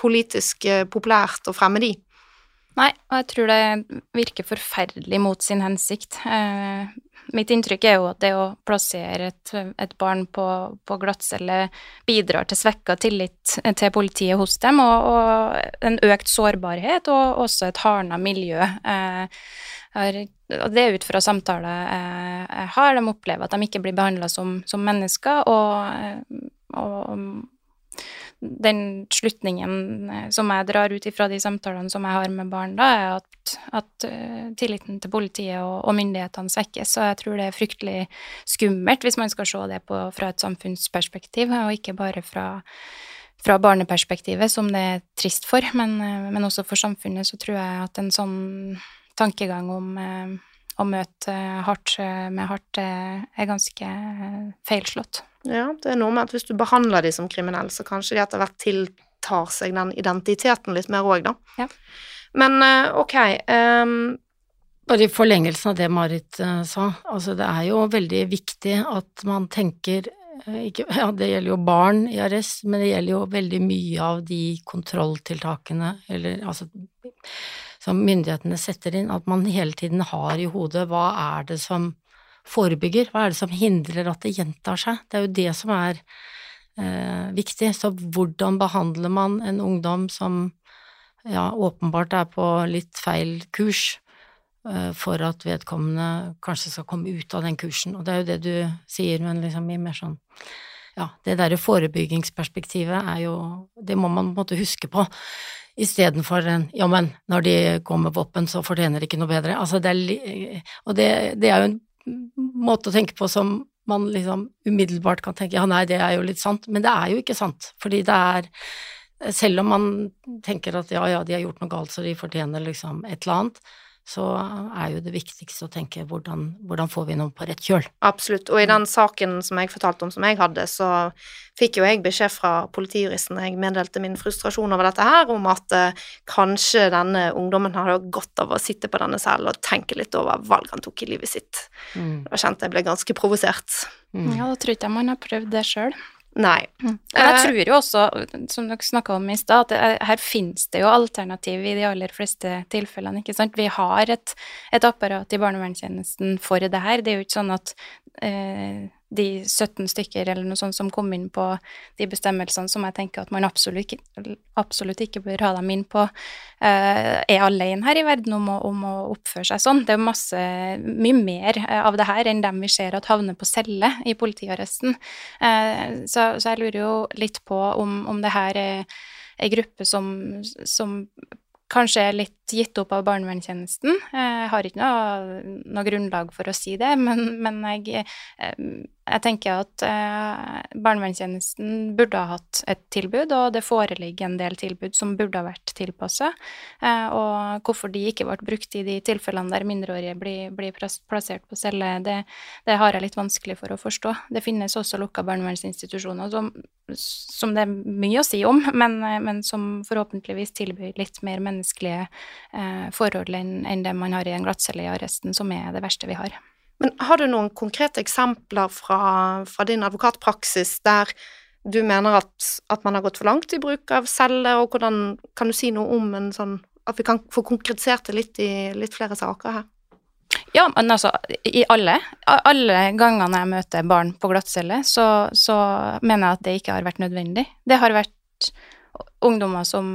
politisk 0.00 0.66
eh, 0.66 0.86
populært 0.90 1.50
å 1.50 1.54
fremme 1.56 1.82
de. 1.82 1.92
Nei, 2.78 2.90
og 3.10 3.20
jeg 3.20 3.28
tror 3.32 3.50
det 3.50 3.62
virker 4.16 4.46
forferdelig 4.46 5.20
mot 5.22 5.42
sin 5.44 5.62
hensikt. 5.64 6.20
Eh, 6.24 6.90
mitt 7.36 7.50
inntrykk 7.50 7.86
er 7.86 7.96
jo 7.98 8.06
at 8.10 8.20
det 8.22 8.30
å 8.36 8.46
plassere 8.66 9.30
et, 9.30 9.52
et 9.54 9.96
barn 10.00 10.24
på, 10.26 10.46
på 10.86 10.98
glattcelle 11.02 11.62
bidrar 12.08 12.48
til 12.50 12.58
svekka 12.58 12.96
tillit 13.00 13.56
til 13.64 13.92
politiet 13.94 14.40
hos 14.40 14.58
dem, 14.62 14.82
og, 14.82 15.10
og 15.10 15.86
en 15.86 15.98
økt 16.10 16.30
sårbarhet, 16.30 17.10
og 17.12 17.44
også 17.46 17.70
et 17.70 17.82
hardna 17.84 18.18
miljø. 18.20 18.60
Eh, 18.60 19.40
og 19.94 20.74
det 20.74 20.82
er 20.82 20.94
ut 20.94 21.06
fra 21.06 21.18
samtaler 21.22 21.88
jeg 21.90 22.68
har, 22.76 22.94
de 22.94 23.10
opplever 23.10 23.46
at 23.46 23.54
de 23.54 23.66
ikke 23.66 23.80
blir 23.82 23.96
behandla 23.98 24.28
som, 24.30 24.60
som, 24.70 24.82
mennesker, 24.86 25.50
og, 25.50 26.44
og 26.78 27.24
den 28.40 29.06
slutningen 29.12 30.10
eh, 30.10 30.28
som 30.32 30.48
jeg 30.52 30.68
drar 30.70 30.92
ut 30.92 31.06
ifra 31.06 31.28
de 31.28 31.40
samtalene 31.42 31.92
som 31.92 32.04
jeg 32.06 32.16
har 32.16 32.32
med 32.32 32.48
barn, 32.52 32.72
da, 32.78 32.88
er 32.96 33.10
at, 33.18 33.54
at 33.82 34.08
uh, 34.08 34.48
tilliten 34.56 35.00
til 35.00 35.12
politiet 35.12 35.60
og, 35.60 35.84
og, 35.84 35.94
myndighetene 35.98 36.52
svekkes. 36.52 36.96
Og 36.98 37.08
jeg 37.10 37.20
tror 37.20 37.36
det 37.36 37.48
er 37.48 37.56
fryktelig 37.56 37.98
skummelt 38.48 39.04
hvis 39.04 39.20
man 39.20 39.32
skal 39.32 39.48
se 39.48 39.64
det 39.74 39.82
på, 39.88 40.02
fra 40.16 40.32
et 40.32 40.40
samfunnsperspektiv, 40.40 41.52
og 41.52 41.74
ikke 41.76 41.96
bare 41.98 42.24
fra, 42.24 42.46
fra 43.44 43.58
barneperspektivet, 43.60 44.52
som 44.52 44.70
det 44.72 44.84
er 44.94 45.04
trist 45.20 45.48
for, 45.48 45.64
men, 45.76 45.98
uh, 46.00 46.30
men, 46.32 46.48
også 46.48 46.64
for 46.64 46.80
samfunnet, 46.80 47.28
så 47.28 47.40
tror 47.40 47.58
jeg 47.58 47.82
at 47.84 48.00
en 48.00 48.14
sånn 48.14 48.38
tankegang 49.20 49.68
om 49.74 49.92
å 50.80 50.86
møte 50.88 51.34
hardt 51.66 51.98
med 52.32 52.48
hardt 52.48 52.80
er 52.80 53.48
ganske 53.48 53.90
feilslått. 54.68 55.22
Ja, 55.48 55.70
det 55.72 55.94
er 55.94 56.00
noe 56.00 56.12
med 56.12 56.28
at 56.28 56.34
hvis 56.34 56.48
du 56.48 56.54
behandler 56.58 57.04
de 57.04 57.12
som 57.14 57.28
kriminelle, 57.30 57.72
så 57.72 57.84
kanskje 57.86 58.16
de 58.16 58.24
etter 58.24 58.40
hvert 58.42 58.58
tiltar 58.60 59.52
seg 59.52 59.76
den 59.76 59.92
identiteten 59.96 60.76
litt 60.76 60.90
mer 60.92 61.06
òg, 61.06 61.24
da. 61.28 61.36
Ja. 61.60 61.68
Men 62.36 62.60
eh, 62.62 62.92
ok 62.94 63.14
um, 63.50 63.94
Bare 64.86 65.06
i 65.06 65.10
forlengelsen 65.10 65.72
av 65.72 65.78
det 65.78 65.88
Marit 65.90 66.38
sa, 66.66 66.84
altså 67.10 67.34
det 67.38 67.46
er 67.46 67.64
jo 67.68 67.84
veldig 67.90 68.20
viktig 68.30 68.76
at 68.90 69.24
man 69.26 69.48
tenker 69.50 70.08
ikke, 70.40 70.86
ja, 71.00 71.10
det 71.12 71.28
gjelder 71.30 71.52
jo 71.52 71.58
barn 71.62 72.04
i 72.10 72.18
arrest, 72.22 72.64
men 72.64 72.82
det 72.82 72.90
gjelder 72.92 73.12
jo 73.12 73.24
veldig 73.30 73.60
mye 73.64 74.02
av 74.02 74.22
de 74.26 74.42
kontrolltiltakene, 74.66 75.94
eller 76.10 76.44
altså 76.48 76.68
som 77.80 78.02
myndighetene 78.04 78.58
setter 78.60 78.98
inn, 78.98 79.10
at 79.12 79.26
man 79.30 79.46
hele 79.48 79.72
tiden 79.76 80.04
har 80.04 80.38
i 80.38 80.48
hodet 80.50 80.86
hva 80.90 81.06
er 81.38 81.48
det 81.48 81.60
som 81.62 81.94
forebygger? 82.48 83.10
Hva 83.12 83.24
er 83.24 83.32
det 83.32 83.40
som 83.40 83.52
hindrer 83.52 84.10
at 84.10 84.22
det 84.24 84.34
gjentar 84.36 84.80
seg? 84.80 85.00
Det 85.08 85.18
er 85.18 85.24
jo 85.24 85.32
det 85.38 85.48
som 85.56 85.72
er 85.76 86.00
eh, 86.80 87.26
viktig. 87.36 87.72
Så 87.76 87.92
hvordan 87.96 88.60
behandler 88.60 89.12
man 89.12 89.40
en 89.44 89.60
ungdom 89.64 90.08
som 90.12 90.42
ja, 91.24 91.50
åpenbart 91.52 92.16
er 92.16 92.30
på 92.32 92.46
litt 92.70 93.00
feil 93.00 93.38
kurs, 93.56 94.00
eh, 94.68 94.90
for 94.96 95.22
at 95.24 95.44
vedkommende 95.46 96.36
kanskje 96.44 96.74
skal 96.74 96.88
komme 96.88 97.12
ut 97.16 97.36
av 97.36 97.46
den 97.48 97.56
kursen? 97.60 97.96
Og 97.96 98.04
det 98.04 98.12
er 98.12 98.20
jo 98.20 98.28
det 98.32 98.40
du 98.44 98.54
sier, 98.90 99.24
men 99.24 99.40
liksom 99.44 99.70
i 99.70 99.80
mer 99.80 99.96
sånn 99.96 100.18
ja, 100.98 101.06
det 101.24 101.36
derre 101.38 101.56
forebyggingsperspektivet 101.56 103.06
er 103.12 103.20
jo 103.22 103.34
Det 103.78 103.94
må 103.96 104.08
man 104.10 104.32
på 104.32 104.34
en 104.34 104.38
måte 104.40 104.58
huske 104.58 104.88
på 104.90 105.04
istedenfor 105.80 106.46
en 106.50 106.68
ja, 106.76 106.86
men 106.90 107.10
når 107.30 107.46
de 107.46 107.56
går 107.86 108.00
med 108.04 108.14
våpen, 108.16 108.48
så 108.50 108.62
fortjener 108.66 109.00
de 109.00 109.08
ikke 109.08 109.20
noe 109.20 109.30
bedre. 109.30 109.56
Altså, 109.58 109.80
det 109.82 109.92
er, 109.94 110.62
og 110.84 110.96
det, 110.98 111.08
det 111.40 111.50
er 111.50 111.64
jo 111.64 111.70
en 111.70 111.80
måte 112.68 112.90
å 112.90 112.94
tenke 112.94 113.16
på 113.18 113.28
som 113.30 113.60
man 113.90 114.06
liksom 114.12 114.46
umiddelbart 114.68 115.22
kan 115.24 115.36
tenke 115.36 115.58
ja, 115.58 115.66
nei, 115.68 115.82
det 115.88 115.98
er 115.98 116.14
jo 116.16 116.24
litt 116.26 116.40
sant, 116.40 116.68
men 116.70 116.84
det 116.84 116.92
er 116.92 117.12
jo 117.12 117.20
ikke 117.22 117.36
sant, 117.38 117.72
fordi 117.82 118.04
det 118.06 118.22
er 118.36 118.50
Selv 119.36 119.60
om 119.60 119.66
man 119.68 119.82
tenker 120.40 120.78
at 120.78 120.88
ja, 120.94 121.02
ja, 121.10 121.18
de 121.28 121.34
har 121.34 121.42
gjort 121.42 121.58
noe 121.60 121.68
galt, 121.68 121.90
så 121.92 122.00
de 122.00 122.14
fortjener 122.16 122.62
liksom 122.64 123.02
et 123.04 123.26
eller 123.26 123.34
annet, 123.34 123.58
så 124.10 124.24
er 124.74 124.96
jo 124.96 125.02
det 125.04 125.12
viktigste 125.14 125.68
å 125.68 125.70
tenke 125.70 126.02
hvordan, 126.08 126.48
hvordan 126.66 126.90
får 126.90 127.04
vi 127.06 127.16
noe 127.20 127.30
på 127.34 127.46
rett 127.46 127.62
kjøl. 127.62 127.86
Absolutt, 128.06 128.50
og 128.50 128.58
i 128.58 128.66
den 128.66 128.86
saken 128.90 129.38
som 129.46 129.60
jeg 129.60 129.70
fortalte 129.70 130.06
om 130.06 130.10
som 130.10 130.26
jeg 130.26 130.38
hadde, 130.40 130.64
så 130.70 130.88
fikk 131.60 131.78
jo 131.78 131.86
jeg 131.86 132.02
beskjed 132.02 132.32
fra 132.34 132.52
politijuristen 132.74 133.38
jeg 133.38 133.58
meddelte 133.60 134.02
min 134.02 134.18
frustrasjon 134.18 134.74
over 134.74 134.88
dette 134.88 135.06
her, 135.06 135.30
om 135.30 135.46
at 135.50 135.76
eh, 135.76 136.06
kanskje 136.30 136.88
denne 136.90 137.28
ungdommen 137.38 137.76
hadde 137.76 138.00
godt 138.10 138.42
av 138.42 138.56
å 138.56 138.62
sitte 138.62 138.90
på 138.90 139.02
denne 139.02 139.20
cellen 139.22 139.52
og 139.52 139.62
tenke 139.62 139.98
litt 139.98 140.16
over 140.18 140.42
valg 140.50 140.72
han 140.74 140.82
tok 140.82 141.04
i 141.04 141.12
livet 141.12 141.30
sitt. 141.30 141.66
Mm. 141.94 142.24
Da 142.26 142.40
kjente 142.40 142.66
jeg 142.66 142.74
ble 142.74 142.86
ganske 142.90 143.16
provosert. 143.18 143.84
Mm. 144.16 144.32
Ja, 144.34 144.48
da 144.50 144.58
tror 144.58 144.74
ikke 144.74 144.90
jeg 144.90 144.96
man 144.96 145.14
har 145.14 145.22
prøvd 145.22 145.54
det 145.54 145.66
sjøl. 145.68 145.94
Nei. 146.38 146.60
Mm. 146.82 146.94
Men 146.94 147.24
jeg 147.24 147.32
eh, 147.32 147.40
tror 147.42 147.58
jo 147.58 147.74
også, 147.74 148.04
som 148.52 148.68
dere 148.70 148.86
snakka 148.86 149.16
om 149.16 149.26
i 149.32 149.38
stad, 149.38 149.72
at 149.74 150.04
her 150.06 150.20
finnes 150.22 150.68
det 150.70 150.84
jo 150.84 150.90
alternativ 150.92 151.64
i 151.66 151.74
de 151.78 151.88
aller 151.88 152.14
fleste 152.14 152.60
tilfellene, 152.70 153.24
ikke 153.24 153.34
sant. 153.34 153.58
Vi 153.58 153.66
har 153.66 154.14
et, 154.14 154.36
et 154.70 154.86
apparat 154.86 155.34
i 155.34 155.40
barnevernstjenesten 155.42 156.38
for 156.42 156.62
det 156.62 156.84
her. 156.84 157.02
Det 157.02 157.12
er 157.12 157.18
jo 157.18 157.26
ikke 157.26 157.38
sånn 157.40 157.54
at 157.56 157.74
eh, 158.22 158.86
de 159.10 159.42
17 159.42 159.88
stykker 159.90 160.28
eller 160.28 160.46
noe 160.46 160.58
sånt 160.58 160.76
som 160.76 160.90
kom 160.94 161.10
inn 161.14 161.26
på 161.34 161.44
de 161.98 162.06
bestemmelsene 162.10 162.70
som 162.70 162.84
jeg 162.86 162.96
tenker 162.96 163.24
at 163.24 163.32
man 163.34 163.46
absolutt 163.48 163.96
absolutt 164.60 165.02
ikke 165.02 165.22
bør 165.24 165.42
ha 165.44 165.52
dem 165.56 165.70
inn 165.74 165.84
på, 165.88 166.04
uh, 166.06 167.16
er 167.20 167.44
alene 167.44 167.86
her 167.86 168.00
i 168.00 168.06
verden 168.06 168.36
om 168.36 168.48
å, 168.52 168.58
om 168.68 168.84
å, 168.86 168.94
oppføre 169.14 169.48
seg 169.50 169.62
sånn. 169.62 169.84
Det 169.88 169.96
er 169.96 170.02
masse, 170.02 170.40
mye 170.84 171.16
mer 171.16 171.58
eh, 171.62 171.80
av 171.80 171.98
det 171.98 172.06
her 172.08 172.30
enn 172.30 172.42
dem 172.44 172.60
vi 172.62 172.70
ser 172.72 172.96
at 172.96 173.08
havner 173.10 173.38
på 173.38 173.48
celle 173.48 173.94
i 174.08 174.16
politiarresten. 174.18 174.96
Uh, 175.42 176.04
så, 176.06 176.34
så, 176.38 176.52
jeg 176.52 176.62
lurer 176.62 176.80
jo 176.82 176.94
litt 177.20 177.42
på 177.48 177.58
om, 177.58 178.02
om 178.10 178.22
det 178.22 178.34
her 178.36 178.60
er 178.60 179.00
ei 179.40 179.48
gruppe 179.52 179.86
som, 179.88 180.10
som 180.68 181.00
kanskje 181.70 182.02
er 182.08 182.16
litt 182.16 182.52
gitt 182.52 182.78
opp 182.82 182.92
av 182.92 183.04
barnevernstjenesten. 183.06 184.00
Jeg 184.12 184.48
har 184.52 184.66
ikke 184.66 184.80
noe, 184.80 185.58
noe 185.70 185.86
grunnlag 185.86 186.32
for 186.34 186.50
å 186.50 186.54
si 186.56 186.74
det, 186.80 186.90
men, 186.98 187.38
men 187.42 187.60
jeg, 187.78 188.04
jeg, 189.06 189.22
tenker 189.24 189.62
at 189.64 189.84
eh, 189.86 190.78
barnevernstjenesten 190.78 191.94
burde 191.98 192.20
ha 192.20 192.36
hatt 192.36 192.62
et 192.70 192.82
tilbud, 192.92 193.32
og 193.34 193.54
det 193.54 193.62
foreligger 193.66 194.28
en 194.28 194.36
del 194.40 194.56
tilbud 194.60 194.94
som 194.96 195.16
burde 195.18 195.40
ha 195.40 195.46
vært 195.46 195.72
tilpassa. 195.76 196.30
Eh, 196.82 197.06
og 197.16 197.64
hvorfor 197.66 197.92
de 197.92 198.04
ikke 198.10 198.26
ble 198.28 198.36
brukt 198.52 198.76
i 198.78 198.84
de 198.86 198.98
tilfellene 199.04 199.52
der 199.52 199.66
mindreårige 199.68 200.16
blir, 200.20 200.52
blir 200.56 200.76
plassert 200.76 201.46
på 201.48 201.58
celle, 201.58 201.96
det, 202.04 202.20
det, 202.68 202.78
har 202.80 202.94
jeg 202.94 203.06
litt 203.06 203.18
vanskelig 203.18 203.58
for 203.60 203.74
å 203.74 203.80
forstå. 203.80 204.14
Det 204.36 204.44
finnes 204.44 204.76
også 204.78 205.00
lukka 205.00 205.24
barnevernsinstitusjoner 205.26 206.30
som, 206.32 206.52
som, 206.94 207.56
det 207.56 207.64
er 207.64 207.74
mye 208.04 208.22
å 208.22 208.26
si 208.26 208.44
om, 208.48 208.62
men, 208.82 209.00
men 209.24 209.42
som 209.46 209.80
forhåpentligvis 209.88 210.54
tilbyr 210.60 210.94
litt 211.00 211.22
mer 211.26 211.42
menneskelige 211.44 212.06
eh, 212.06 212.86
forhold 212.94 213.34
enn, 213.34 213.60
enn 213.66 213.84
det 213.86 213.96
man 213.96 214.14
har 214.16 214.28
i 214.28 214.36
en 214.36 214.46
glattcelle 214.46 214.86
i 214.86 214.92
arresten, 214.92 215.34
som 215.36 215.50
er 215.56 215.72
det 215.74 215.84
verste 215.84 216.10
vi 216.10 216.18
har. 216.18 216.38
Men 216.80 216.94
har 217.04 217.20
du 217.20 217.26
noen 217.28 217.50
konkrete 217.56 218.00
eksempler 218.00 218.72
fra, 218.72 219.00
fra 219.48 219.66
din 219.68 219.84
advokatpraksis 219.84 220.78
der 220.86 221.12
du 221.60 221.82
mener 221.84 222.16
at, 222.22 222.46
at, 222.72 222.84
man 222.86 222.96
har 222.96 223.04
gått 223.04 223.20
for 223.20 223.28
langt 223.28 223.52
i 223.52 223.60
bruk 223.60 223.92
av 223.92 224.06
celle, 224.08 224.54
og 224.56 224.72
hvordan 224.72 225.18
kan 225.36 225.50
du 225.50 225.56
si 225.56 225.68
noe 225.76 225.92
om 225.98 226.14
en 226.16 226.30
sånn 226.32 226.56
At 226.88 226.96
vi 226.96 227.04
kan 227.04 227.20
få 227.30 227.42
konkretisert 227.44 228.08
det 228.08 228.14
litt 228.16 228.38
i 228.40 228.72
litt 228.74 228.96
flere 228.96 229.14
saker 229.14 229.52
her. 229.52 229.66
Ja, 230.56 230.64
men 230.72 230.90
altså, 230.90 231.10
i 231.44 231.62
alle, 231.70 231.98
alle 232.26 232.78
gangene 232.98 233.42
jeg 233.42 233.50
møter 233.50 233.86
barn 233.86 234.14
på 234.18 234.30
glattcelle, 234.32 234.80
så, 234.88 235.28
så 235.36 235.56
mener 236.00 236.24
jeg 236.24 236.38
at 236.38 236.44
det 236.46 236.54
ikke 236.58 236.78
har 236.78 236.86
vært 236.88 237.02
nødvendig. 237.02 237.44
Det 237.68 237.78
har 237.78 237.94
vært 237.94 238.50
ungdommer 239.22 239.68
som, 239.68 239.92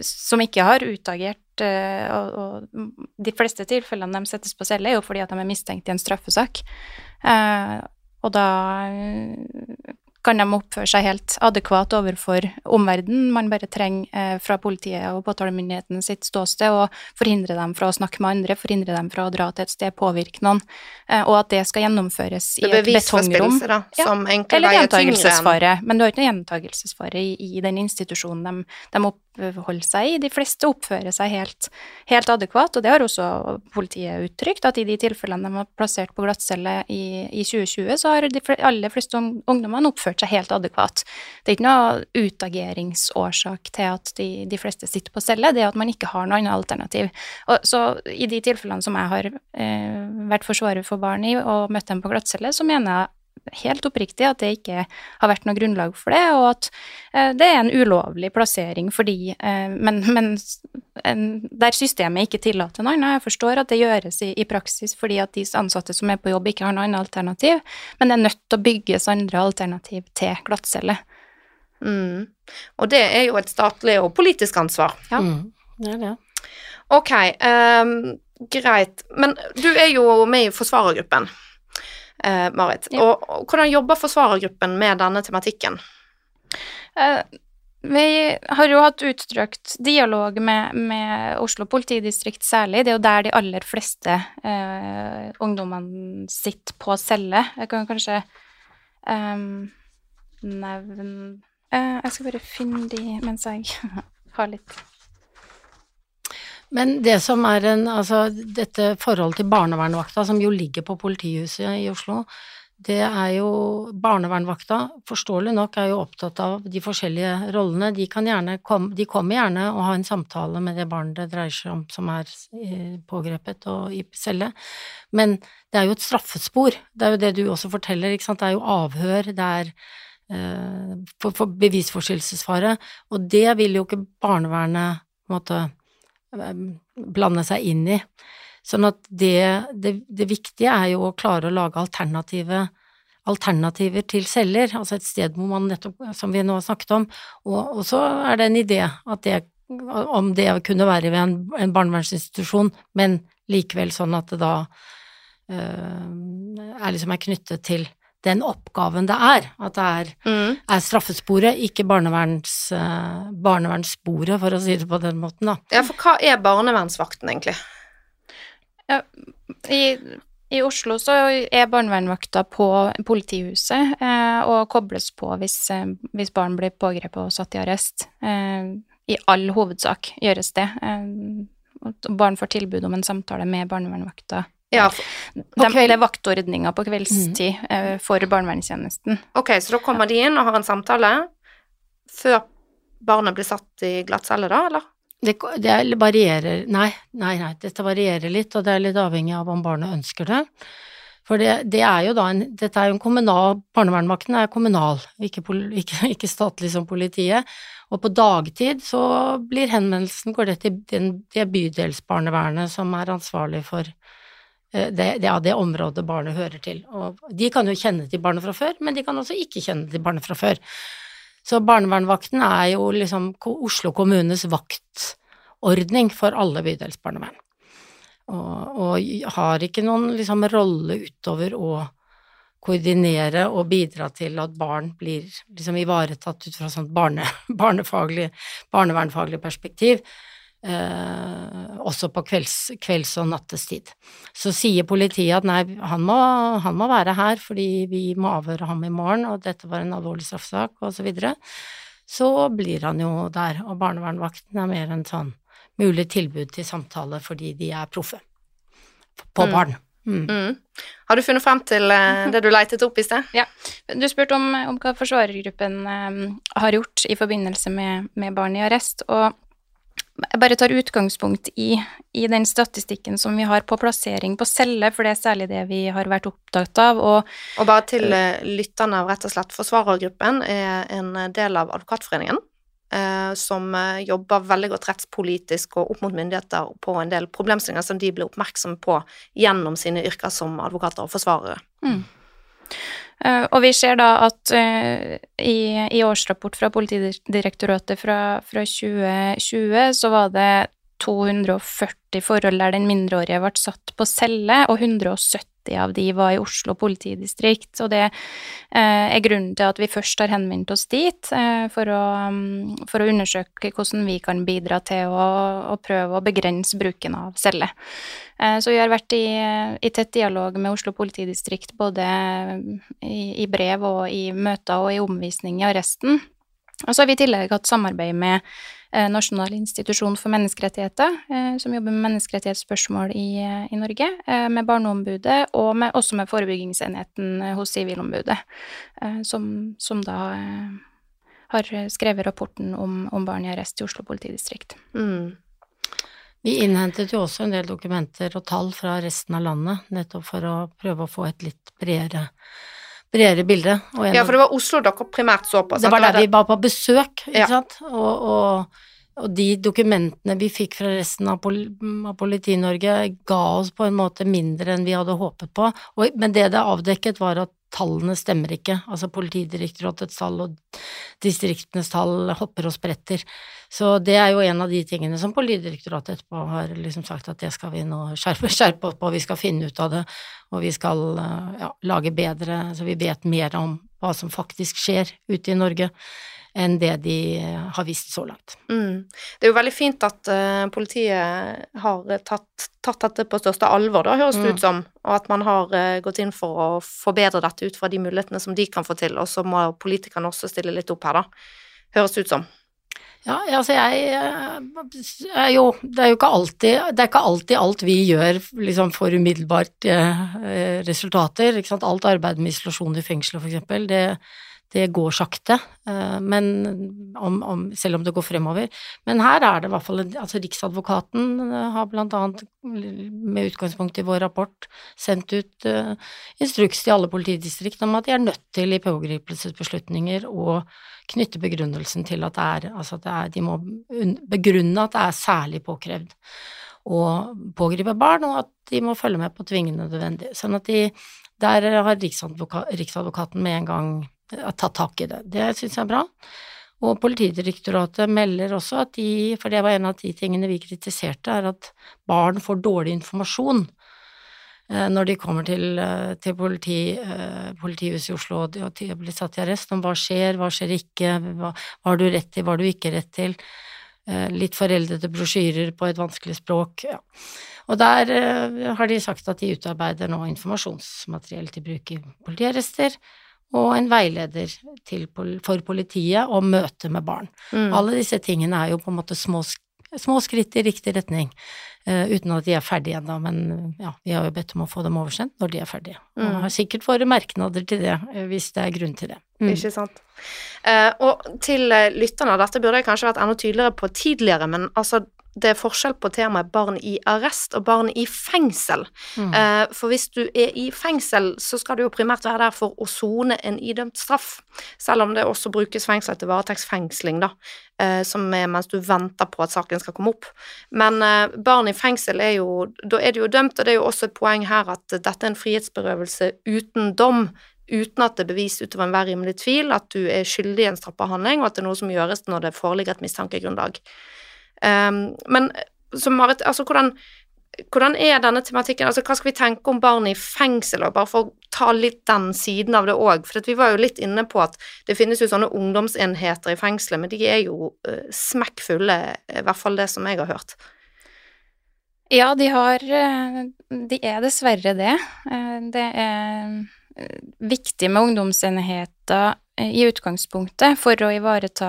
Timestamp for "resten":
349.00-349.38, 360.96-361.30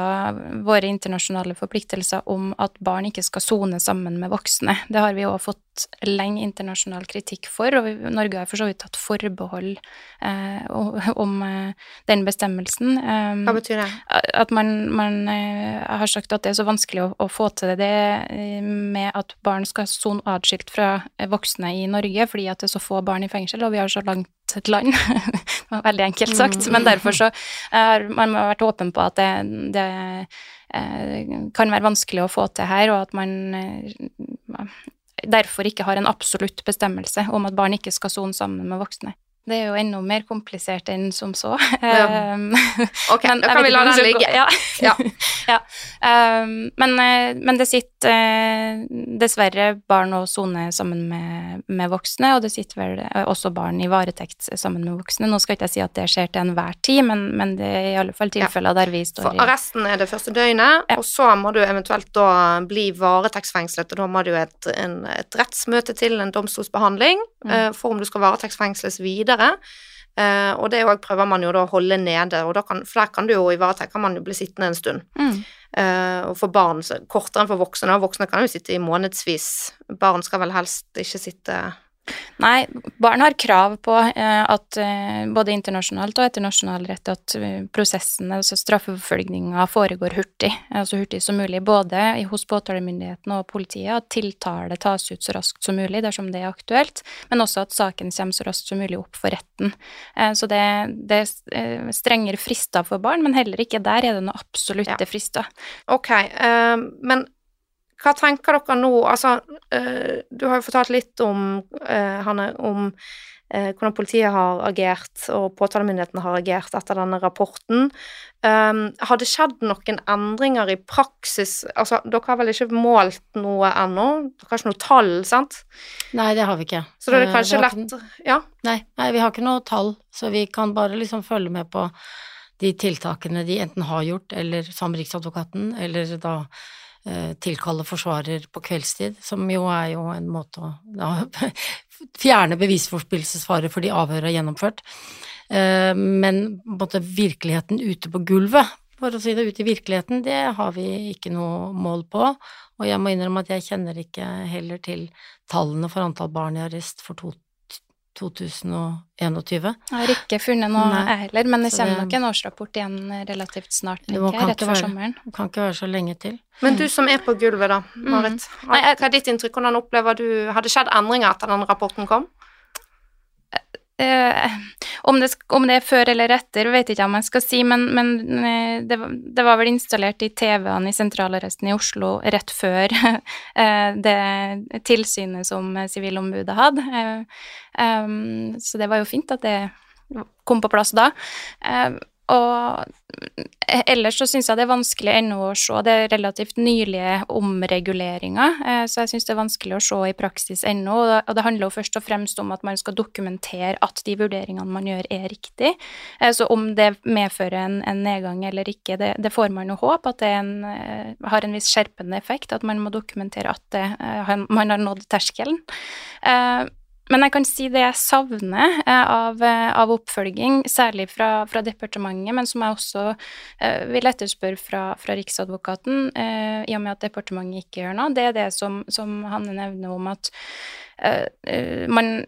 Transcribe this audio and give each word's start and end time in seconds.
våre 0.65 0.89
internasjonale 0.89 1.53
forpliktelser 1.57 2.25
om 2.31 2.49
at 2.61 2.73
barn 2.81 3.11
ikke 3.11 3.23
skal 3.25 3.43
sone 3.45 3.79
sammen 3.83 4.17
med 4.21 4.31
voksne. 4.33 4.73
Det 4.89 5.03
har 5.03 5.13
vi 5.13 5.27
òg 5.29 5.37
fått 5.43 5.61
lenge 6.07 6.43
internasjonal 6.43 7.05
kritikk 7.09 7.49
for, 7.51 7.75
og 7.75 7.87
Norge 8.15 8.39
har 8.39 8.49
for 8.49 8.61
så 8.61 8.67
vidt 8.69 8.79
tatt 8.81 8.97
forbehold 8.99 9.75
eh, 9.75 10.65
om 11.13 11.35
eh, 11.45 11.89
den 12.09 12.23
bestemmelsen. 12.27 12.95
Um, 12.97 13.43
Hva 13.47 13.55
betyr 13.57 13.83
det? 13.83 13.89
At 14.33 14.53
man, 14.55 14.71
man 14.95 15.25
eh, 15.31 15.83
har 15.83 16.09
sagt 16.11 16.33
at 16.33 16.45
det 16.45 16.53
er 16.53 16.59
så 16.61 16.67
vanskelig 16.67 17.05
å, 17.05 17.09
å, 17.19 17.29
få 17.31 17.51
til 17.53 17.73
det 17.73 17.77
det 17.83 18.61
med 18.63 19.11
at 19.13 19.35
barn 19.45 19.67
skal 19.67 19.89
sone 19.91 20.23
atskilt 20.29 20.71
fra 20.73 21.03
voksne 21.31 21.73
i 21.83 21.85
Norge, 21.91 22.29
fordi 22.31 22.47
at 22.51 22.63
det 22.63 22.69
er 22.69 22.77
så 22.77 22.83
få 22.83 23.03
barn 23.05 23.27
i 23.27 23.31
fengsel, 23.31 23.65
og 23.65 23.75
vi 23.75 23.83
har 23.83 23.91
så 23.91 24.03
langt 24.07 24.31
et 24.59 24.69
land. 24.71 24.93
det 25.65 25.73
var 25.73 25.85
veldig 25.87 26.05
enkelt 26.11 26.37
sagt. 26.37 26.69
Men 26.73 26.85
derfor 26.87 27.15
så 27.15 27.31
har 27.71 28.07
man 28.13 28.35
vært 28.37 28.65
åpen 28.65 28.93
på 28.95 29.03
at 29.03 29.17
det, 29.17 29.29
det 29.75 29.87
kan 31.55 31.71
være 31.71 31.87
vanskelig 31.87 32.25
å 32.25 32.31
få 32.31 32.47
til 32.53 32.69
her, 32.69 32.93
og 32.93 33.05
at 33.07 33.15
man 33.17 33.31
derfor 35.25 35.67
ikke 35.67 35.85
har 35.87 35.97
en 35.97 36.09
absolutt 36.09 36.63
bestemmelse 36.67 37.27
om 37.33 37.47
at 37.47 37.55
barn 37.57 37.77
ikke 37.77 37.93
skal 37.95 38.13
sone 38.13 38.35
sammen 38.35 38.67
med 38.69 38.81
voksne. 38.81 39.15
Det 39.45 39.59
er 39.59 39.67
jo 39.69 39.75
enda 39.77 39.99
mer 40.01 40.23
komplisert 40.25 40.89
enn 40.89 41.11
som 41.13 41.35
så. 41.37 41.53
Ja. 41.81 42.33
ok, 43.13 43.13
ok, 43.13 43.25
da 43.43 43.51
kan 43.53 43.63
vi 43.63 43.71
la 43.73 43.83
den 43.85 44.01
ligge. 44.01 44.25
Ja. 44.33 44.45
ja. 44.81 44.95
ja. 45.53 45.59
Um, 46.01 46.71
men, 46.81 46.95
eh, 46.99 47.35
men, 47.37 47.59
det 47.59 47.67
sitter 47.69 48.09
eh, 48.09 48.81
dessverre 49.21 49.67
barn 49.85 50.15
og 50.17 50.25
sone 50.29 50.71
sammen 50.73 51.03
med, 51.11 51.61
med, 51.67 51.91
voksne, 51.93 52.33
og 52.35 52.41
det 52.45 52.51
sitter 52.55 52.81
vel 52.81 53.03
eh, 53.03 53.21
også 53.25 53.51
barn 53.53 53.77
i 53.81 53.89
varetekt 53.91 54.49
sammen 54.49 54.81
med 54.81 54.97
voksne. 54.97 55.29
Nå 55.29 55.39
skal 55.43 55.59
ikke 55.59 55.69
jeg 55.69 55.75
si 55.75 55.83
at 55.85 55.93
det 55.97 56.07
skjer 56.09 56.31
til 56.33 56.41
enhver 56.41 56.79
tid, 56.81 57.03
men, 57.05 57.27
men 57.37 57.53
det 57.59 57.69
er 57.69 57.91
i 57.91 57.99
alle 58.01 58.17
fall 58.17 58.33
tilfeller 58.33 58.73
der 58.77 58.93
vi 58.93 59.03
står 59.05 59.29
For 59.29 59.45
arresten 59.45 59.85
er 59.85 60.01
det 60.01 60.09
første 60.09 60.33
døgnet, 60.33 60.89
og 60.97 61.05
så 61.05 61.29
må 61.37 61.53
du 61.53 61.61
eventuelt 61.61 62.09
da 62.17 62.29
bli 62.65 62.87
varetektsfengslet, 62.97 63.93
og 63.93 64.01
da 64.01 64.09
må 64.09 64.25
du 64.25 64.33
et, 64.37 64.71
en, 64.73 65.03
et 65.13 65.37
rettsmøte 65.37 65.93
til, 65.97 66.17
en 66.21 66.33
domstolsbehandling, 66.33 67.21
mm. 67.45 67.53
uh, 67.53 67.69
for 67.77 67.93
om 67.93 68.01
du 68.01 68.09
skal 68.09 68.25
varetektsfengsles 68.25 69.01
videre. 69.03 69.34
Uh, 70.15 70.53
og 70.63 70.69
det 70.71 70.85
òg 70.87 71.01
prøver 71.03 71.27
man 71.27 71.43
jo 71.43 71.51
da 71.51 71.65
å 71.65 71.71
holde 71.73 71.97
nede, 71.99 72.39
og 72.47 72.55
kan, 72.63 72.85
for 72.87 73.01
der 73.01 73.09
kan 73.11 73.27
du 73.27 73.33
jo 73.33 73.49
i 73.51 73.59
varetekt 73.59 73.91
kan 73.91 74.05
man 74.05 74.15
jo 74.15 74.23
bli 74.23 74.35
sittende 74.37 74.69
en 74.71 74.77
stund. 74.77 75.03
Mm. 75.19 75.41
Uh, 75.75 76.21
og 76.29 76.37
for 76.39 76.53
barn 76.55 76.79
kortere 77.11 77.43
enn 77.43 77.49
for 77.51 77.59
voksne, 77.59 77.97
og 77.97 78.05
voksne 78.05 78.29
kan 78.31 78.45
jo 78.45 78.51
sitte 78.51 78.71
i 78.71 78.79
månedsvis. 78.79 79.49
Barn 79.99 80.23
skal 80.23 80.45
vel 80.45 80.55
helst 80.55 80.87
ikke 81.01 81.19
sitte 81.19 81.59
Nei, 82.37 82.67
barn 83.01 83.21
har 83.23 83.33
krav 83.39 83.77
på 83.81 83.95
eh, 83.95 84.43
at 84.43 84.77
eh, 84.77 85.23
både 85.33 85.53
internasjonalt 85.55 86.19
og 86.19 86.27
etter 86.27 86.43
nasjonal 86.43 86.85
rett 86.89 87.09
at 87.09 87.33
prosessene, 87.33 87.69
prosessen, 87.75 88.33
altså 88.35 88.57
straffeforfølgninga, 88.59 89.65
foregår 89.71 90.17
hurtig, 90.17 90.51
altså 90.69 90.99
hurtig 90.99 91.21
som 91.23 91.39
mulig. 91.39 91.61
Både 91.65 92.01
hos 92.29 92.45
påtalemyndigheten 92.49 93.33
og 93.37 93.47
politiet, 93.49 93.93
at 93.95 94.09
tiltale 94.13 94.77
tas 94.81 95.07
ut 95.11 95.23
så 95.23 95.35
raskt 95.37 95.63
som 95.65 95.79
mulig 95.79 96.03
dersom 96.05 96.29
det 96.33 96.43
er 96.43 96.51
aktuelt, 96.51 97.01
men 97.31 97.41
også 97.45 97.65
at 97.65 97.75
saken 97.75 98.13
kommer 98.13 98.37
så 98.37 98.47
raskt 98.47 98.69
som 98.69 98.83
mulig 98.83 98.99
opp 98.99 99.17
for 99.17 99.33
retten. 99.33 99.73
Så 100.35 100.49
det, 100.51 100.61
det 101.09 101.21
er 101.23 101.91
strengere 101.95 102.39
frister 102.39 102.85
for 102.87 103.01
barn, 103.03 103.23
men 103.25 103.37
heller 103.37 103.61
ikke 103.61 103.81
der 103.83 104.05
er 104.05 104.17
det 104.17 104.25
noe 104.27 104.37
absolutte 104.37 104.97
ja. 104.99 105.09
frister. 105.09 105.47
Ok, 105.91 106.11
men 107.05 107.25
hva 108.05 108.13
tenker 108.17 108.59
dere 108.59 108.77
nå? 108.77 108.91
Altså, 109.09 109.39
uh, 109.73 110.17
du 110.29 110.49
har 110.49 110.59
jo 110.59 110.67
fortalt 110.67 110.93
litt 110.93 111.23
om, 111.25 111.63
uh, 111.81 112.19
Hanne, 112.27 112.51
om 112.61 112.91
uh, 112.91 113.71
hvordan 113.71 113.95
politiet 113.97 114.33
har 114.33 114.61
agert, 114.67 115.13
og 115.33 115.55
påtalemyndigheten 115.57 116.21
har 116.21 116.37
agert 116.37 116.77
etter 116.77 117.01
denne 117.01 117.19
rapporten. 117.23 117.89
Um, 118.45 118.83
har 119.01 119.17
det 119.17 119.29
skjedd 119.29 119.65
noen 119.65 119.97
endringer 120.11 120.69
i 120.69 120.77
praksis? 120.77 121.63
Altså, 121.73 122.03
dere 122.05 122.29
har 122.29 122.39
vel 122.43 122.53
ikke 122.53 122.69
målt 122.75 123.23
noe 123.41 123.73
ennå? 123.73 124.07
Dere 124.35 124.51
har 124.51 124.61
ikke 124.61 124.69
noe 124.69 124.83
tall, 124.85 125.11
sant? 125.25 125.63
Nei, 126.17 126.29
det 126.37 126.45
har 126.45 126.61
vi 126.61 126.69
ikke. 126.69 126.85
Så 127.01 127.09
da 127.09 127.19
er 127.19 127.25
det 127.25 127.33
kanskje 127.33 127.63
lett 127.63 127.83
ikke, 127.87 128.01
Ja? 128.27 128.39
Nei, 128.69 128.79
nei, 129.01 129.11
vi 129.15 129.25
har 129.25 129.33
ikke 129.33 129.45
noe 129.45 129.65
tall, 129.65 129.95
så 130.13 130.29
vi 130.33 130.45
kan 130.45 130.77
bare 130.77 130.97
liksom 131.01 131.25
følge 131.25 131.53
med 131.57 131.73
på 131.73 131.89
de 132.61 132.71
tiltakene 132.79 133.43
de 133.43 133.59
enten 133.65 133.83
har 133.89 134.05
gjort, 134.05 134.31
eller 134.31 134.63
som 134.71 134.93
Riksadvokaten, 134.95 135.73
eller 135.81 136.13
da 136.21 136.37
Eh, 136.45 136.84
tilkalle 137.39 137.83
forsvarer 137.85 138.47
på 138.49 138.63
kveldstid, 138.65 139.19
som 139.21 139.43
jo 139.51 139.67
er 139.69 139.91
jo 139.93 140.07
en 140.09 140.29
måte 140.31 140.63
å 140.63 140.71
ja, 140.97 141.51
fjerne 142.23 142.57
bevisforspillelsesfare 142.59 143.69
fordi 143.73 143.93
avhøret 143.93 144.31
er 144.31 144.37
gjennomført. 144.39 144.81
Eh, 145.49 145.93
men 145.95 146.61
måte, 146.65 146.99
virkeligheten 146.99 147.81
ute 147.81 148.11
på 148.11 148.23
gulvet, 148.25 148.73
for 148.95 149.11
å 149.11 149.19
si 149.19 149.35
det 149.35 149.43
ute 149.43 149.61
i 149.61 149.67
virkeligheten, 149.67 150.23
det 150.23 150.55
har 150.55 150.71
vi 150.75 151.11
ikke 151.11 151.33
noe 151.33 151.73
mål 151.75 152.05
på. 152.11 152.29
Og 152.79 152.87
jeg 152.87 152.99
må 153.01 153.11
innrømme 153.11 153.43
at 153.43 153.51
jeg 153.51 153.65
kjenner 153.67 153.97
ikke 153.99 154.25
heller 154.47 154.79
til 154.83 155.09
tallene 155.51 155.89
for 155.91 156.05
antall 156.05 156.31
barn 156.33 156.57
i 156.57 156.63
arrest 156.63 157.03
for 157.03 157.17
2021. 158.15 159.73
Jeg 159.91 159.97
har 159.99 160.13
ikke 160.13 160.39
funnet 160.43 160.71
noe, 160.71 161.01
jeg 161.09 161.21
heller, 161.25 161.49
men 161.51 161.65
det 161.65 161.71
kommer 161.75 162.01
nok 162.01 162.15
en 162.17 162.27
årsrapport 162.29 162.79
igjen 162.79 162.97
relativt 163.29 163.75
snart, 163.75 164.03
tenker 164.07 164.37
jeg, 164.39 164.49
rett 164.51 164.65
før 164.69 164.81
sommeren. 164.81 165.15
Det 165.25 165.35
kan 165.35 165.51
ikke 165.51 165.65
være 165.67 165.77
så 165.81 165.89
lenge 165.91 166.15
til. 166.25 166.39
Men 166.63 166.79
du 166.79 166.85
som 166.91 167.09
er 167.11 167.23
på 167.25 167.35
gulvet, 167.39 167.69
da, 167.71 167.81
mm. 167.95 168.09
Marit. 168.13 168.47
Hva 168.63 168.81
er 168.95 169.13
ditt 169.13 169.27
inntrykk? 169.31 169.59
Hvordan 169.59 169.79
opplever 169.81 170.15
du 170.15 170.25
Har 170.55 170.63
det 170.63 170.71
skjedd 170.71 170.91
endringer 170.95 171.33
etter 171.33 171.51
den 171.51 171.67
rapporten 171.67 172.07
kom? 172.09 172.29
Eh, 173.97 174.51
om, 175.03 175.19
det, 175.19 175.29
om, 175.47 175.67
det, 175.67 175.77
er 175.79 175.85
før 175.87 176.09
eller 176.11 176.33
etter, 176.35 176.67
vet 176.73 176.89
ikke 176.91 177.05
om 177.07 177.13
jeg 177.15 177.27
skal 177.29 177.43
si, 177.43 177.61
men, 177.63 177.85
men 177.95 178.09
eh, 178.43 178.73
det, 178.83 178.97
det, 179.37 179.45
var 179.47 179.55
vel 179.61 179.71
installert 179.71 180.25
i 180.25 180.33
TV-ene 180.35 180.91
i 180.91 180.95
sentralarresten 180.95 181.69
i 181.71 181.75
Oslo 181.75 182.17
rett 182.35 182.51
før 182.51 182.91
eh, 183.63 183.95
det 183.95 184.81
tilsynet 184.87 185.47
som 185.47 185.71
Sivilombudet 185.91 186.57
hadde. 186.57 187.05
Um, 187.79 188.55
så 188.59 188.79
det 188.79 188.91
var 188.91 188.99
jo 188.99 189.07
fint 189.07 189.31
at 189.35 189.43
det 189.43 189.57
kom 190.43 190.61
på 190.61 190.71
plass 190.71 190.91
da. 190.95 191.09
Eh, 191.63 191.95
og 192.31 192.85
ellers 193.85 194.17
så 194.17 194.25
syns 194.29 194.47
jeg 194.49 194.57
det 194.57 194.63
er 194.65 194.71
vanskelig 194.71 195.13
ennå 195.13 195.37
å 195.47 195.51
se. 195.57 195.77
Det 195.85 195.93
er 195.93 196.09
relativt 196.11 196.57
nylige 196.61 197.19
omreguleringer, 197.33 198.59
eh, 198.65 198.83
så 198.89 199.03
jeg 199.03 199.13
syns 199.13 199.27
det 199.27 199.33
er 199.35 199.39
vanskelig 199.39 199.77
å 199.77 199.83
se 199.83 199.99
i 200.09 200.15
praksis 200.17 200.65
ennå. 200.67 200.97
Og 201.21 201.31
det 201.37 201.45
handler 201.45 201.67
jo 201.67 201.75
først 201.77 201.99
og 201.99 202.05
fremst 202.05 202.41
om 202.41 202.53
at 202.55 202.65
man 202.65 202.79
skal 202.81 202.97
dokumentere 202.97 203.75
at 203.85 204.01
de 204.07 204.17
vurderingene 204.19 204.77
man 204.77 204.89
gjør, 204.89 205.09
er 205.13 205.27
riktig. 205.31 205.75
Eh, 206.19 206.33
så 206.35 206.49
om 206.53 206.71
det 206.77 206.95
medfører 207.05 207.59
en, 207.65 207.81
en 207.85 208.01
nedgang 208.05 208.43
eller 208.47 208.69
ikke, 208.69 208.97
det, 209.01 209.15
det, 209.21 209.33
får 209.33 209.53
man 209.53 209.69
jo 209.73 209.77
håpe 209.81 210.13
at 210.13 210.21
det 210.23 210.31
en, 210.39 210.55
eh, 210.69 211.13
har 211.29 211.45
en 211.45 211.55
viss 211.55 211.69
skjerpende 211.73 212.17
effekt. 212.17 212.55
At 212.55 212.65
man 212.65 212.81
må 212.81 212.93
dokumentere 212.93 213.53
at 213.53 213.63
det, 213.75 213.85
man 214.49 214.73
har 214.73 214.81
nådd 214.81 215.05
terskelen. 215.11 215.61
Men 217.13 217.21
jeg 217.21 217.33
kan 217.35 217.45
si 217.45 217.67
det 217.69 217.83
jeg 217.83 217.97
savner 218.01 218.79
eh, 218.81 219.09
av, 219.13 219.41
eh, 219.45 219.71
av, 219.77 219.91
oppfølging, 219.93 220.63
særlig 220.69 221.05
fra, 221.11 221.45
fra, 221.49 221.61
departementet, 221.65 222.33
men 222.33 222.49
som 222.49 222.63
jeg 222.65 222.77
også 222.79 223.03
eh, 223.13 223.83
vil 223.91 224.09
etterspørre 224.09 224.57
fra, 224.57 224.83
fra 224.97 225.17
Riksadvokaten, 225.19 226.07
eh, 226.17 226.63
i 226.65 226.77
og 226.77 226.81
med 226.81 226.95
at 226.95 227.05
departementet 227.05 227.67
ikke 227.67 227.83
gjør 227.83 227.99
noe, 227.99 228.15
det 228.15 228.25
er 228.31 228.37
det 228.39 228.47
som, 228.57 228.81
som 228.89 229.19
Hanne 229.29 229.53
nevner 229.53 229.93
om 229.93 230.09
at 230.09 230.31
eh, 230.97 231.27
eh, 231.45 231.85
man 231.85 232.23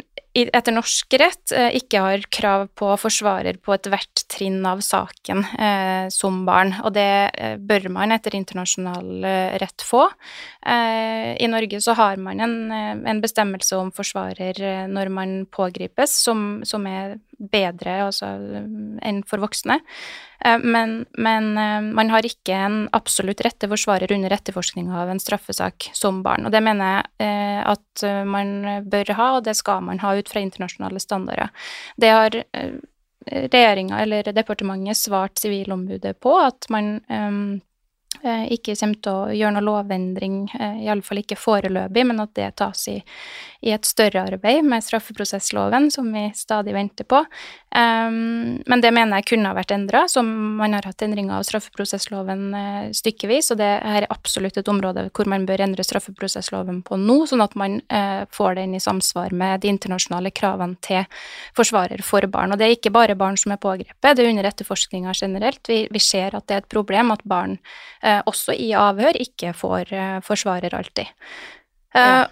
etter 0.45 0.75
norsk 0.75 1.15
rett 1.19 1.53
eh, 1.55 1.69
ikke 1.79 2.01
har 2.03 2.25
krav 2.33 2.67
på 2.77 2.91
forsvarer 3.01 3.57
på 3.63 3.73
ethvert 3.75 4.23
trinn 4.29 4.59
av 4.67 4.83
saken 4.85 5.43
eh, 5.57 6.07
som 6.13 6.43
barn, 6.47 6.75
og 6.83 6.93
det 6.97 7.09
eh, 7.33 7.55
bør 7.57 7.89
man 7.93 8.13
etter 8.15 8.37
internasjonal 8.37 9.25
eh, 9.25 9.57
rett 9.61 9.85
få. 9.85 10.05
Eh, 10.61 11.33
I 11.41 11.49
Norge 11.49 11.81
så 11.83 11.95
har 11.97 12.19
man 12.21 12.43
en, 12.43 12.57
en, 12.71 13.21
bestemmelse 13.23 13.77
om 13.79 13.89
forsvarer 13.95 14.87
når 14.91 15.09
man 15.13 15.37
pågripes, 15.51 16.13
som, 16.27 16.61
som 16.67 16.85
er 16.89 17.17
bedre 17.37 17.99
altså, 18.07 18.29
enn 19.05 19.21
for 19.27 19.41
voksne. 19.43 19.79
Eh, 20.45 20.57
men, 20.63 21.05
men, 21.17 21.49
eh, 21.57 21.81
man 21.81 22.11
har 22.13 22.25
ikke 22.25 22.57
en 22.67 22.79
absolutt 22.97 23.41
rette 23.45 23.69
forsvarer 23.69 24.11
under 24.13 24.33
etterforskninga 24.33 24.97
av 25.03 25.13
en 25.13 25.21
straffesak 25.21 25.89
som 25.97 26.21
barn. 26.25 26.47
Og 26.47 26.53
det 26.53 26.63
mener 26.65 26.93
jeg 26.97 27.29
eh, 27.29 27.61
at 27.67 28.05
man 28.29 28.83
bør 28.89 29.13
ha, 29.17 29.31
og 29.37 29.47
det 29.47 29.57
skal 29.57 29.81
man 29.85 30.01
ha 30.03 30.13
ut 30.17 30.29
fra 30.29 30.43
internasjonale 30.43 31.01
standarder. 31.01 31.49
Det 31.97 32.13
har 32.13 32.37
regjeringa 33.27 34.03
eller 34.03 34.29
departementet 34.31 34.99
svart 34.99 35.41
Sivilombudet 35.41 36.13
på, 36.23 36.35
at 36.39 36.69
man 36.71 36.99
ikke 38.53 38.75
kommer 38.77 39.01
til 39.03 39.13
å 39.13 39.35
gjøre 39.35 39.55
noe 39.57 39.65
lovendring, 39.67 40.39
iallfall 40.85 41.21
ikke 41.23 41.39
foreløpig, 41.39 42.05
men 42.09 42.23
at 42.23 42.33
det 42.37 42.49
tas 42.61 42.87
i, 42.91 42.97
i 43.65 43.73
et 43.75 43.87
større 43.87 44.25
arbeid 44.27 44.65
med 44.67 44.85
straffeprosessloven, 44.85 45.89
som 45.93 46.09
vi 46.13 46.27
stadig 46.37 46.75
venter 46.75 47.07
på. 47.07 47.23
Um, 47.77 48.63
men 48.65 48.81
det 48.81 48.93
mener 48.95 49.19
jeg 49.19 49.27
kunne 49.33 49.49
ha 49.51 49.57
vært 49.57 49.73
endra, 49.75 50.05
som 50.09 50.27
man 50.57 50.73
har 50.73 50.85
hatt 50.87 51.03
endringer 51.03 51.35
av 51.35 51.43
straffeprosessloven 51.45 52.45
uh, 52.55 52.85
stykkevis, 52.95 53.51
og 53.53 53.59
det 53.59 53.67
her 53.83 54.05
er 54.05 54.13
absolutt 54.13 54.57
et 54.57 54.71
område 54.71 55.07
hvor 55.11 55.29
man 55.29 55.45
bør 55.45 55.65
endre 55.65 55.85
straffeprosessloven 55.85 56.79
på 56.87 56.97
nå, 57.01 57.19
sånn 57.29 57.43
at 57.43 57.57
man 57.59 57.79
får 58.33 58.57
den 58.57 58.75
i 58.77 58.81
samsvar 58.81 59.33
med 59.35 59.61
de 59.63 59.69
internasjonale 59.71 60.31
kravene 60.35 60.77
til 60.85 61.05
forsvarer 61.57 62.01
for 62.05 62.25
barn. 62.31 62.53
Og 62.53 62.59
det 62.59 62.67
er 62.67 62.75
ikke 62.77 62.93
bare 62.93 63.17
barn 63.19 63.37
som 63.39 63.53
er 63.53 63.61
pågrepet, 63.61 64.17
det 64.17 64.23
er 64.23 64.31
under 64.31 64.47
etterforskninga 64.49 65.13
generelt. 65.17 65.61
Vi, 65.67 65.83
vi, 65.91 66.01
ser 66.01 66.37
at 66.37 66.47
det 66.47 66.55
er 66.55 66.63
et 66.63 66.71
problem 66.71 67.11
at 67.13 67.23
barn, 67.27 67.57
uh, 68.05 68.16
også 68.25 68.55
i 68.57 68.71
avhør, 68.77 69.19
ikke 69.19 69.53
får 69.53 69.93
forsvarer 70.25 70.73
alltid. 70.77 71.05
Ja. 71.95 72.25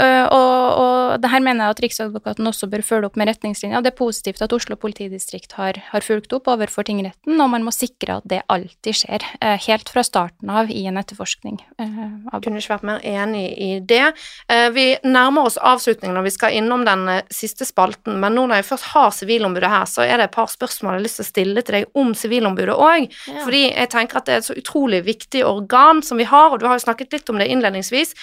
Øh, 0.00 0.26
og, 0.34 0.58
og 0.82 1.22
det 1.22 1.30
her 1.32 1.42
mener 1.44 1.64
jeg 1.64 1.76
at 1.76 1.82
Riksadvokaten 1.84 2.50
også 2.50 2.68
bør 2.70 2.84
følge 2.86 3.08
opp 3.08 3.18
med 3.20 3.30
retningslinjer. 3.30 3.82
Det 3.84 3.92
er 3.92 3.98
positivt 3.98 4.42
at 4.44 4.52
Oslo 4.52 4.76
politidistrikt 4.80 5.54
har, 5.58 5.78
har 5.92 6.04
fulgt 6.04 6.32
opp 6.36 6.50
overfor 6.50 6.86
tingretten, 6.88 7.40
og 7.40 7.50
man 7.52 7.66
må 7.66 7.74
sikre 7.74 8.18
at 8.18 8.28
det 8.28 8.42
alltid 8.52 9.00
skjer, 9.00 9.24
uh, 9.42 9.56
helt 9.68 9.92
fra 9.92 10.04
starten 10.06 10.50
av 10.50 10.72
i 10.72 10.84
en 10.90 10.98
etterforskning. 11.00 11.60
Uh, 11.80 12.26
av 12.32 12.42
Kunne 12.44 12.62
ikke 12.62 12.74
vært 12.76 12.88
mer 12.88 13.04
enig 13.06 13.44
i 13.58 13.70
det. 13.80 14.12
Eh, 14.50 14.68
Vi 14.74 14.86
nærmer 15.06 15.48
oss 15.48 15.58
avslutningen 15.58 16.16
når 16.18 16.26
vi 16.28 16.34
skal 16.34 16.58
innom 16.58 16.84
den 16.86 17.06
siste 17.32 17.66
spalten, 17.68 18.18
men 18.22 18.36
nå 18.36 18.46
når 18.46 18.62
jeg 18.62 18.68
først 18.72 18.90
har 18.92 19.10
Sivilombudet 19.14 19.70
her, 19.72 19.86
så 19.90 20.04
er 20.06 20.18
det 20.18 20.28
et 20.28 20.36
par 20.36 20.50
spørsmål 20.50 20.94
jeg 20.94 21.00
har 21.00 21.06
lyst 21.06 21.20
til 21.20 21.26
å 21.26 21.30
stille 21.32 21.64
til 21.64 21.78
deg 21.78 21.98
om 21.98 22.12
Sivilombudet 22.18 22.76
òg. 22.76 23.08
Ja. 23.08 23.42
Fordi 23.46 23.64
jeg 23.68 23.90
tenker 23.94 24.20
at 24.20 24.28
det 24.28 24.36
er 24.36 24.42
et 24.42 24.50
så 24.50 24.58
utrolig 24.58 25.02
viktig 25.06 25.44
organ 25.46 26.02
som 26.04 26.20
vi 26.20 26.28
har, 26.28 26.52
og 26.52 26.60
du 26.60 26.68
har 26.68 26.78
jo 26.78 26.86
snakket 26.86 27.16
litt 27.16 27.32
om 27.32 27.40
det 27.40 27.50
innledningsvis. 27.52 28.14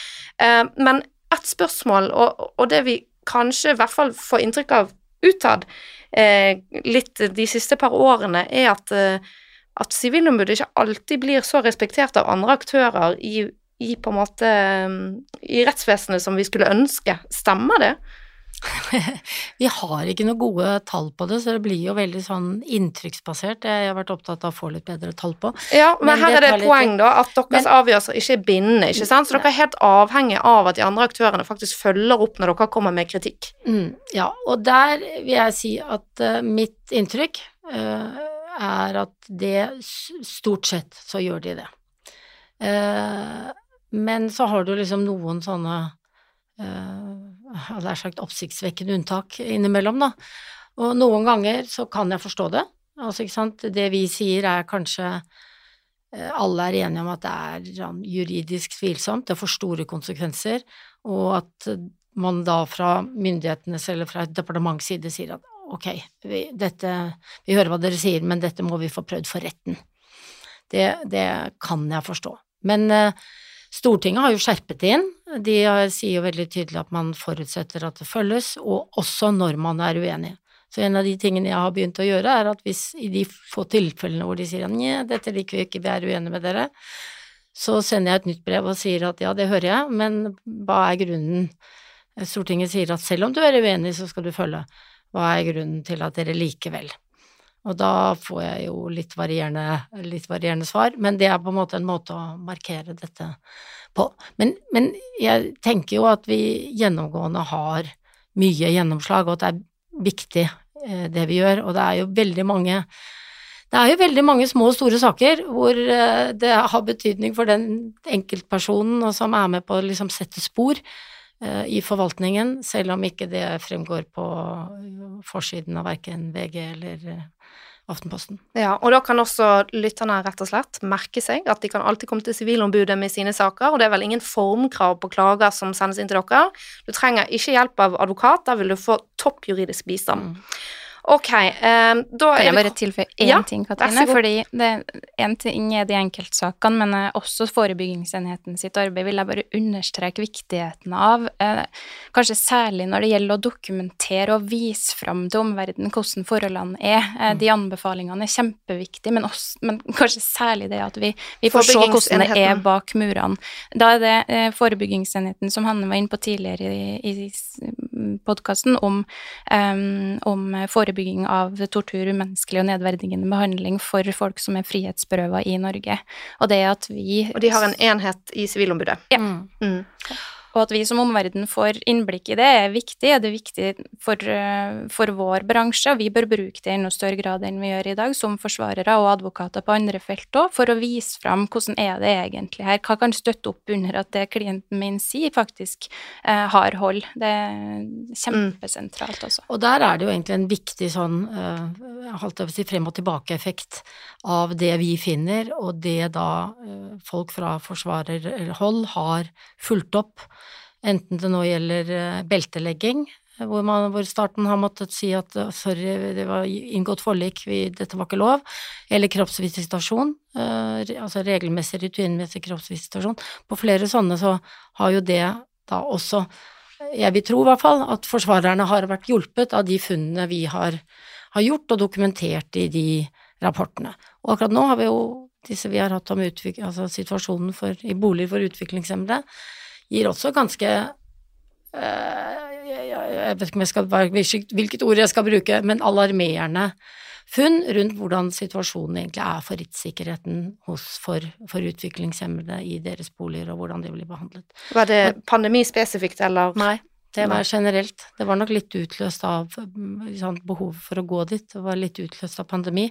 Eh, 0.42 0.64
Men 0.78 1.04
ett 1.36 1.50
spørsmål, 1.50 2.12
og, 2.12 2.46
og 2.56 2.70
det 2.72 2.84
vi 2.88 3.00
kanskje 3.30 3.74
i 3.74 3.80
hvert 3.80 3.94
fall 3.94 4.14
får 4.16 4.44
inntrykk 4.44 4.76
av 4.78 4.94
utad 5.26 5.66
eh, 6.16 6.62
litt 6.86 7.22
de 7.36 7.48
siste 7.50 7.78
par 7.82 7.96
årene, 7.96 8.46
er 8.50 8.72
at 8.74 8.94
eh, 8.96 9.34
at 9.82 9.96
Sivilombudet 9.96 10.56
ikke 10.56 10.72
alltid 10.80 11.22
blir 11.24 11.44
så 11.44 11.62
respektert 11.64 12.16
av 12.20 12.30
andre 12.32 12.56
aktører 12.56 13.18
i, 13.20 13.44
i 13.84 13.96
måte 14.16 14.52
um, 14.88 15.00
i 15.44 15.66
rettsvesenet 15.68 16.24
som 16.24 16.38
vi 16.40 16.46
skulle 16.48 16.70
ønske. 16.72 17.18
Stemmer 17.34 17.82
det? 17.84 17.94
Vi 19.62 19.68
har 19.72 20.10
ikke 20.10 20.26
noe 20.28 20.38
gode 20.40 20.70
tall 20.88 21.10
på 21.18 21.28
det, 21.30 21.40
så 21.44 21.56
det 21.56 21.62
blir 21.66 21.80
jo 21.82 21.96
veldig 21.98 22.22
sånn 22.24 22.48
inntrykksbasert. 22.64 23.68
Jeg 23.68 23.90
har 23.90 23.98
vært 23.98 24.14
opptatt 24.16 24.46
av 24.46 24.54
å 24.54 24.56
få 24.56 24.70
litt 24.74 24.86
bedre 24.88 25.14
tall 25.18 25.36
på. 25.42 25.52
Ja, 25.76 25.94
men, 26.00 26.14
Men 26.14 26.24
her 26.24 26.36
det 26.36 26.38
er 26.38 26.46
det 26.46 26.52
et 26.52 26.64
litt 26.64 26.72
poeng, 26.72 26.96
da, 27.02 27.12
at 27.22 27.34
deres 27.36 27.52
Men- 27.56 27.72
avgjørelser 27.80 28.20
ikke 28.22 28.38
er 28.38 28.46
bindende, 28.50 28.92
ikke 28.94 29.10
sant? 29.10 29.30
Så 29.30 29.38
dere 29.38 29.52
er 29.52 29.58
helt 29.60 29.76
avhengig 29.86 30.40
av 30.44 30.72
at 30.72 30.80
de 30.80 30.86
andre 30.86 31.10
aktørene 31.10 31.48
faktisk 31.48 31.82
følger 31.82 32.26
opp 32.28 32.40
når 32.40 32.54
dere 32.54 32.70
kommer 32.78 32.96
med 32.96 33.12
kritikk. 33.12 33.52
Mm, 33.68 33.96
ja, 34.16 34.30
og 34.48 34.64
der 34.66 34.98
vil 35.02 35.36
jeg 35.36 35.58
si 35.58 35.76
at 35.82 36.24
uh, 36.24 36.40
mitt 36.46 36.96
inntrykk 36.96 37.42
uh, 37.74 38.24
er 38.56 39.02
at 39.04 39.30
det 39.30 39.68
stort 39.84 40.70
sett 40.70 40.96
så 40.96 41.22
gjør 41.24 41.44
de 41.44 41.60
det. 41.60 41.70
Uh, 42.64 43.52
men 43.96 44.30
så 44.32 44.48
har 44.52 44.66
du 44.68 44.74
liksom 44.76 45.04
noen 45.06 45.42
sånne 45.44 45.78
hadde 46.64 47.90
jeg 47.90 48.00
sagt 48.00 48.22
oppsiktsvekkende 48.24 48.96
unntak 48.96 49.40
innimellom, 49.44 50.00
da. 50.06 50.12
Og 50.82 50.96
noen 50.98 51.28
ganger 51.28 51.68
så 51.70 51.88
kan 51.92 52.12
jeg 52.12 52.24
forstå 52.24 52.48
det. 52.56 52.64
Altså, 53.00 53.24
ikke 53.24 53.36
sant, 53.36 53.66
det 53.76 53.90
vi 53.92 54.06
sier 54.12 54.48
er 54.48 54.68
kanskje 54.68 55.08
eh, 55.16 56.32
alle 56.32 56.70
er 56.70 56.78
enige 56.86 57.04
om 57.04 57.12
at 57.12 57.24
det 57.26 57.34
er 57.34 57.66
sånn, 57.82 58.02
juridisk 58.08 58.78
tvilsomt, 58.78 59.28
det 59.28 59.40
får 59.40 59.52
store 59.52 59.88
konsekvenser, 59.90 60.64
og 61.12 61.26
at 61.42 61.70
eh, 61.72 61.84
man 62.24 62.44
da 62.48 62.62
fra 62.72 63.02
myndighetenes 63.04 63.90
eller 63.92 64.08
fra 64.08 64.24
et 64.24 64.36
departements 64.36 64.88
side 64.88 65.12
sier 65.12 65.36
at 65.36 65.52
ok, 65.76 65.90
vi, 66.30 66.46
dette, 66.56 66.92
vi 67.44 67.58
hører 67.58 67.74
hva 67.74 67.80
dere 67.82 68.00
sier, 68.00 68.24
men 68.24 68.40
dette 68.40 68.64
må 68.64 68.80
vi 68.80 68.92
få 68.92 69.04
prøvd 69.04 69.28
for 69.28 69.44
retten. 69.44 69.76
Det, 70.72 70.86
det 71.12 71.26
kan 71.62 71.84
jeg 71.92 72.06
forstå. 72.06 72.32
Men 72.70 72.88
eh, 72.96 73.26
Stortinget 73.76 74.24
har 74.24 74.32
jo 74.32 74.40
skjerpet 74.40 74.84
inn. 74.88 75.04
De 75.44 75.56
sier 75.92 76.20
jo 76.20 76.24
veldig 76.24 76.46
tydelig 76.54 76.80
at 76.80 76.94
man 76.96 77.12
forutsetter 77.18 77.84
at 77.84 78.00
det 78.00 78.08
følges, 78.08 78.56
og 78.62 78.94
også 79.02 79.34
når 79.36 79.60
man 79.60 79.82
er 79.84 80.00
uenig. 80.00 80.36
Så 80.72 80.84
en 80.86 80.96
av 81.00 81.08
de 81.08 81.16
tingene 81.20 81.52
jeg 81.52 81.60
har 81.60 81.74
begynt 81.76 82.00
å 82.00 82.08
gjøre, 82.08 82.38
er 82.40 82.52
at 82.52 82.64
hvis 82.66 82.90
i 83.00 83.10
de 83.12 83.24
få 83.26 83.66
tilfellene 83.72 84.28
hvor 84.28 84.40
de 84.40 84.48
sier 84.48 84.66
at 84.68 85.12
dette 85.12 85.34
liker 85.36 85.60
vi 85.60 85.68
ikke, 85.68 85.84
vi 85.84 85.92
er 85.92 86.08
uenige 86.08 86.34
med 86.34 86.44
dere, 86.44 86.66
så 87.56 87.80
sender 87.86 88.12
jeg 88.12 88.22
et 88.22 88.30
nytt 88.32 88.44
brev 88.48 88.68
og 88.68 88.80
sier 88.80 89.08
at 89.08 89.24
ja, 89.24 89.32
det 89.36 89.48
hører 89.52 89.70
jeg, 89.70 89.94
men 90.02 90.20
hva 90.68 90.82
er 90.90 91.00
grunnen? 91.06 91.50
Stortinget 92.24 92.72
sier 92.72 92.92
at 92.96 93.04
selv 93.04 93.28
om 93.28 93.36
du 93.36 93.42
er 93.44 93.56
uenig, 93.60 93.96
så 93.96 94.08
skal 94.08 94.24
du 94.24 94.32
følge. 94.36 94.64
Hva 95.16 95.34
er 95.36 95.48
grunnen 95.50 95.82
til 95.88 96.04
at 96.04 96.16
dere 96.16 96.36
likevel? 96.36 96.92
Og 97.66 97.78
da 97.80 98.14
får 98.22 98.42
jeg 98.44 98.68
jo 98.68 98.90
litt 98.94 99.16
varierende, 99.18 99.80
litt 100.06 100.28
varierende 100.30 100.68
svar, 100.70 100.94
men 101.02 101.18
det 101.18 101.32
er 101.32 101.42
på 101.42 101.50
en 101.50 101.58
måte 101.58 101.80
en 101.80 101.88
måte 101.88 102.14
å 102.14 102.36
markere 102.38 102.94
dette 102.94 103.32
på. 103.98 104.10
Men, 104.42 104.54
men 104.76 104.92
jeg 105.22 105.56
tenker 105.66 105.98
jo 105.98 106.06
at 106.10 106.30
vi 106.30 106.38
gjennomgående 106.78 107.46
har 107.50 107.90
mye 108.38 108.72
gjennomslag, 108.76 109.26
og 109.26 109.38
at 109.38 109.44
det 109.46 109.52
er 109.52 110.06
viktig 110.06 110.46
eh, 110.46 111.06
det 111.10 111.26
vi 111.32 111.40
gjør, 111.40 111.64
og 111.66 111.78
det 111.78 111.86
er 111.86 112.02
jo 112.04 112.10
veldig 112.22 112.48
mange 112.48 112.82
det 113.74 113.82
er 113.82 113.90
jo 113.90 113.98
veldig 114.00 114.24
mange 114.24 114.46
små 114.48 114.70
og 114.70 114.76
store 114.78 115.00
saker 115.02 115.42
hvor 115.50 115.76
eh, 115.76 116.30
det 116.38 116.54
har 116.54 116.84
betydning 116.86 117.34
for 117.36 117.50
den 117.50 117.96
enkeltpersonen 118.06 119.10
som 119.16 119.34
er 119.36 119.50
med 119.52 119.66
på 119.66 119.80
å 119.80 119.84
liksom 119.84 120.12
sette 120.14 120.44
spor 120.44 120.80
i 121.68 121.82
forvaltningen, 121.84 122.58
selv 122.66 122.96
om 122.96 123.04
ikke 123.06 123.28
det 123.32 123.46
fremgår 123.66 124.08
på 124.16 124.26
forsiden 125.26 125.78
av 125.80 125.88
verken 125.90 126.30
VG 126.36 126.60
eller 126.72 127.08
eh, 127.14 127.24
Aftenposten. 127.86 128.40
Ja, 128.58 128.80
og 128.82 128.90
da 128.96 128.98
kan 129.06 129.22
også 129.22 129.48
lytterne 129.78 130.16
rett 130.26 130.40
og 130.42 130.48
slett 130.50 130.80
merke 130.82 131.22
seg 131.22 131.46
at 131.46 131.60
de 131.62 131.70
kan 131.70 131.84
alltid 131.86 132.10
komme 132.10 132.26
til 132.26 132.34
Sivilombudet 132.34 132.96
med 132.98 133.14
sine 133.14 133.30
saker, 133.30 133.70
og 133.70 133.78
det 133.78 133.86
er 133.86 133.92
vel 133.94 134.08
ingen 134.08 134.24
formkrav 134.26 134.98
på 135.04 135.12
klager 135.14 135.54
som 135.54 135.76
sendes 135.78 136.00
inn 136.02 136.10
til 136.10 136.18
dere. 136.18 136.48
Du 136.90 136.96
trenger 136.98 137.30
ikke 137.30 137.54
hjelp 137.54 137.84
av 137.86 138.00
advokat, 138.02 138.48
da 138.50 138.58
vil 138.58 138.74
du 138.74 138.80
få 138.80 138.98
topp 139.22 139.46
juridisk 139.52 139.86
bistand. 139.86 140.34
Mm. 140.34 140.58
Ok, 141.08 141.30
um, 141.62 142.00
da 142.18 142.32
Kan 142.34 142.48
jeg 142.48 142.56
bare 142.58 142.70
tilføye 142.74 143.06
én 143.22 143.28
Ja, 143.30 143.42
ting, 143.46 143.62
Katrine? 143.68 144.08
Fordi 144.10 144.32
en 145.22 145.36
ting 145.38 145.68
er 145.78 145.86
de 145.86 145.94
enkeltsakene, 146.00 146.80
men 146.82 146.96
eh, 146.98 147.12
også 147.14 147.46
forebyggingsenheten 147.52 148.58
sitt 148.58 148.78
arbeid 148.82 149.06
vil 149.06 149.22
jeg 149.22 149.30
bare 149.30 149.44
understreke 149.54 150.24
viktigheten 150.24 150.96
av. 150.98 151.28
Eh, 151.38 151.62
kanskje 152.16 152.38
særlig 152.40 152.88
når 152.90 153.06
det 153.06 153.12
gjelder 153.12 153.38
å 153.38 153.44
dokumentere 153.50 154.38
og 154.40 154.48
vise 154.50 154.98
fram 154.98 155.28
til 155.30 155.44
omverdenen 155.44 155.94
hvordan 155.94 156.26
forholdene 156.26 156.82
er. 156.82 157.06
Eh, 157.20 157.34
Mm. 157.36 157.40
de 157.42 157.48
anbefalingene 157.52 158.24
er 158.24 158.32
kjempeviktige, 158.32 159.12
men, 159.14 159.26
også, 159.26 159.58
men 159.62 159.80
kanskje 160.00 160.22
særlig 160.24 160.70
det 160.72 160.80
at 160.82 160.98
vi, 160.98 161.14
vi 161.42 161.50
får 161.52 161.68
se 161.68 161.74
hvordan 161.80 162.24
det 162.24 162.38
er 162.38 162.56
bak 162.64 162.94
murene. 162.96 163.38
Da 163.76 163.96
er 163.96 164.00
det 164.00 164.16
eh, 164.30 164.50
forebyggingsenheten 164.56 165.52
som 165.52 165.66
Hanne 165.66 165.90
var 165.90 166.00
inne 166.00 166.10
på 166.10 166.18
tidligere 166.18 166.72
i, 166.74 167.10
i 167.28 168.18
podkasten, 168.26 168.78
om, 168.82 169.04
um, 169.52 170.20
om 170.26 170.54
forebygging 170.70 170.95
av 171.30 171.60
tortur, 171.72 172.08
umenneskelig 172.08 172.64
og 172.64 172.70
nedverdigende 172.70 173.30
behandling 173.32 173.80
for 173.84 174.08
folk 174.16 174.40
som 174.42 174.60
er 174.60 174.68
frihetsberøva 174.68 175.44
i 175.46 175.58
Norge. 175.62 176.00
Og 176.40 176.52
det 176.52 176.62
at 176.70 176.90
vi 176.90 177.26
Og 177.34 177.42
de 177.44 177.52
har 177.54 177.68
en 177.68 177.78
enhet 177.92 178.34
i 178.34 178.48
Sivilombudet. 178.48 178.98
Ja. 179.14 179.20
Mm. 179.20 179.84
Mm. 180.56 180.58
Og 180.58 180.62
at 180.64 180.72
vi 180.72 180.84
som 180.88 181.02
omverden 181.04 181.48
får 181.52 181.82
innblikk 181.90 182.32
i 182.32 182.38
det, 182.40 182.48
er 182.64 182.72
viktig. 182.74 183.12
og 183.16 183.22
Det 183.22 183.30
er 183.30 183.36
viktig 183.36 183.88
for, 184.00 184.16
eh, 184.16 184.88
for 184.90 185.12
vår 185.12 185.44
bransje, 185.48 185.92
og 185.92 186.00
vi 186.00 186.10
bør 186.10 186.28
bruke 186.32 186.62
det 186.64 186.72
i 186.72 186.76
enda 186.76 186.90
større 186.90 187.20
grad 187.20 187.44
enn 187.44 187.60
vi 187.60 187.72
gjør 187.74 187.92
i 187.92 187.96
dag, 187.96 188.16
som 188.16 188.38
forsvarere 188.38 188.96
og 188.98 189.12
advokater 189.20 189.62
på 189.66 189.76
andre 189.76 190.00
felt 190.00 190.32
òg, 190.32 190.52
for 190.56 190.66
å 190.66 190.80
vise 190.80 191.20
fram 191.20 191.48
hvordan 191.48 191.76
er 191.78 192.00
det 192.00 192.14
egentlig 192.32 192.66
her. 192.66 192.80
Hva 192.80 192.98
kan 193.00 193.12
støtte 193.12 193.52
opp 193.52 193.70
under 193.70 194.00
at 194.00 194.12
det 194.16 194.30
klienten 194.32 194.80
min 194.80 195.00
sier, 195.00 195.34
faktisk 195.36 195.90
eh, 196.24 196.48
har 196.48 196.80
hold. 196.80 197.04
Det 197.16 197.28
er 197.28 197.86
kjempesentralt, 198.16 199.24
altså. 199.28 199.44
Og 199.50 199.60
der 199.60 199.84
er 199.84 199.98
det 199.98 200.08
jo 200.08 200.14
egentlig 200.14 200.38
en 200.40 200.48
viktig 200.52 200.92
sånn, 200.94 201.20
eh, 201.36 202.16
holdt 202.22 202.40
jeg 202.40 202.48
på 202.48 202.54
å 202.54 202.56
si, 202.56 202.68
frem 202.70 202.88
og 202.88 202.96
tilbake-effekt 202.96 203.82
av 204.26 204.56
det 204.56 204.74
vi 204.80 204.96
finner, 205.00 205.52
og 205.60 205.82
det 205.84 206.14
da 206.16 206.54
eh, 206.64 206.96
folk 207.06 207.34
fra 207.36 207.58
forsvarerhold 207.60 208.86
har 208.96 209.30
fulgt 209.62 210.00
opp, 210.00 210.24
enten 210.86 211.22
det 211.22 211.32
nå 211.32 211.44
gjelder 211.46 211.92
eh, 211.96 212.24
beltelegging, 212.30 213.06
eh, 213.40 213.46
hvor, 213.50 213.66
man, 213.68 213.90
hvor 213.94 214.08
starten 214.08 214.48
har 214.50 214.60
måttet 214.62 214.94
si 214.96 215.12
at 215.18 215.36
eh, 215.40 215.52
sorry, 215.56 215.96
det 216.18 216.28
var 216.30 216.48
inngått 216.48 217.04
forlik, 217.04 217.46
vi, 217.50 217.66
dette 217.74 217.98
var 218.00 218.10
ikke 218.10 218.22
lov, 218.22 218.44
eller 218.94 219.12
kroppsvisitasjon, 219.12 220.16
eh, 220.38 220.96
altså 221.02 221.26
regelmessig, 221.26 221.82
rutinemessig 221.86 222.44
kroppsvisitasjon. 222.48 223.18
På 223.50 223.60
flere 223.60 223.90
sånne 223.92 224.20
så 224.22 224.38
har 224.82 224.96
jo 224.98 225.06
det 225.06 225.24
da 225.66 225.82
også 225.82 226.26
jeg 226.96 227.14
vil 227.16 227.24
tro 227.26 227.42
i 227.42 227.48
hvert 227.48 227.62
fall 227.62 227.84
at 227.94 228.08
forsvarerne 228.08 228.66
har 228.68 228.88
vært 228.90 229.08
hjulpet 229.10 229.54
av 229.56 229.64
de 229.68 229.78
funnene 229.82 230.28
vi 230.30 230.44
har, 230.50 230.76
har 231.36 231.44
gjort 231.44 231.76
og 231.76 231.82
dokumentert 231.82 232.60
i 232.60 232.68
de 232.72 232.88
rapportene. 233.44 233.94
Og 234.26 234.36
akkurat 234.36 234.56
nå 234.56 234.66
har 234.70 234.80
vi 234.80 234.90
jo 234.90 235.00
disse 235.46 235.70
vi 235.70 235.80
har 235.80 235.94
hatt 235.94 236.12
om 236.12 236.24
altså 236.24 236.88
situasjonen 236.90 237.54
for, 237.54 237.78
i 237.86 237.94
boliger 237.94 238.34
for 238.34 238.46
utviklingshemmede, 238.48 239.22
gir 239.92 240.10
også 240.10 240.32
ganske 240.36 240.72
øh, 241.76 242.46
jeg, 242.66 243.40
vet 243.40 243.48
ikke 243.48 243.60
om 243.60 243.66
jeg 243.66 243.72
skal, 243.72 243.90
hvilket, 243.90 244.54
hvilket 244.54 244.84
ord 244.86 245.02
jeg 245.02 245.12
skal 245.12 245.28
bruke, 245.28 245.62
men 245.62 245.84
alarmerende 245.84 246.70
funn 247.36 247.64
rundt 247.78 247.96
hvordan 247.98 248.32
situasjonen 248.34 249.00
egentlig 249.02 249.24
er 249.24 249.46
for 249.46 249.60
rettssikkerheten 249.60 250.42
hos, 250.68 250.86
for, 251.02 251.26
for 251.50 251.66
utviklingshemmede 251.66 252.60
i 252.64 252.80
deres 252.84 253.10
boliger, 253.10 253.52
og 253.54 253.62
hvordan 253.62 253.86
de 253.86 253.94
blir 253.94 254.10
behandlet. 254.10 254.46
Var 254.76 254.90
det 254.90 255.02
pandemispesifikt, 255.28 256.22
eller? 256.28 256.54
Nei, 256.60 256.78
det 257.16 257.26
var 257.32 257.44
generelt. 257.48 258.06
Det 258.18 258.26
var 258.28 258.40
nok 258.40 258.52
litt 258.52 258.76
utløst 258.76 259.24
av 259.28 259.54
sånn, 259.56 260.40
behov 260.48 260.76
for 260.88 261.00
å 261.00 261.06
gå 261.08 261.24
dit, 261.32 261.46
det 261.54 261.62
var 261.64 261.80
litt 261.80 262.00
utløst 262.04 262.42
av 262.44 262.50
pandemi. 262.52 262.90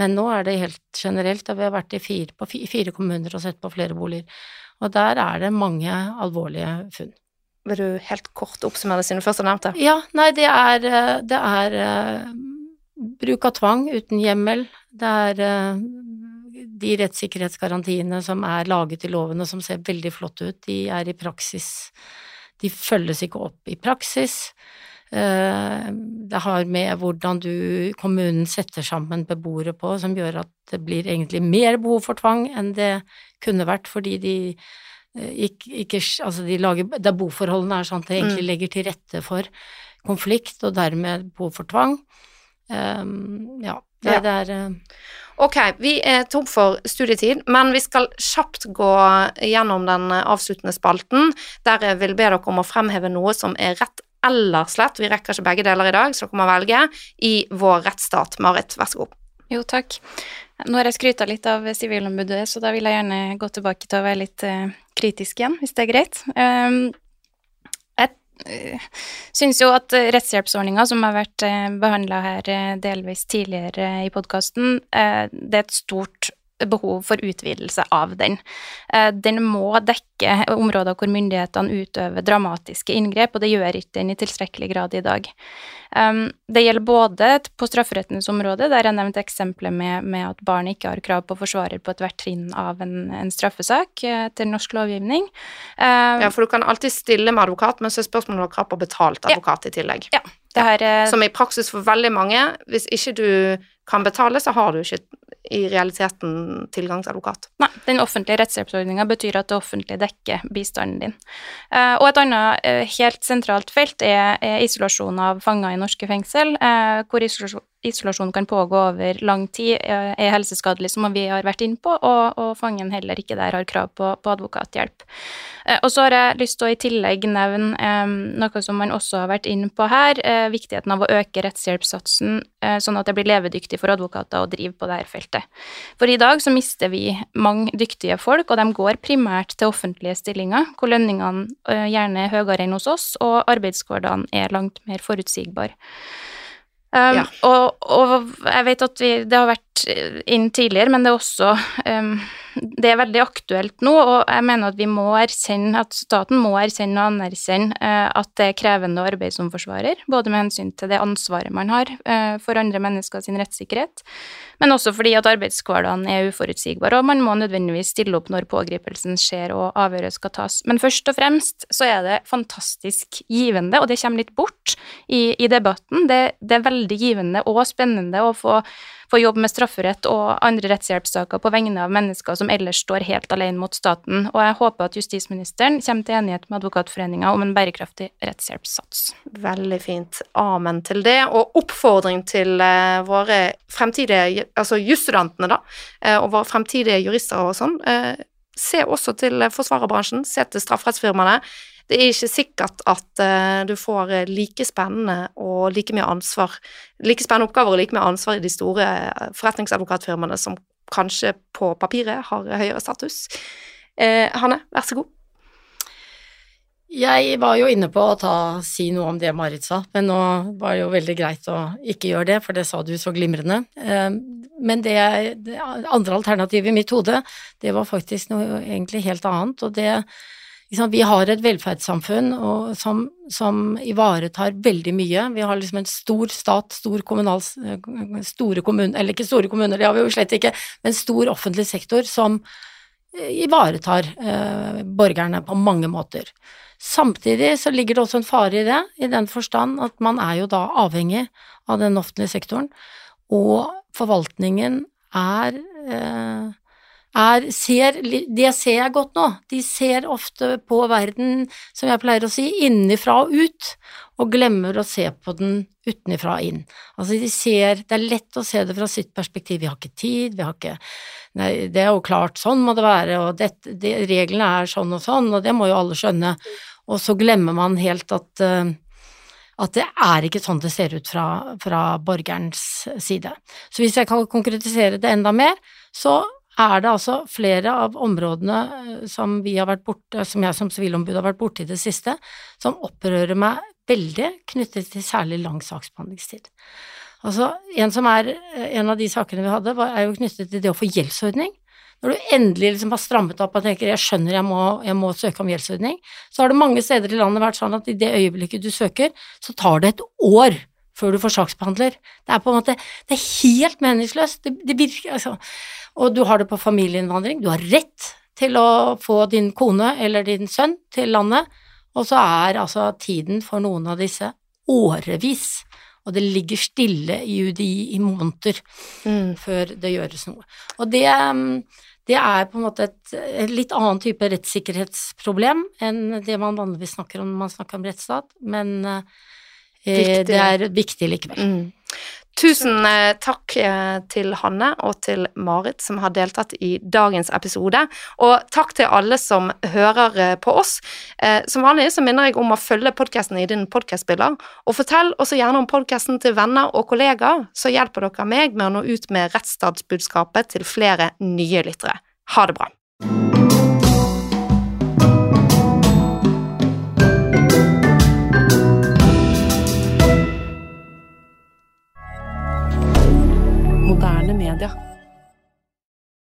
Men 0.00 0.16
nå 0.16 0.26
er 0.32 0.46
det 0.46 0.56
helt 0.62 1.02
generelt, 1.02 1.48
og 1.50 1.60
vi 1.60 1.66
har 1.66 1.74
vært 1.74 1.96
i 1.96 2.02
fire, 2.02 2.32
på 2.36 2.48
fire 2.48 2.94
kommuner 2.96 3.36
og 3.36 3.44
sett 3.44 3.60
på 3.60 3.72
flere 3.74 3.96
boliger. 3.98 4.26
Og 4.84 4.92
der 4.92 5.20
er 5.20 5.46
det 5.46 5.52
mange 5.54 5.92
alvorlige 5.92 6.72
funn. 6.96 7.14
Vil 7.66 7.80
du 7.80 8.02
helt 8.08 8.28
kort 8.38 8.62
oppsummere 8.66 9.02
det 9.02 9.08
siden 9.08 9.22
du 9.22 9.26
først 9.26 9.42
har 9.42 9.48
nevnt 9.48 9.68
det? 9.68 9.74
Ja, 9.82 9.96
nei, 10.14 10.30
det 10.36 10.46
er, 10.46 10.84
eh, 10.86 11.14
det 11.26 11.38
er 11.38 11.78
uh, 11.80 12.28
bruk 13.22 13.48
av 13.48 13.56
tvang 13.58 13.88
uten 13.90 14.22
hjemmel. 14.22 14.68
Det 14.94 15.14
er 15.30 15.42
uh, 15.42 15.80
de 16.76 16.94
rettssikkerhetsgarantiene 17.00 18.20
som 18.22 18.44
er 18.46 18.70
laget 18.70 19.08
i 19.08 19.10
loven 19.10 19.42
og 19.42 19.50
som 19.50 19.62
ser 19.64 19.82
veldig 19.84 20.12
flott 20.14 20.44
ut, 20.44 20.60
de 20.68 20.84
er 20.92 21.10
i 21.10 21.16
praksis 21.18 21.88
De 22.62 22.72
følges 22.72 23.22
ikke 23.26 23.42
opp 23.48 23.70
i 23.70 23.78
praksis. 23.80 24.54
Uh, 25.12 25.86
det 26.30 26.40
har 26.42 26.66
med 26.66 26.96
hvordan 26.98 27.38
du, 27.44 27.52
kommunen 28.00 28.48
setter 28.50 28.82
sammen 28.86 29.26
beboere 29.28 29.76
på, 29.76 29.94
som 30.02 30.16
gjør 30.18 30.42
at 30.42 30.50
det 30.72 30.80
blir 30.82 31.06
egentlig 31.06 31.44
mer 31.44 31.78
behov 31.78 32.08
for 32.08 32.18
tvang 32.18 32.48
enn 32.50 32.72
det 32.74 32.90
kunne 33.44 33.68
vært, 33.68 33.86
fordi 33.86 34.16
de 34.18 34.36
ikke, 35.16 35.70
ikke, 35.82 36.00
altså 36.24 36.44
de 36.44 36.58
lager, 36.60 36.88
der 37.00 37.14
boforholdene 37.16 37.80
er 37.80 37.88
sånn 37.88 38.02
at 38.04 38.10
det 38.10 38.18
egentlig 38.18 38.42
mm. 38.42 38.48
legger 38.50 38.72
til 38.72 38.86
rette 38.88 39.22
for 39.24 39.48
konflikt, 40.06 40.58
og 40.66 40.74
dermed 40.76 41.30
behov 41.36 41.54
for 41.56 41.68
tvang. 41.70 41.96
Um, 42.72 43.60
ja, 43.62 43.78
det, 44.02 44.16
ja. 44.18 44.20
det 44.24 44.34
er 44.42 44.52
uh... 44.56 45.00
Ok, 45.46 45.56
vi 45.84 45.98
er 46.00 46.24
tom 46.32 46.46
for 46.48 46.78
studietid, 46.88 47.42
men 47.52 47.74
vi 47.74 47.82
skal 47.84 48.08
kjapt 48.16 48.70
gå 48.72 48.92
gjennom 49.44 49.84
den 49.84 50.08
avsluttende 50.16 50.72
spalten, 50.72 51.34
der 51.68 51.84
jeg 51.84 52.00
vil 52.00 52.14
be 52.16 52.24
dere 52.24 52.40
om 52.40 52.62
å 52.62 52.64
fremheve 52.64 53.10
noe 53.12 53.34
som 53.36 53.52
er 53.60 53.76
rett 53.76 54.00
eller 54.26 54.64
slett, 54.70 54.98
vi 55.00 55.10
rekker 55.12 55.36
ikke 55.36 55.44
begge 55.46 55.66
deler 55.66 55.90
i 55.90 55.94
dag, 55.94 56.16
så 56.16 56.26
dere 56.26 56.40
må 56.40 56.48
velge, 56.48 56.82
i 57.22 57.34
vår 57.52 57.84
rettsstat. 57.86 58.40
Marit, 58.42 58.78
vær 58.80 58.90
så 58.90 59.04
god. 59.04 59.16
Jo, 59.52 59.62
takk. 59.62 59.98
Nå 60.66 60.80
har 60.80 60.88
jeg 60.88 60.96
skryta 60.96 61.26
litt 61.28 61.46
av 61.50 61.66
Sivilombudet, 61.76 62.46
så 62.48 62.62
da 62.64 62.72
vil 62.74 62.88
jeg 62.88 62.96
gjerne 62.96 63.36
gå 63.38 63.50
tilbake 63.52 63.86
til 63.86 64.00
å 64.00 64.06
være 64.06 64.22
litt 64.24 64.46
uh, 64.48 64.72
kritisk 64.96 65.42
igjen, 65.42 65.58
hvis 65.60 65.76
det 65.76 65.84
er 65.84 65.92
greit. 65.92 66.22
Um, 66.32 66.78
syns 69.36 69.60
jo 69.62 69.70
at 69.74 69.92
rettshjelpsordninga, 69.92 70.84
som 70.88 71.04
har 71.06 71.14
vært 71.16 71.46
uh, 71.46 71.68
behandla 71.82 72.22
her 72.24 72.50
uh, 72.52 72.72
delvis 72.82 73.24
tidligere 73.30 74.06
i 74.06 74.10
podkasten, 74.14 74.80
det 74.86 75.60
er 75.60 75.64
et 75.64 75.74
stort 75.74 76.30
behov 76.64 77.02
for 77.04 77.20
utvidelse 77.24 77.84
av 77.92 78.14
den. 78.16 78.38
Den 79.12 79.42
må 79.44 79.76
dekke 79.84 80.46
områder 80.54 80.96
hvor 80.96 81.10
myndighetene 81.12 81.82
utøver 81.82 82.24
dramatiske 82.24 82.94
inngrep, 82.96 83.36
og 83.36 83.44
det 83.44 83.50
gjør 83.52 83.76
ikke 83.76 83.98
den 83.98 84.14
i 84.14 84.16
tilstrekkelig 84.18 84.70
grad 84.72 84.96
i 84.96 85.02
dag. 85.04 85.28
Um, 85.96 86.32
det 86.52 86.62
gjelder 86.64 86.84
både 86.84 87.28
på 87.56 87.68
strafferettens 87.68 88.28
område, 88.28 88.68
der 88.68 88.88
jeg 88.88 88.96
nevnte 88.96 89.22
eksempelet 89.22 89.72
med, 89.72 90.04
med, 90.04 90.32
at 90.32 90.42
barn 90.44 90.68
ikke 90.70 90.90
har 90.90 91.02
krav 91.04 91.22
på 91.28 91.36
forsvarer 91.38 91.80
på 91.80 91.94
ethvert 91.94 92.18
trinn 92.20 92.48
av 92.58 92.82
en, 92.84 92.96
en 93.14 93.30
straffesak 93.32 94.02
etter 94.04 94.48
norsk 94.50 94.74
lovgivning. 94.76 95.28
Um, 95.78 96.24
ja, 96.24 96.32
for 96.32 96.44
du 96.44 96.52
kan 96.52 96.66
alltid 96.66 96.92
stille 96.92 97.32
med 97.32 97.46
advokat, 97.46 97.80
men 97.80 97.94
så 97.94 98.02
er 98.02 98.10
spørsmålet 98.10 98.36
om 98.36 98.42
du 98.42 98.48
har 98.48 98.56
krav 98.58 98.68
på 98.72 98.80
betalt 98.82 99.30
advokat 99.30 99.68
ja. 99.68 99.72
i 99.72 99.78
tillegg. 99.78 100.10
Ja. 100.16 100.24
Her, 100.56 100.80
Som 101.10 101.20
i 101.20 101.28
praksis 101.28 101.68
for 101.68 101.84
veldig 101.84 102.08
mange, 102.16 102.42
hvis 102.72 102.86
ikke 102.88 103.12
du 103.18 103.26
kan 103.86 104.04
betale, 104.06 104.40
så 104.42 104.50
har 104.56 104.74
du 104.74 104.80
ikke 104.82 104.98
i 105.50 105.68
realiteten 105.70 106.66
tilgangsadvokat. 106.74 107.50
Nei, 107.62 107.68
den 107.86 108.00
offentlige 108.02 108.40
rettshjelpsordninga 108.40 109.06
betyr 109.06 109.38
at 109.38 109.50
det 109.50 109.58
offentlige 109.60 110.00
dekker 110.02 110.42
bistanden 110.54 110.98
din. 111.04 111.14
Uh, 111.70 111.94
og 112.00 112.08
et 112.08 112.20
annet 112.24 112.66
uh, 112.66 112.82
helt 112.96 113.22
sentralt 113.26 113.70
felt 113.70 114.02
er, 114.02 114.40
isolasjon 114.66 115.20
av 115.22 115.44
fanger 115.44 115.76
i 115.76 115.80
norske 115.80 116.08
fengsel, 116.10 116.56
uh, 116.58 117.06
hvor 117.06 117.22
isolasjon, 117.22 117.62
isolasjon 117.88 118.32
kan 118.34 118.48
pågå 118.48 118.80
over 118.90 119.20
lang 119.24 119.46
tid, 119.48 119.78
er 119.82 120.32
helseskadelig, 120.34 120.92
som 120.94 121.08
vi 121.14 121.26
har 121.30 121.46
vært 121.46 121.64
inne 121.66 121.80
på, 121.80 121.94
og, 121.96 122.38
og 122.40 122.56
fangen 122.58 122.92
heller 122.94 123.18
ikke 123.18 123.38
der 123.38 123.56
har 123.56 123.68
krav 123.68 123.92
på, 123.96 124.14
på 124.22 124.34
advokathjelp. 124.34 125.06
Eh, 125.66 125.78
og 125.82 125.90
så 125.90 126.06
har 126.06 126.14
jeg 126.14 126.40
lyst 126.42 126.58
til 126.60 126.68
å 126.68 126.72
i 126.72 126.78
tillegg 126.78 127.26
nevne 127.30 127.74
eh, 127.82 128.14
noe 128.40 128.62
som 128.62 128.78
man 128.80 128.94
også 128.94 129.24
har 129.24 129.30
vært 129.32 129.48
inne 129.50 129.68
på 129.74 129.88
her, 129.90 130.20
eh, 130.22 130.46
viktigheten 130.52 130.94
av 130.94 131.02
å 131.02 131.10
øke 131.18 131.44
rettshjelpssatsen 131.46 132.42
sånn 132.82 132.96
at 132.98 133.06
det 133.06 133.12
blir 133.14 133.28
levedyktig 133.28 133.78
for 133.78 133.92
advokater 133.92 134.42
å 134.42 134.48
drive 134.50 134.72
på 134.74 134.88
dette 134.90 135.06
feltet. 135.06 135.44
For 136.00 136.10
i 136.10 136.16
dag 136.18 136.40
så 136.42 136.50
mister 136.50 136.90
vi 136.90 137.12
mange 137.38 137.70
dyktige 137.78 138.16
folk, 138.18 138.50
og 138.50 138.58
de 138.58 138.64
går 138.74 138.98
primært 138.98 139.54
til 139.54 139.70
offentlige 139.70 140.16
stillinger, 140.18 140.72
hvor 140.74 140.90
lønningene 140.90 141.46
gjerne 141.86 142.24
er 142.24 142.32
høyere 142.32 142.66
enn 142.66 142.74
hos 142.74 142.88
oss, 142.90 143.06
og 143.22 143.44
arbeidshverdagen 143.52 144.26
er 144.34 144.50
langt 144.56 144.82
mer 144.90 145.04
forutsigbar. 145.04 145.76
Um, 146.96 147.18
ja. 147.18 147.24
og, 147.44 147.76
og, 147.92 148.30
jeg 148.46 148.66
vet 148.70 148.84
at 148.86 149.00
vi, 149.02 149.12
det 149.28 149.36
har 149.36 149.50
vært 149.50 149.82
inn 150.32 150.48
tidligere, 150.54 150.92
men 150.94 151.04
det 151.04 151.10
er 151.12 151.18
også 151.18 151.50
um, 151.84 152.14
Det 152.56 152.88
er 152.88 152.98
veldig 153.00 153.20
aktuelt 153.20 153.84
nå, 153.84 153.92
og 153.92 154.18
jeg 154.24 154.44
mener 154.48 154.72
at 154.72 154.78
vi 154.78 154.86
må 154.88 155.10
erkjenne 155.18 155.82
at 155.84 155.92
staten 155.96 156.38
må 156.40 156.54
erkjenne 156.56 157.02
og 157.02 157.12
anerkjenne 157.12 157.76
uh, 157.76 158.08
at 158.16 158.30
det 158.38 158.48
er 158.50 158.56
krevende 158.56 159.04
å 159.04 159.30
som 159.34 159.50
forsvarer, 159.52 160.00
både 160.08 160.32
med 160.32 160.46
hensyn 160.46 160.72
til 160.72 160.90
det 160.92 161.00
ansvaret 161.02 161.52
man 161.52 161.72
har 161.72 161.90
uh, 162.08 162.36
for 162.42 162.56
andre 162.56 162.80
mennesker 162.82 163.24
sin 163.24 163.36
rettssikkerhet, 163.40 164.04
men 164.62 164.72
også 164.72 164.94
fordi 164.96 165.14
at 165.18 165.28
arbeidshverdagen 165.28 166.06
er 166.08 166.30
uforutsigbar, 166.30 166.96
og 166.96 167.06
man 167.10 167.22
må 167.24 167.36
nødvendigvis 167.42 167.92
stille 167.92 168.16
opp 168.16 168.30
når 168.32 168.48
pågripelsen 168.50 169.20
skjer 169.20 169.52
og 169.56 169.76
avhøret 169.76 170.16
skal 170.16 170.32
tas. 170.40 170.62
Men 170.68 170.80
først 170.82 171.08
og 171.12 171.18
fremst 171.18 171.68
så 171.68 171.88
er 171.88 172.04
det 172.06 172.20
fantastisk 172.28 173.22
givende, 173.28 173.80
og 173.82 173.90
det 173.90 174.00
kommer 174.00 174.24
litt 174.24 174.34
bort 174.38 174.76
i, 175.08 175.34
i 175.36 175.50
debatten. 175.52 176.08
Det, 176.08 176.38
det 176.40 176.58
er 176.60 176.68
veldig 176.68 177.00
givende 177.00 177.44
og 177.50 177.64
spennende 177.68 178.24
å 178.24 178.32
få 178.36 178.62
få 179.10 179.20
jobbe 179.20 179.42
med 179.44 179.52
strafferett 179.52 180.06
og 180.10 180.36
andre 180.44 180.70
rettshjelpssaker 180.72 181.40
på 181.42 181.52
vegne 181.54 181.84
av 181.84 181.92
mennesker 181.94 182.38
som 182.38 182.50
ellers 182.52 182.80
står 182.84 183.06
helt 183.08 183.32
alene 183.32 183.60
mot 183.60 183.74
staten, 183.74 184.28
og 184.32 184.40
jeg 184.42 184.56
håper 184.60 184.88
at 184.88 184.98
justisministeren 184.98 185.80
kommer 185.84 186.06
til 186.06 186.18
enighet 186.18 186.46
med 186.48 186.58
Advokatforeninga 186.60 187.32
om 187.34 187.44
en 187.44 187.54
bærekraftig 187.56 188.10
rettshjelpssats. 188.24 189.04
Veldig 189.46 189.80
fint. 189.82 190.22
Amen 190.38 190.82
til 190.86 191.04
det, 191.06 191.18
og 191.30 191.56
oppfordring 191.58 192.24
til 192.28 192.56
uh, 192.62 193.04
våre 193.06 193.40
fremtidige, 193.72 194.48
altså 194.56 194.80
jusstudentene, 194.80 195.50
da, 195.54 195.60
uh, 196.06 196.18
og 196.24 196.32
våre 196.34 196.48
fremtidige 196.48 197.02
jurister 197.04 197.46
og 197.46 197.56
sånn. 197.58 197.78
Uh, 197.86 198.14
se 198.56 198.82
også 198.88 199.12
til 199.20 199.44
forsvarerbransjen, 199.52 200.24
se 200.24 200.44
til 200.48 200.62
strafferettsfirmaene 200.64 201.40
det 201.86 201.98
er 201.98 202.10
ikke 202.10 202.30
sikkert 202.30 202.82
at 202.90 203.22
uh, 203.22 203.62
du 203.68 203.76
får 203.78 204.12
eh, 204.12 204.30
like 204.30 204.64
spennende 204.66 205.28
og 205.38 205.74
like 205.76 205.94
mye 205.94 206.06
ansvar, 206.06 206.56
like 207.04 207.22
spennende 207.22 207.46
oppgaver 207.46 207.74
og 207.74 207.80
like 207.80 207.94
mye 207.94 208.06
ansvar 208.10 208.40
i 208.40 208.42
de 208.42 208.50
store 208.50 208.86
eh, 208.86 209.28
forretningsadvokatfirmaene 209.38 210.38
som 210.40 210.58
kanskje 210.92 211.34
på 211.54 211.74
papiret 211.78 212.26
har 212.28 212.48
høyere 212.58 212.82
status. 212.82 213.26
Eh, 213.98 214.26
Hanne, 214.34 214.64
vær 214.74 214.86
så 214.86 214.98
god. 214.98 215.12
Jeg 216.96 217.38
var 217.42 217.56
jo 217.58 217.66
inne 217.70 217.88
på 217.92 218.02
å 218.02 218.18
ta, 218.18 218.34
si 218.64 218.88
noe 218.94 219.10
om 219.10 219.18
det 219.20 219.34
Marit 219.34 219.66
sa, 219.66 219.80
men 219.94 220.06
nå 220.08 220.18
var 220.60 220.74
det 220.74 220.84
jo 220.84 220.92
veldig 220.92 221.16
greit 221.18 221.48
å 221.50 221.58
ikke 221.82 222.12
gjøre 222.12 222.28
det, 222.30 222.36
for 222.44 222.56
det 222.56 222.62
sa 222.66 222.80
du 222.86 222.94
så 222.96 223.10
glimrende. 223.12 223.64
Men 223.74 224.84
det, 224.86 224.94
det 225.44 225.58
andre 225.58 226.16
alternativet 226.20 226.70
i 226.70 226.76
mitt 226.78 226.94
hode, 226.94 227.18
det 227.60 227.74
var 227.74 227.90
faktisk 227.90 228.30
noe 228.30 228.62
egentlig 228.62 229.02
helt 229.04 229.26
annet, 229.28 229.66
og 229.66 229.74
det 229.76 229.90
vi 230.70 231.02
har 231.06 231.30
et 231.30 231.42
velferdssamfunn 231.42 232.32
og, 232.34 232.72
som, 232.78 233.04
som, 233.30 233.76
ivaretar 233.78 234.56
veldig 234.64 234.94
mye. 234.94 235.28
Vi 235.36 235.44
har 235.46 235.56
liksom 235.56 235.78
en 235.78 235.86
stor 235.86 236.32
stat, 236.34 236.72
stor 236.72 237.04
kommunal, 237.06 237.40
store 238.26 238.64
kommuner, 238.66 238.98
eller 238.98 239.14
ikke 239.14 239.28
store 239.28 239.48
kommuner, 239.48 239.78
det 239.78 239.86
har 239.86 239.94
vi 239.94 240.02
jo 240.02 240.10
slett 240.10 240.34
ikke, 240.34 240.52
men 240.82 240.96
stor 240.96 241.30
offentlig 241.30 241.68
sektor 241.70 242.02
som 242.02 242.40
eh, 243.14 243.44
ivaretar 243.46 244.10
eh, 244.18 244.82
borgerne 244.82 245.44
på 245.46 245.54
mange 245.54 245.88
måter. 245.88 246.26
Samtidig 246.82 247.54
så 247.62 247.70
ligger 247.70 247.94
det 247.94 248.02
også 248.02 248.20
en 248.20 248.26
fare 248.26 248.60
i 248.60 248.66
det, 248.66 248.82
i 248.98 249.08
den 249.08 249.30
forstand 249.30 249.78
at 249.80 249.94
man 250.02 250.18
er 250.20 250.42
jo 250.42 250.50
da 250.50 250.66
avhengig 250.82 251.28
av 251.70 251.78
den 251.80 251.96
offentlige 251.96 252.34
sektoren, 252.34 252.68
og 253.30 253.70
forvaltningen 253.96 254.82
er 255.14 255.62
eh, 255.86 256.50
er, 257.16 257.46
ser, 257.54 258.00
det 258.02 258.52
ser 258.56 258.80
jeg 258.80 258.94
godt 258.94 259.16
nå. 259.16 259.26
De 259.50 259.62
ser 259.64 260.06
ofte 260.10 260.56
på 260.68 260.82
verden, 260.90 261.46
som 261.76 261.90
jeg 261.90 262.02
pleier 262.02 262.26
å 262.26 262.32
si, 262.32 262.46
innenfra 262.66 263.22
og 263.24 263.34
ut, 263.34 263.72
og 264.20 264.32
glemmer 264.32 264.76
å 264.76 264.86
se 264.86 265.08
på 265.10 265.34
den 265.38 265.58
utenfra 265.86 266.38
og 266.38 266.48
inn. 266.48 266.62
Altså 266.96 267.18
de 267.20 267.30
ser, 267.32 267.84
det 267.84 267.96
er 267.96 268.08
lett 268.14 268.38
å 268.38 268.44
se 268.46 268.64
det 268.66 268.76
fra 268.76 268.88
sitt 268.90 269.12
perspektiv, 269.16 269.62
vi 269.62 269.70
har 269.70 269.78
ikke 269.78 269.94
tid, 269.94 270.36
vi 270.38 270.46
har 270.46 270.56
ikke 270.56 270.78
Nei, 271.36 271.66
det 271.68 271.82
er 271.82 271.90
jo 271.92 271.98
klart, 272.00 272.38
sånn 272.40 272.62
må 272.64 272.72
det 272.72 272.80
være, 272.80 273.16
og 273.20 273.36
det, 273.36 273.50
det, 273.68 273.90
reglene 274.08 274.46
er 274.62 274.70
sånn 274.72 274.94
og 274.96 275.02
sånn, 275.04 275.26
og 275.36 275.42
det 275.44 275.52
må 275.52 275.66
jo 275.68 275.74
alle 275.76 275.92
skjønne, 275.98 276.30
og 276.88 277.02
så 277.02 277.12
glemmer 277.20 277.52
man 277.52 277.76
helt 277.76 278.14
at 278.16 278.40
uh, 278.40 278.70
at 279.56 279.72
det 279.72 279.84
er 280.04 280.26
ikke 280.28 280.40
sånn 280.40 280.58
det 280.60 280.70
ser 280.72 280.92
ut 280.96 281.08
fra, 281.08 281.56
fra 281.60 281.82
borgerens 282.04 282.60
side. 283.00 283.32
Så 283.72 283.82
hvis 283.82 283.96
jeg 283.96 284.08
kan 284.08 284.26
konkretisere 284.28 285.00
det 285.00 285.12
enda 285.12 285.32
mer, 285.32 285.56
så 285.92 286.18
er 286.56 286.82
det 286.82 286.90
altså 286.90 287.20
flere 287.28 287.72
av 287.84 287.96
områdene 288.00 288.58
eh, 288.76 289.06
som 289.10 289.40
vi 289.44 289.56
har 289.58 289.68
vært 289.68 289.84
borte, 289.86 290.24
som 290.28 290.44
jeg 290.44 290.56
som 290.56 290.70
sivilombud 290.72 291.16
har 291.16 291.26
vært 291.26 291.40
borte 291.40 291.64
i 291.64 291.68
det 291.68 291.78
siste, 291.80 292.16
som 292.62 292.78
opprører 292.86 293.36
meg 293.38 293.60
veldig 293.86 294.30
knyttet 294.52 294.90
til 294.92 295.04
særlig 295.04 295.40
lang 295.44 295.60
saksbehandlingstid. 295.62 296.48
Altså, 297.26 297.52
en 297.76 297.92
som 297.94 298.08
er 298.10 298.32
eh, 298.34 298.72
en 298.80 298.92
av 298.92 298.98
de 299.00 299.08
sakene 299.12 299.44
vi 299.44 299.52
hadde, 299.52 299.76
var, 299.76 299.94
er 299.94 300.08
jo 300.08 300.16
knyttet 300.18 300.50
til 300.52 300.64
det 300.64 300.72
å 300.72 300.76
få 300.76 300.88
gjeldsordning. 300.88 301.52
Når 302.04 302.12
du 302.12 302.32
endelig 302.36 302.72
liksom 302.74 302.92
har 302.92 303.00
strammet 303.00 303.40
opp 303.40 303.54
og 303.56 303.64
tenker 303.64 303.88
jeg 303.88 304.00
skjønner 304.02 304.36
jeg 304.36 304.44
må, 304.44 304.62
jeg 304.84 304.96
må 304.98 305.12
søke 305.16 305.40
om 305.42 305.50
gjeldsordning, 305.50 305.96
så 306.28 306.42
har 306.42 306.52
det 306.52 306.58
mange 306.60 306.84
steder 306.84 307.12
i 307.12 307.20
landet 307.20 307.44
vært 307.44 307.58
sånn 307.58 307.76
at 307.78 307.88
i 307.88 307.96
det 307.96 308.12
øyeblikket 308.18 308.64
du 308.64 308.68
søker, 308.72 309.14
så 309.40 309.56
tar 309.56 309.80
det 309.82 309.94
et 309.94 310.04
år 310.28 310.58
før 310.96 311.14
du 311.14 311.20
får 311.22 311.34
saksbehandler. 311.36 311.96
Det 311.96 312.34
er 312.34 312.42
på 312.42 312.52
en 312.52 312.60
måte 312.60 312.76
det 312.76 313.16
er 313.16 313.24
helt 313.24 313.82
meningsløst. 313.84 314.42
Det, 314.44 314.54
det 314.66 314.78
virker, 314.78 315.16
altså. 315.18 315.36
Og 315.96 316.14
du 316.16 316.24
har 316.28 316.40
det 316.40 316.48
på 316.50 316.60
familieinnvandring. 316.60 317.42
Du 317.44 317.50
har 317.52 317.62
rett 317.72 318.12
til 318.36 318.56
å 318.60 318.96
få 319.00 319.24
din 319.32 319.50
kone 319.56 319.94
eller 320.02 320.26
din 320.26 320.48
sønn 320.50 320.76
til 320.92 321.14
landet, 321.14 321.48
og 321.96 322.04
så 322.04 322.20
er 322.20 322.60
altså 322.60 322.90
tiden 323.00 323.40
for 323.44 323.64
noen 323.64 323.88
av 323.88 324.00
disse 324.00 324.28
årevis. 324.68 325.46
Og 326.06 326.14
det 326.14 326.22
ligger 326.22 326.60
stille 326.60 327.18
i 327.26 327.40
UDI 327.48 327.96
i 327.96 327.98
måneder 327.98 328.60
mm. 329.08 329.32
før 329.40 329.72
det 329.80 329.94
gjøres 329.94 330.26
noe. 330.28 330.44
Og 330.78 330.90
det, 330.92 331.06
det 332.06 332.18
er 332.20 332.46
på 332.50 332.60
en 332.60 332.66
måte 332.68 332.86
et, 332.86 333.00
et, 333.16 333.50
litt 333.50 333.74
annen 333.74 333.98
type 334.04 334.28
rettssikkerhetsproblem 334.30 335.64
enn 335.82 336.20
det 336.22 336.38
man 336.38 336.60
vanligvis 336.60 336.94
snakker 336.98 337.24
om 337.24 337.32
når 337.32 337.40
man 337.40 337.54
snakker 337.56 337.80
om 337.80 337.88
rettsstat, 337.88 338.28
men 338.44 338.76
eh, 339.86 340.20
det 340.26 340.38
er 340.42 340.68
viktig 340.74 341.08
likevel. 341.10 341.40
Mm. 341.40 341.72
Tusen 342.36 342.84
eh, 342.84 343.14
takk 343.22 343.54
eh, 343.56 343.96
til 344.12 344.34
Hanne 344.36 344.74
og 344.84 344.98
til 345.06 345.24
Marit 345.40 345.80
som 345.80 346.02
har 346.02 346.12
deltatt 346.12 346.52
i 346.60 346.74
dagens 346.82 347.30
episode, 347.32 347.86
og 348.20 348.34
takk 348.52 348.74
til 348.76 348.92
alle 348.92 349.16
som 349.20 349.48
hører 349.72 350.36
på 350.44 350.52
oss. 350.60 350.76
Som 351.48 351.64
vanlig 351.64 351.88
så 351.94 352.04
minner 352.04 352.28
jeg 352.28 352.36
om 352.40 352.52
å 352.52 352.60
følge 352.60 352.92
podkasten 352.98 353.40
i 353.40 353.48
din 353.48 353.64
podkastspiller, 353.72 354.36
og 354.36 354.76
fortell 354.76 355.14
også 355.16 355.40
gjerne 355.40 355.64
om 355.64 355.70
podkasten 355.70 356.20
til 356.20 356.36
venner 356.36 356.74
og 356.76 356.90
kollegaer, 356.92 357.46
så 357.56 357.72
hjelper 357.72 358.10
dere 358.10 358.28
meg 358.28 358.58
med 358.58 358.68
å 358.68 358.72
nå 358.76 358.84
ut 358.84 359.08
med 359.14 359.32
rettsstatsbudskapet 359.32 360.52
til 360.56 360.68
flere 360.68 361.14
nye 361.24 361.64
lyttere. 361.64 362.02
Ha 362.36 362.50
det 362.50 362.58
bra. 362.58 362.75
Moderne 374.06 374.32
media. 374.32 374.85